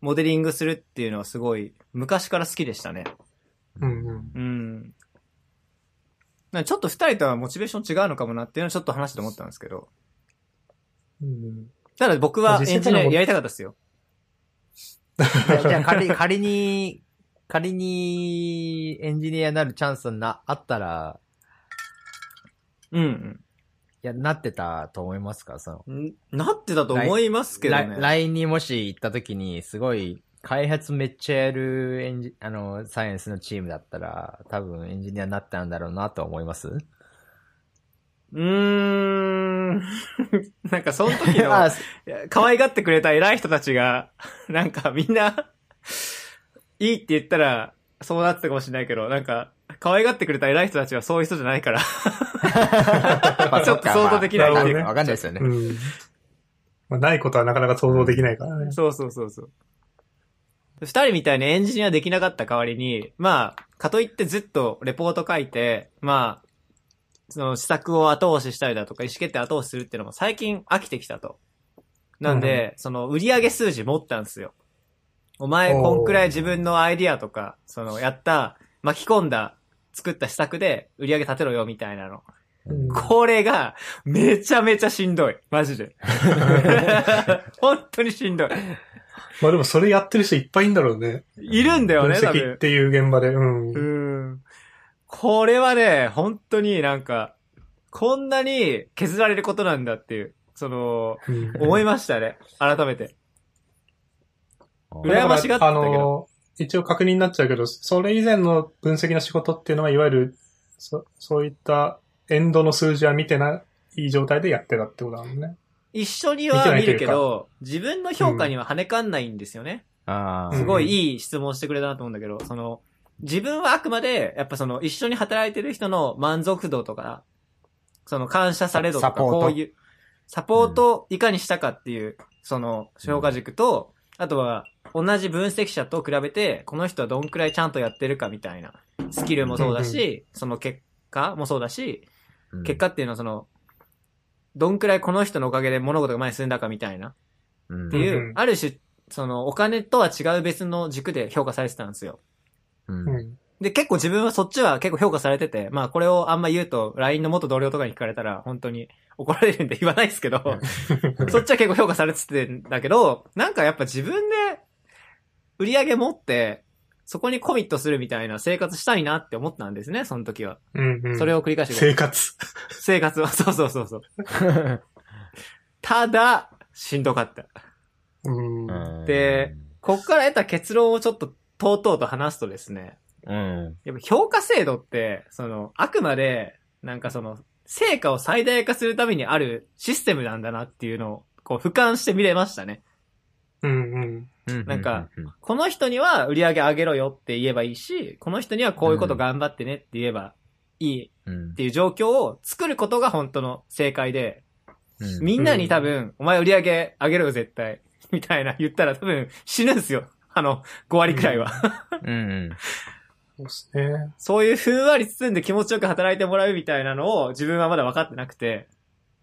[0.00, 3.04] モデリングするっていうのはすごい昔から好きでしたね。
[3.80, 4.30] うんうん。
[4.34, 4.94] うん。
[6.50, 9.88] なちょっと二人とはモチベーション違うのかもなっていうのはちょっと話して思ったんですけど。
[11.22, 11.66] うん
[11.98, 13.76] ただ僕はエンジニアやりたかったですよ。
[15.62, 17.02] じゃあ仮、仮に、
[17.46, 21.20] 仮にエンジニアになるチャンスな、あったら、
[22.92, 23.40] うんうん。
[24.04, 25.58] いや、なってたと思いますか？
[25.58, 26.12] その、ん？
[26.30, 27.96] なってたと思いますけどラね。
[27.98, 36.68] LINE にもし行った時に、すごい、開発めっちゃやるエンジ、あの、サイエンスのチームだったら、多分エンジニアになったんだろうなと思います？
[36.68, 39.78] うーん。
[40.70, 41.50] なんかその時の、
[42.28, 44.10] 可愛がってくれた偉い人たちが、
[44.48, 45.52] なんかみんな、
[46.80, 51.80] いいって言ったら、そうなってたかもしれないけど、なんか、可愛がってくれた偉い人たちはそういう人じゃないから。
[53.50, 55.40] ま あちょっと想像できないまあかんないですよね。
[55.42, 55.76] うん。
[56.88, 58.72] まあ、ないことはなかなか想像できないからね。
[58.72, 59.50] そうそうそうそう。
[60.80, 66.48] 二人みたいにエンジニアできなかった代わりに、まあ、かといってずっとレポート書いて、まあ、
[67.28, 71.38] その施策を後押ししたりだとか、意思決定後押しするっていうのも最近飽きてきたと。
[72.20, 74.52] なんで、その売上数字持ったんですよ。
[75.42, 79.56] お前、こんくらい自分のアイディアとか、その、やった、巻き込んだ、
[79.92, 82.22] 作った施策で売り上げ立てろよ、みたいなの。
[82.64, 83.74] うんこれが、
[84.04, 85.36] めちゃめちゃしんどい。
[85.50, 85.96] マジで。
[87.60, 88.50] 本当にしんどい。
[89.40, 91.24] まあでもそれやってる人いっぱいいんだろうね。
[91.36, 92.58] いるんだよ分ね、多析っ分。
[92.58, 93.30] ていう現場で。
[93.30, 93.72] うん。
[93.72, 93.78] う
[94.34, 94.42] ん。
[95.08, 97.34] これはね、本当になんか、
[97.90, 102.38] こんなに削られることなんだっていう、その、うん思いましたね。
[102.60, 103.16] 改めて。
[105.04, 106.28] 羨ましがってたけどあの、
[106.58, 110.36] 一応確認になっちゃうけど、それ以前の分析の仕事っていうのは、いわゆる、
[110.78, 111.98] そそういった
[112.28, 113.62] エンドの数字は見てな
[113.96, 115.56] い状態でやってたってことなのね。
[115.92, 119.84] 一緒には見るけど、自分の評価には跳ね返んないんですよね。
[120.06, 120.56] ああ。
[120.56, 122.80] すごいいい質問してくれたなと思うんだけど、その、
[123.20, 127.22] 自分はあくまで、やっぱその、一緒に働いてる人の満足度とか、
[128.06, 129.40] その感謝され度とか、サポート？
[129.40, 129.72] こういう、
[130.26, 134.64] サポートをいかにしたかっていう、その、評価軸と、あとは、
[134.94, 138.72] 同じ分析者と比べて、この人はどんくらいちゃんとやってるかみたいな、
[139.10, 140.80] スキルもそうだし、その結
[141.10, 142.06] 果もそうだし、
[142.52, 142.62] うん。
[142.64, 143.46] 結果っていうのはその、
[144.54, 147.14] どんくらいこの人のおかげで物事が前に進んだかみたいな、っ
[147.68, 147.90] うん。
[147.90, 148.78] ていう、ある種、
[149.08, 152.20] その、お金とは違う別の軸で評価されてたんですよ。
[153.62, 160.58] で、結構自分はそっちは結構評価されてて、まあこれをあんま言うと、LINE の元同僚とかに聞かれたら、本当に怒られるんで言わないですけど、
[161.30, 164.58] そっちは結構評価されててんだけど、なんかやっぱ自分で
[165.62, 166.64] 売り上げ持って、
[167.04, 170.58] そこにコミットするみたいな生活したいなって思ったんですね、その時は。
[170.74, 171.18] うんうん。
[171.18, 172.32] それを繰り返して生活。
[172.70, 174.02] 生活は、 そうそうそうそう。
[175.80, 177.46] ただ、しんどかった。
[178.24, 178.66] うん。
[178.66, 183.76] うんで、こっから得た結論をちょっと、とうとうと話すとですね、うん。
[183.84, 192.82] やっぱ評価制度って、その、あくまで、なんかその、成果を最大化するためにあるシステムなんだなっていうのを、こう、俯瞰して見れましたね。
[193.62, 194.66] うんうん。
[194.66, 195.08] なんか、
[195.40, 200.34] この人には売り上げ上げろよって言えばいいし、この人にはこういうこと頑張ってねって言えば
[200.80, 204.42] いいうんっていう状況を作ることが本当の正解で、
[205.00, 207.80] うんみんなに多分、お前売り上げ上げろよ絶対、
[208.12, 210.04] みたいな言ったら多分死ぬんすよ。
[210.34, 211.50] あの、5割くらいは。
[212.02, 212.50] うん
[213.36, 214.12] そうですね。
[214.18, 218.68] そういうふんわり包んで気持ちよく働いてもらうみたいなのを自分はまだ分かってなくて、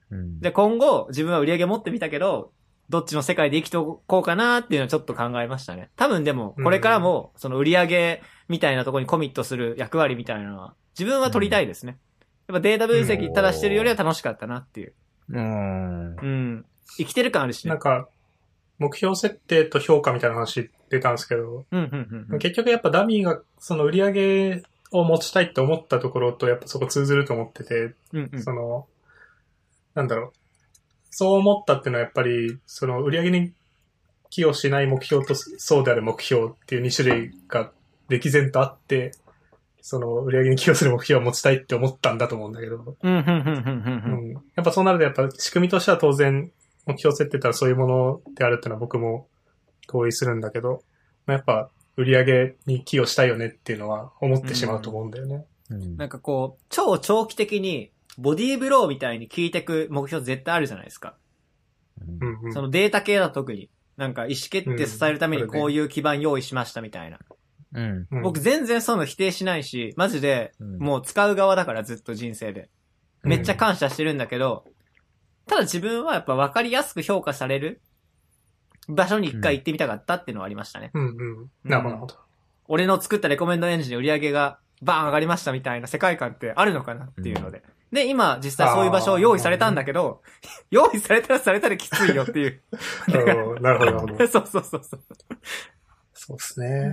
[0.10, 0.40] うん。
[0.40, 2.52] で、今後自分は売り上げ持ってみたけど、
[2.90, 5.90] どっちの世界で生きておこうかなっていうのはちょっと考えましたね。
[5.96, 12.00] 多分でも、これからも、その売り上げみたいなところにコミットする役割みたいなのは、自分は取りたいですね。
[12.48, 14.94] やっぱデータ分析ただしてるよりは楽しかったなっていう。
[15.30, 16.16] うん。
[16.16, 16.66] うん。
[16.98, 17.80] 生きてる感あるしねなん。
[17.80, 18.10] か、
[18.80, 22.40] 目標設定と評価みたいな話出たんですけど、うん、うん、うんうん。
[22.40, 28.42] 結局やっぱダミーがその売り上げを持ちたいって思ったところとやっぱそこ通ずると思ってて、うん、うん。
[28.42, 28.88] その、
[29.94, 30.39] なんだろう。
[31.10, 33.54] そう思ったっていうのはやっぱり、その売り上げに
[34.30, 37.72] 寄与しない目標とそうである目標っていう2種類が
[38.10, 39.12] 歴然とあって、
[39.82, 44.30] その売り上げに寄与する目標を持ちたいって思ったんだと思うんだけど、うん、うん、うん、うん、ううん。
[44.30, 44.34] ん。
[44.34, 46.52] やっぱそうなるとやっぱ仕組みとしては当然
[46.86, 49.28] 目標設定たらそういうものであるっていうのは僕も
[49.88, 50.84] 同意するんだけど、
[51.26, 55.46] まあ、やっぱ売り上げに寄与したいよねっていうのは思ってしまうと思うんだよね。
[55.70, 61.16] うんなんかこう、超長期的に、ボディーブローみたいに効いてく目標絶対あるじゃないですか。
[62.22, 62.54] うんうん。
[62.54, 63.70] そのデータ系だと特に。
[63.98, 67.20] なんか意思決定支えるためにうんこういう基盤用意しましたみたいな。
[67.74, 68.08] うん。
[68.12, 72.70] うん僕全然そういうの否定しないし、マジでうんもう使う側だからずっと人生で。
[73.24, 74.66] めっちゃ感謝してるんだけど、
[75.46, 77.82] ただ自分はやっぱ分かりやすく評価される
[78.88, 80.92] 場所に一回行ってみたかったっていうのはありましたね。
[80.94, 81.52] うんうん。
[81.64, 82.16] なるほどなるほど。
[82.68, 87.64] 俺の作ったレコメンドエンジンで売り上げがバーン上がりましたみたいな世界観ってあるのかなっていうので。
[87.92, 90.22] で、今実際そういう場所を用意されたんだけど、
[90.70, 92.62] 用意されたらされたらきついよっていう。
[93.08, 94.16] うんなるほど、なるほど。
[94.28, 95.02] そうそうそうそう。
[96.14, 96.92] そうですね。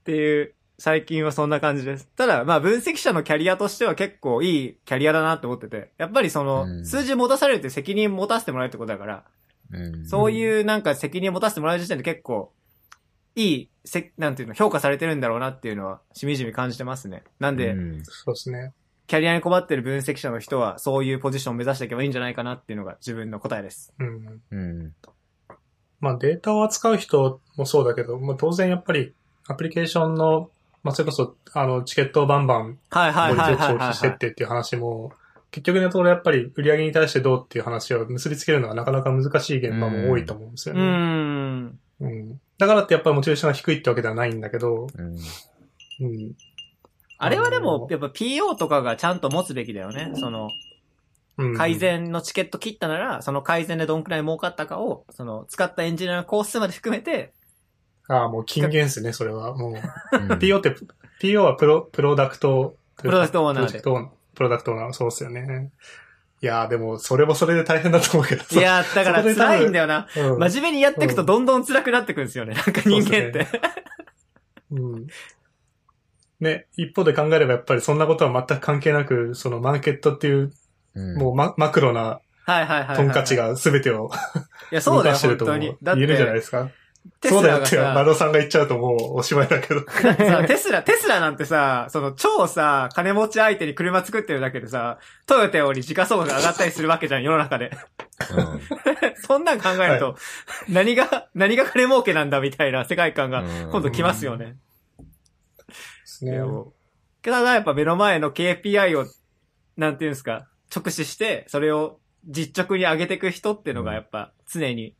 [0.00, 2.06] っていう、最近はそんな感じです。
[2.16, 9.24] ただ、まあ分析者のキャリアとしては結構いいキャリアだなって思ってて、やっぱりその、うん数字持たされるって責任持たせてもらえるってことだから、
[9.72, 10.06] うん。
[10.06, 12.52] そういうなんか責任を持たせてもらえる時点で結構、
[13.34, 17.22] いい、せ、なんていうの、評価されてるんだろうなっていうのは、しみじみ感じてますね。
[17.38, 18.72] なんで、うんそうですね。
[19.06, 23.92] キャリアに困ってる分析者の人は、そういうポジションを目指していけばいいんじゃないかなっていうのが自分の答えです。
[23.98, 24.42] うん。
[24.50, 24.94] うん。
[26.00, 29.14] まあデータを扱う人もそうだけど、まあ当然やっぱり
[29.46, 30.50] アプリケーションの、
[30.82, 35.12] まあそれこそ、あの、チケットをバンバンはいはいはいはいはい、消費してってっていう話も、
[35.50, 40.86] 結局のところやっぱり売り上げに対してどうっていう話を結びつけるのはなかなか難しい現場も多いと思うんですようーね。
[40.88, 41.78] ん。
[42.00, 42.40] うん。
[42.58, 45.16] だからってやっぱりモチベーションが低いってわけではないんだけど、うん。
[46.00, 46.32] うん。
[47.18, 50.12] あれはでも、やっぱ PO とかがちゃんと持つべきだよね。
[50.14, 57.34] その、うん改善のチケット切ったなら、その改善でどんくらい儲かったかを、その、使ったエンジニアの工数まで含めて、
[58.08, 59.54] ああ、もう金言ですね、それは。
[59.54, 60.74] もう、うん PO って、
[61.20, 65.70] PO はプロ、プロダクト、プロダクトオーナーでプロダクトオーナー、そうっすよね。
[66.42, 70.06] いやーでも、それもそれで大変だと思うけどさいやー、だから辛いんだよな。
[70.16, 72.54] うん真面目にやっていくとどんどん辛くなってくるんですよね。
[72.54, 73.46] なんか人間って。
[74.70, 75.06] うん。
[76.40, 80.52] ね、一方で考えればやっぱりそんなことは全く関係なく、そのマーケットっていう、
[80.94, 82.96] うんもうママクロなはいはいはいはい。
[82.96, 83.36] トンカチ。
[83.36, 84.10] が全てを
[84.72, 85.76] いや、そうだよ、動かしてるとも本当に。
[85.82, 86.70] だっ言えるじゃないて、ですか。
[87.20, 89.80] テそうだよって、マロさんが言っちゃうともうおしまいだけど。
[89.90, 97.70] さ、テスラ、テスラなんてさ、その超さ、金持ち相手に車作ってるだけでさ、トヨタより時価総額が上がったりするわけじゃん、世の中で。
[99.26, 100.16] そんなん考えると、
[100.68, 104.56] 何が、何が金儲けなんだみたいな世界観がうん今度来ますよね。
[106.18, 106.72] ですねいやもう
[107.26, 109.04] けどやっぱ目の前の KPI を、
[109.76, 111.98] なんていうんですか、直視して、それを
[112.28, 114.94] 実直に上げていく人っていうのがやっぱ常に、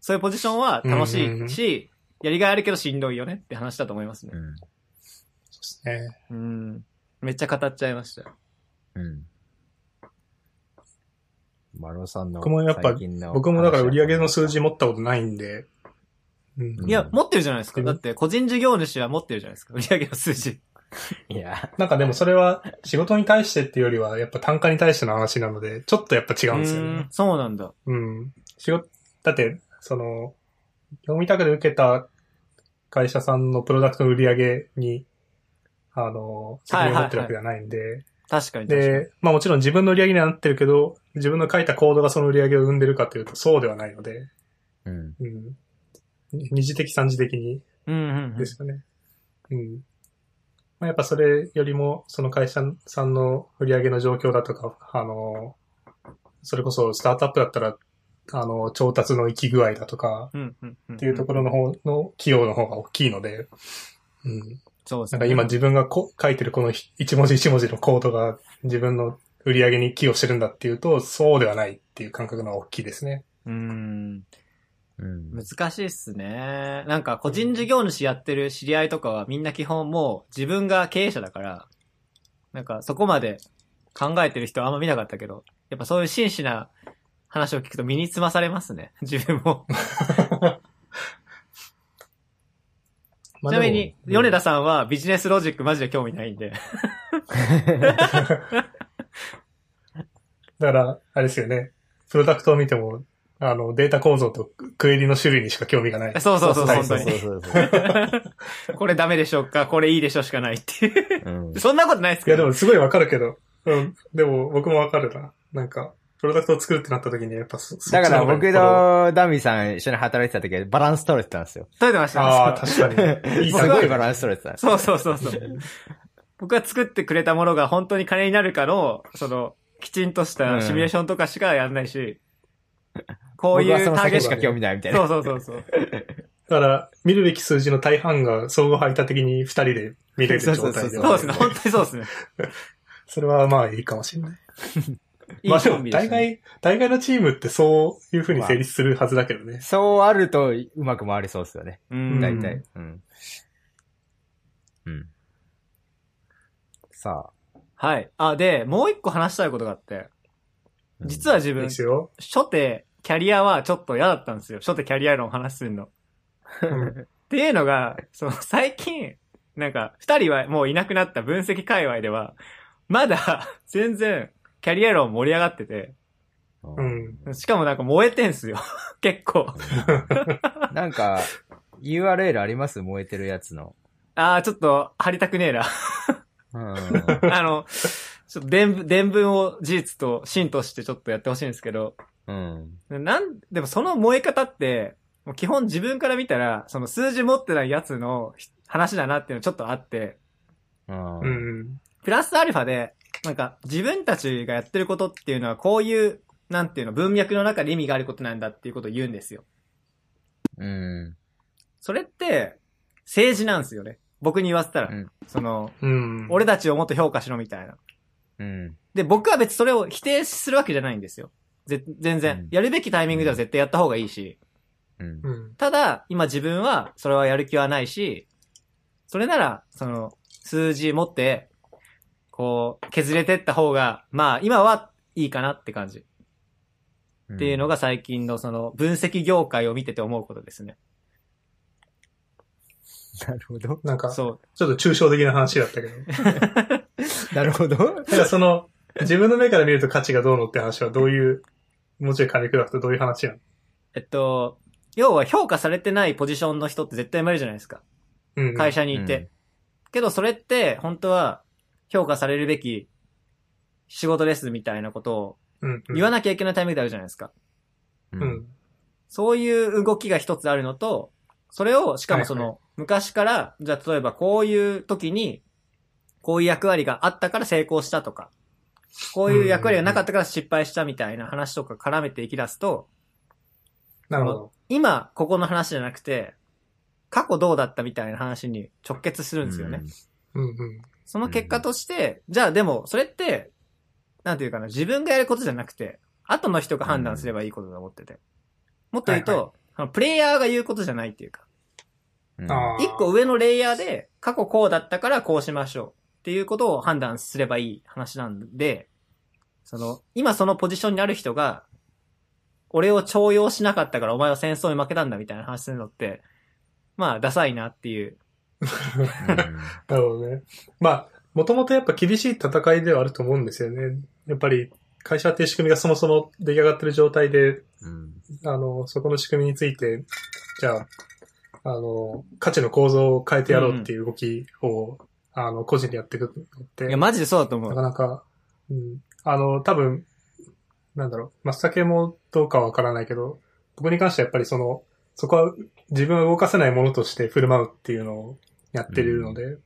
[0.00, 1.90] そういうポジションは楽しいし、
[2.22, 4.38] やりがいあるけどしんどいよねって話だと思いますねう。
[4.38, 4.54] ん。
[5.84, 6.84] ねうん。
[7.20, 8.24] めっちゃ語っちゃいました。
[8.94, 9.26] うん。
[11.78, 15.66] マロさんの僕もやっぱ最近の僕もだから売り上げの数字持ったことないんで。
[16.58, 17.80] いや、持ってるじゃないですか。
[17.80, 19.74] うんだって、個人事業主は持ってるじゃないですか。
[19.74, 20.60] 売上の数字。
[21.28, 27.06] いや、なんかでもそれは仕事に対してっていうよりは、やっぱ単価に対しての話なので、ちょっとやっぱ違うんですよねうーん。
[27.10, 27.72] そうなんだ。
[27.86, 28.32] うん。
[28.58, 28.88] 仕事、
[29.22, 30.34] だって、その、
[31.02, 32.08] 業務委託で受けた
[32.90, 35.04] 会社さんのプロダクトの売り上げに、
[35.92, 38.92] あの、責任を持ってるわけではないんで、確かに確かに。
[38.92, 44.28] で、まあもちろん自分の売り上げにはなってるけど、自分の書いたコードがその売り上げを生んでるかというとそうではないので、
[44.84, 45.14] うん。
[45.20, 45.56] うん。
[46.32, 48.82] 二次的三次的にうんうんうんですよね。
[49.50, 49.84] うん。
[50.78, 55.56] まあ、やっぱそれよりも、その会社さんの売り上げの状況だとか、あの、
[56.42, 57.76] それこそスタートアップだったら、
[58.32, 60.30] あの、調達の行き具合だとか。
[60.92, 63.46] っていうところの方の企業の方が大きいので、
[64.24, 64.60] うん。
[64.84, 65.18] そうですね。
[65.18, 73.24] なんか今自分がこ書いてるこの一文字一文字のコードが自分の売り上げに寄与してるんだっていうと、そうではないっていう感覚が大きいですね。
[73.46, 74.24] うーん。
[74.98, 75.30] うん。
[75.32, 76.84] 難しいっすね。
[76.86, 81.68] なんか個人事業主やってる知り合いとかはみんな基本もう自分が経営者だから、
[82.52, 83.38] なんかそこまで
[83.92, 86.70] 考えてる人はあんま見なかったけど、やっぱそういう真摯な
[87.28, 88.92] 話を聞くと身につまされますね。
[89.02, 89.66] 自分も。
[93.42, 96.52] まあちなみに、米田さんはビジネスロジックマジで興味ないんで。
[100.58, 101.72] だから、あれですよね。
[102.08, 103.04] プロダクトを見ても、
[103.38, 106.20] あの、データ構造とクエリの種類にしか興味がない。
[106.20, 107.02] そうそうそう、はい本当に。
[107.02, 108.76] そうそうそう。
[108.76, 109.66] これダメでしょうか？
[109.66, 110.88] これいいでしょしかないってい
[111.18, 111.22] う。
[111.24, 111.54] うん。
[111.60, 112.48] そんなことないですいや、でけど。
[112.48, 113.36] もすごいわかるけど。
[113.66, 113.94] うん。
[114.14, 115.32] でも、僕もわかるな。
[115.52, 121.68] なんか、プロダクトを作るってなった時に、やっぱそ、だから僕とダミーさん一緒に働いてた時はバランス取れてたんですよ。
[121.78, 123.44] 取れてましたああ、確かに。
[123.44, 125.58] いいすごいバランス取れてたそうそうそうそう。
[126.38, 132.18] 僕が作ってくれたものが本当に金になるかの、その、きちんとしたシミュレーションとかしかやんないし、
[133.36, 135.06] こういうターゲット先しか興味ないみたいな。
[135.06, 135.64] そうそうそうそう。
[136.48, 142.04] だから、見るべき数字の大半が相互排他的に二人で見れる状態でそうですね、本当にそうですね。
[143.06, 144.30] それはまあいいかもしれない。
[145.42, 145.90] いいまあでも。
[145.90, 149.60] 大概、大概のチームってそういう風に成立するはずだけどね。
[149.60, 151.80] そうあるとうまく回りそうですよね。
[151.90, 152.20] うん。
[152.20, 152.62] 大体。
[152.74, 153.02] うん。
[154.86, 155.08] うん。
[156.92, 157.30] さ
[157.74, 158.10] はい。
[158.16, 160.08] あ、で、もう一個話したいことがあって、
[161.02, 162.10] 実は自分で、すよ。
[162.18, 164.58] 初手、キャリアはちょっと嫌だったんですよ。
[164.58, 165.90] 初手キャリア論話するの。
[166.60, 169.14] うんっていうのが、その最近、
[169.54, 172.34] なんか、二人はもういなくなった分析界隈では、
[172.88, 174.30] まだ全然
[174.60, 175.94] キャリア論盛り上がってて、
[176.64, 176.82] う。
[176.82, 177.34] うんん。
[177.36, 178.58] しかもなんか燃えてんすよ。
[179.00, 179.54] 結構。
[180.72, 181.20] なんか、
[181.80, 182.82] URL あります？
[182.82, 183.76] 燃えてるやつの。
[184.16, 185.64] あー、ちょっと貼りたくねえな。
[186.54, 187.32] うん。
[187.32, 187.66] あの、
[188.26, 191.94] ちょっと伝聞、伝聞を事実と真としてちょっとやってほしいんですけど、
[192.26, 192.78] うん。
[192.90, 198.34] なん、でもその燃え方って、もう基本自分から見たら、その数字持ってないやつの
[198.66, 200.18] 話だなっていうのちょっとあって、
[200.88, 201.80] うん。
[202.04, 202.94] プラスアルファで、
[203.24, 209.44] なんか自分たちがやってることっていうのはこういう、なんていうの、文脈の中で意味があることなんだっていうことを言うんですよ。
[210.58, 211.16] うん。
[211.80, 212.56] それって、
[213.04, 213.98] 政治なんですよね。
[214.20, 214.88] 僕に言わせたら。
[214.88, 216.26] うんその、うん。
[216.30, 217.76] 俺たちをもっと評価しろみたいな。
[218.38, 218.76] うん。
[218.94, 221.32] で、僕は別にそれを否定するわけじゃないんですよ。
[221.66, 224.38] ぜ全然、うんやるべきタイミングでは絶対やった方がいいし。
[224.98, 225.20] うん。
[225.22, 225.54] うん。
[225.56, 228.28] ただ、今自分はそれはやる気はないし、
[229.06, 231.48] それなら、その、数字持って、
[232.30, 236.04] こう、削れてった方が、まあ、今はいいかなって感じ。
[237.32, 240.76] っていうのが、が最近のその、分析業界を見てて思うことですね。
[243.26, 243.80] なるほど。
[243.82, 245.94] なんか、ちょそっと抽象的な話だったけど。
[247.34, 247.76] なるほど。
[248.04, 248.68] だからその、
[249.00, 251.42] 自分の目から見ると価値がどうのって話はどういう、
[251.98, 253.40] もうちょい噛み砕くとどういう話なのう。
[253.94, 254.58] えっと、
[254.96, 257.82] 要は評価されてないポジションの人って絶対いるじゃないですか。
[258.36, 258.54] うん。
[258.54, 259.28] 会社にいて。
[259.92, 261.42] けどそれって本当は
[261.88, 262.88] 評価されるべき
[263.88, 265.84] 仕事ですみたいなことをうん。
[265.94, 267.32] 言わなきゃいけないタイミングであるじゃないですか。
[268.12, 268.18] う。
[268.18, 268.46] うんん。
[269.08, 271.12] そういう動きが一つあるのと、
[271.50, 275.42] それを、しかもそはいの、昔から、じゃあ例えばこういう時に、
[276.20, 278.30] こういう役割があったから成功したとか、
[279.14, 282.88] こういう役割がなかったから失敗したみたいな話とか絡めていき出すと、
[284.08, 284.52] なるほど。
[284.68, 286.34] 今、ここの話じゃなくて、
[287.10, 289.82] 過去どうだったみたいな話に直結するんですよね。
[290.34, 290.82] うんうん。
[291.04, 293.50] その結果として、じゃあでも、それって、
[294.24, 298.18] なんていうかな、自分がやることじゃなくて、後の人が判断すればいいことだと思ってて。
[298.90, 301.42] もっと言うと、はいはあのプレイヤーが言うことじゃないっていうか、
[302.38, 302.48] うん。
[302.98, 308.88] 個上のレイヤーで、過去こうだったからこうしましょうっていうことを判断すればいい話なんで、
[309.62, 311.62] その、今そのポジションにある人が、
[312.70, 316.22] 俺を重用しなかったからお前は戦争に負けたんだみたいな話するのって、
[316.96, 318.16] まあ、ダサいなっていう。
[318.60, 319.36] う ん
[319.86, 320.42] なるほどね。
[320.80, 323.96] まあ、もともとやっぱ厳しい戦いではあると思うんですよね。
[324.26, 324.72] やっぱり
[325.04, 328.14] 会社っていう仕組みがそもそも出来上がってる状態で、うん。
[328.44, 330.02] あの、そこの仕組みについて、
[330.58, 330.88] じゃあ、
[331.62, 334.98] あの、価値の構造を変えてやろうっていう動きを、
[335.38, 337.84] あの、個人でやっていくのって、いや、マジでそうだと思なかう。
[337.84, 338.22] なか、
[338.70, 340.06] うん、あの、多分、
[340.96, 343.38] なんだろう、まあ、酒もどうかはわからないけど、
[343.76, 344.82] 僕に関してはやっぱりその、
[345.14, 345.54] そこは
[345.90, 348.38] 自分を動かせないものとして振る舞うっていうのを
[348.72, 349.58] やってるので、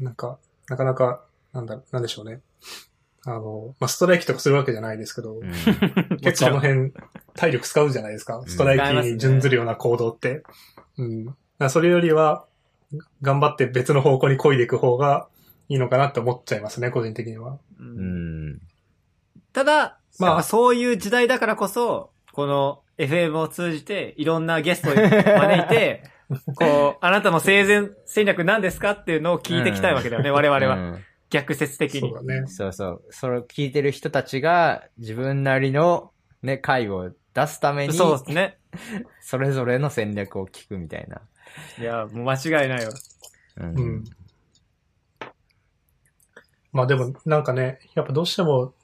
[0.00, 0.38] なんか、
[0.68, 2.40] なかなか、なんだ、なんでしょうね。
[3.24, 5.52] あの、まあ、ストライキとかするわけじゃないですけど、うん
[6.18, 6.92] 結構あの辺、
[7.34, 8.42] 体力使うじゃないですか。
[8.44, 10.42] ストライキに準ずるような行動って。
[10.98, 11.26] うん。
[11.26, 12.44] だからそれよりは、
[13.22, 15.28] 頑張って別の方向に漕いでいく方が
[15.68, 17.58] いいのかなって思っちゃいますね、個人的には。
[17.78, 18.60] ううんん。
[19.52, 26.04] ただ、まあまあ、そういう時代だからこそ、この FM を通じていろんなゲストを招いて、
[26.56, 30.76] こう、あなたの生前戦略何ですかっていうのを聞いてきたいわけだよね、我々は。
[30.76, 32.14] うん逆説的にそう。
[32.14, 32.46] だね。
[32.46, 33.02] そうそう。
[33.10, 38.58] それを聞いてる人たちが自分なりのね、回を出すために、そうですね。
[39.20, 41.22] それぞれの戦略を聞くみたいな。
[41.78, 42.92] いや、もう間違いないわ。
[43.58, 44.04] うんうん。
[46.72, 48.74] まあでも、なんかね、やっぱどうしても、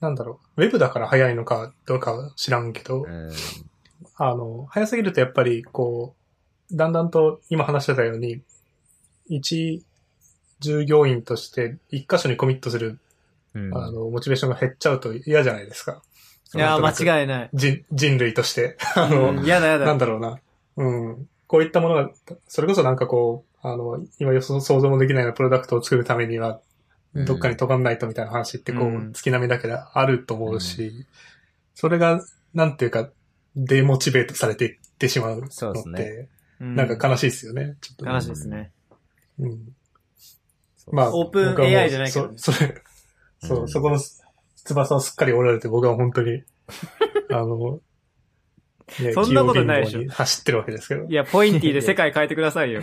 [0.00, 3.30] なんだろう、ウェブだから早いのかどうかは知らんけど、うん
[4.18, 6.14] あの、早すぎるとやっぱり、こ
[6.70, 8.42] う、だんだんと今話してたように、
[9.28, 9.84] 一
[10.60, 12.98] 従業員として一箇所にコミットする、
[13.54, 16.02] うんあの、モチベーションが減っちゃうと嫌じゃないですか。
[16.54, 17.20] いや、間い。
[17.20, 17.50] 違いない。
[17.52, 18.76] 人、人類として。
[18.94, 19.86] あの、うんやだやだ。
[19.86, 20.38] なんだろうな。
[20.76, 21.28] うん。
[21.46, 22.10] こういったものが、
[22.48, 26.60] それこそなんかこう、あの、今予想想像もできないようなプロダクトを作るためには、
[27.14, 27.24] うん。
[27.24, 29.12] どっかに飛ばんないとみたいな話ってこう、うん。
[29.12, 31.06] 月並みだけであると思うし、
[31.74, 32.20] それが、
[32.54, 33.10] なんていうか、
[33.54, 36.28] デモチベートされていってしまうのって、ね。
[36.60, 36.74] うん。
[36.74, 37.76] なんか悲しいですよね。
[37.80, 38.04] ちょっと。
[38.04, 38.72] ね、悲しいですね。
[39.38, 39.50] うん。
[40.76, 40.94] そう。
[40.94, 42.34] まあ、オープン僕はもう AI じゃないけどね。
[42.36, 42.82] そ、それ、
[43.40, 43.68] そう、うん。
[43.68, 43.98] そこの
[44.64, 46.42] 翼をすっかり折られて僕は本当に、
[47.30, 47.80] あの、ね
[49.14, 51.12] そんなことないでしょ走ってるわけですけどい。
[51.12, 52.82] や、ポインティで世界変えてくださいよ。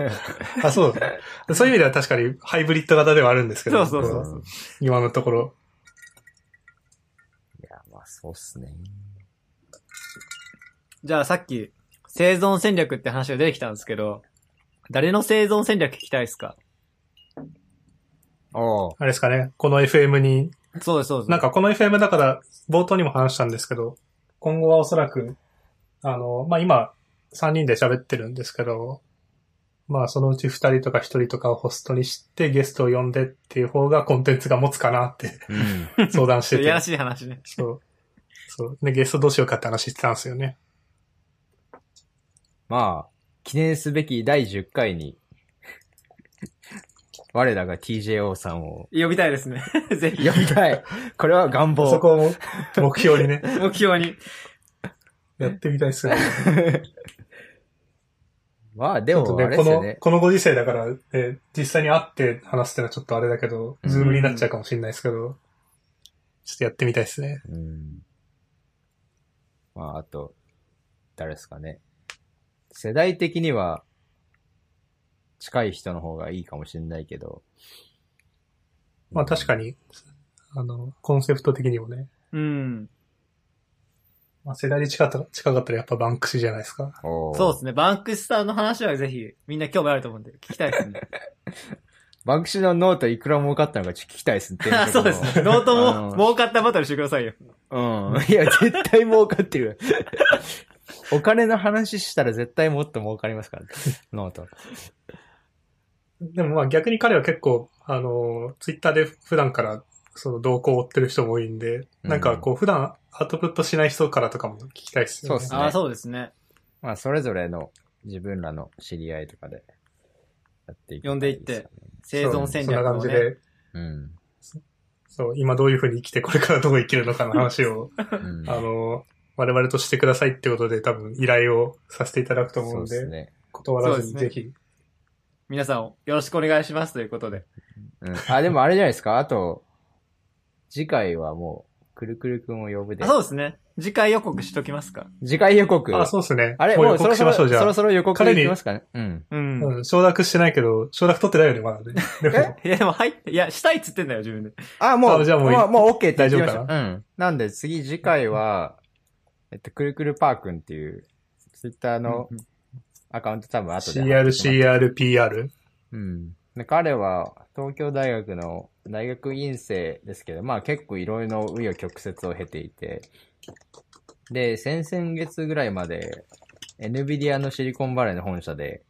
[0.62, 1.54] あ、そうだ。
[1.54, 3.86] そういう意味では確かにハイブリッド型ではあるんですけど。
[3.86, 4.42] そうそうそう
[4.80, 5.54] 今のところ。
[7.62, 8.68] いや、まあそうっすね。
[11.04, 11.72] じゃあさっき、
[12.08, 14.22] 生存戦略って話が出てきたんですけど、
[14.90, 16.56] 誰の生存戦略聞きたいですか？
[18.52, 19.52] あれですかね。
[19.56, 20.50] この FM に、
[20.82, 21.30] そうです、そうです。
[21.30, 23.96] なんかこの FM だから冒頭にも話したんですけど、
[24.40, 25.36] 今後はおそらく、
[26.02, 26.92] あの、まあ、今、
[27.34, 29.00] 3人で喋ってるんですけど、
[29.90, 35.40] まあそのうち2人とか1人とかをホストにしてゲストを呼んでっていう方がコンテンツが持つかなって
[35.98, 36.10] うん。
[36.10, 36.62] 相談してて。
[36.62, 37.40] いやらしい話ね。
[37.44, 37.80] そう。
[38.48, 38.78] そう。
[38.82, 40.56] で、ゲストどうしようかって話してたんですよね。
[42.68, 43.10] まあ、
[43.42, 45.16] 記念すべき第10回に、
[47.32, 49.62] 我らが TJO さんを呼びたいですね。
[49.96, 50.28] ぜひ。
[50.28, 50.82] 呼びたい。
[51.16, 51.90] これは願望。
[51.90, 52.32] そこを
[52.76, 54.16] 目標にね、 目標に。
[55.38, 56.82] やってみたいですよね。
[58.74, 59.96] まあ、でも、ちょっとね、このあれですよね、。
[60.00, 65.38] このご時世だから、え実際に会って話すってのはちょっとあれだけど、うんズームになっちゃうかもしれないですけど、
[66.44, 67.42] ちょっとやってみたいですね。
[67.48, 68.02] うん。
[69.74, 70.34] まあ、あと、
[71.16, 71.80] 誰ですかね。
[72.72, 73.82] 世代的には、
[75.40, 77.42] 近い人の方がいいかもしれないけど。
[79.10, 79.66] まあ確かに。
[79.66, 79.76] に、
[80.54, 82.06] あの、コンセプト的にもね。
[82.32, 82.88] うん。
[84.44, 86.92] まあ、世代に近かった近かったらやっぱバンクシーじゃないですか。
[87.02, 87.72] そうですね。
[87.72, 91.00] バンクスさんの話はぜひ、みんな興味あると思うんで、聞きたいですね。
[92.24, 94.58] バンクシーのノートいくら儲かったのかちょっと聞きたいですね。
[94.92, 95.42] そうですね。
[95.42, 97.32] ノートも儲かったバトルしてくださいよ。
[97.70, 98.16] うん。
[98.28, 99.78] いや、絶対儲かってる。
[101.12, 103.68] お金の話したら絶対もっと儲かりますから、ね、
[104.12, 104.46] ノート。
[106.20, 109.82] でもまあ逆に彼は結構、あの、ツイッターで普段から
[110.14, 115.38] その動向を追ってる人も多いんで、なんかこう普段アウトプットしない人からとかも聞きたいですよね。
[115.38, 116.32] そうっすねああ、そうですね。
[116.82, 117.70] まあ、それぞれの
[118.04, 119.62] 自分らの知り合いとかで
[120.66, 121.68] やっていく、呼んでいって。
[122.02, 123.00] 生存戦そんな略をね。
[123.00, 123.38] 感じで、
[123.74, 124.10] うん。
[125.08, 128.48] そう、今どういう風に生きてこれからどう生きるのかの話を、うん。
[128.48, 129.04] あの、
[129.36, 133.32] 我々としてくださいってことで多分依頼をさせていただくと思そううんで、ですね。
[133.52, 134.52] 断らずにぜひ。
[135.50, 137.44] 皆さんよろしくお願いしますということで。
[138.02, 138.14] うん。
[138.28, 139.18] あ、でもあれじゃないですか？
[139.18, 139.64] あと、
[140.70, 143.08] 次回はもう、くるくるくんを呼ぶであ。
[143.08, 143.58] そうですね。
[143.78, 145.06] 次回予告しときますか。
[145.26, 145.96] 次回予告。
[145.96, 146.54] あ、そうですね。
[146.58, 147.60] あれもう予もうそろそろ、告しましょう、じゃあ。
[147.62, 148.84] そろそろ予告彼にいきますかね？
[148.94, 149.24] うん。
[149.28, 149.62] うん。
[149.78, 151.94] うん、承諾してないけど、承諾取ってないよね、まだね。
[152.22, 154.52] でも、いや、でも入って、いや、したいっつってんだよ、自分で。
[154.78, 156.36] あ、もう、あじゃあもういいもう、もう OK って言って。
[156.36, 157.04] 大丈夫かうん。
[157.16, 158.76] なんで次、次回は、
[159.50, 161.02] えっと、くるくるパーくんっていう、
[161.54, 162.28] ツイッターの
[163.10, 164.02] アカウント多分後で。
[164.02, 165.48] CRCRPR?
[165.92, 166.36] うん。
[166.56, 173.02] で彼は、東京大学の大学院生ですけど、まあ結構いろいろ紆余曲折を経ていて、
[174.30, 176.24] で、先々月ぐらいまで、
[176.78, 178.82] NVIDIA のシリコンバレーの本社で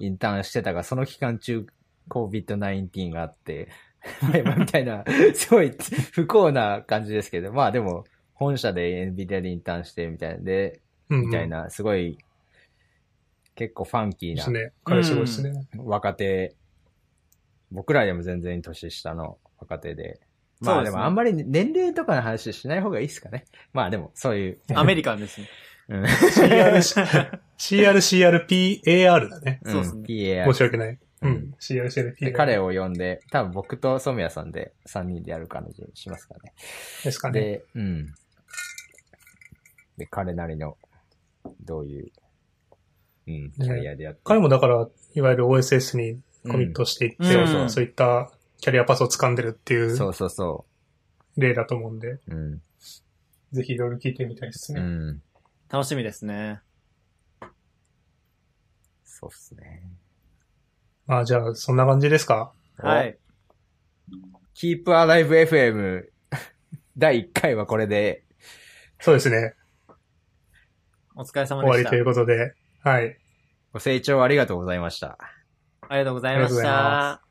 [0.00, 1.66] インターンしてたが、その期間中、
[2.08, 3.68] COVID-19 があって、
[4.44, 5.04] まあみたいな、
[5.34, 5.72] すごい
[6.12, 8.04] 不幸な感じですけど、まあでも、
[8.34, 10.80] 本社で NVIDIA でインターンしてみたいな、で、
[11.10, 11.48] うん、みたい。
[11.48, 12.18] な、すごい、
[13.54, 14.72] 結構ファンキーなですね。
[14.84, 15.68] 彼すごいですね。
[15.76, 16.54] 若手、
[17.70, 20.20] 僕らよりも全然年下の若手で。
[20.60, 23.46] まあですもあんまり年齢とかの話しない方がいいですかね。
[23.72, 24.58] まあでも、そういう。
[24.74, 25.48] アメリカンですね。
[25.88, 26.04] うん。
[27.58, 29.60] CRCRPAR だね。
[29.64, 30.90] そうですね PAR 申し訳ない。
[30.90, 31.54] ううんん。
[31.58, 32.24] CRCRPAR。
[32.24, 36.52] で、彼を呼んで、多分僕と染谷さんで3人でやる感じにしますかね。
[37.04, 37.40] ですかね。
[37.40, 38.14] で、うん。
[39.96, 40.78] で、彼なりの、
[41.60, 42.12] どういう、
[43.26, 44.20] うん、キャリアでやって。
[44.24, 46.20] 彼もだから、いわゆる OSS に
[46.50, 48.30] コミットしていって、うんそうそうそういった
[48.60, 50.64] キャリアパスを掴んでるっていうそうそうそ
[51.36, 52.20] 例だと思うんで、う。
[52.28, 52.62] うん。
[53.52, 54.80] ぜひいろいろ聞いてみたいですね。
[54.80, 55.22] うん。
[55.68, 56.60] 楽しみですね。
[59.04, 59.82] そうっすね。
[61.06, 62.52] まあじゃあ、そんな感じですか？
[62.78, 63.18] はい。
[64.54, 66.04] Keep Alive FM
[66.96, 68.24] 第1回はこれで、
[69.00, 69.54] そうですね。
[71.16, 71.90] お疲れ様終わでした。
[71.90, 73.18] りということで、はい。
[73.72, 75.18] ご清聴ありがとうございました。
[75.88, 77.29] ありがとうございました。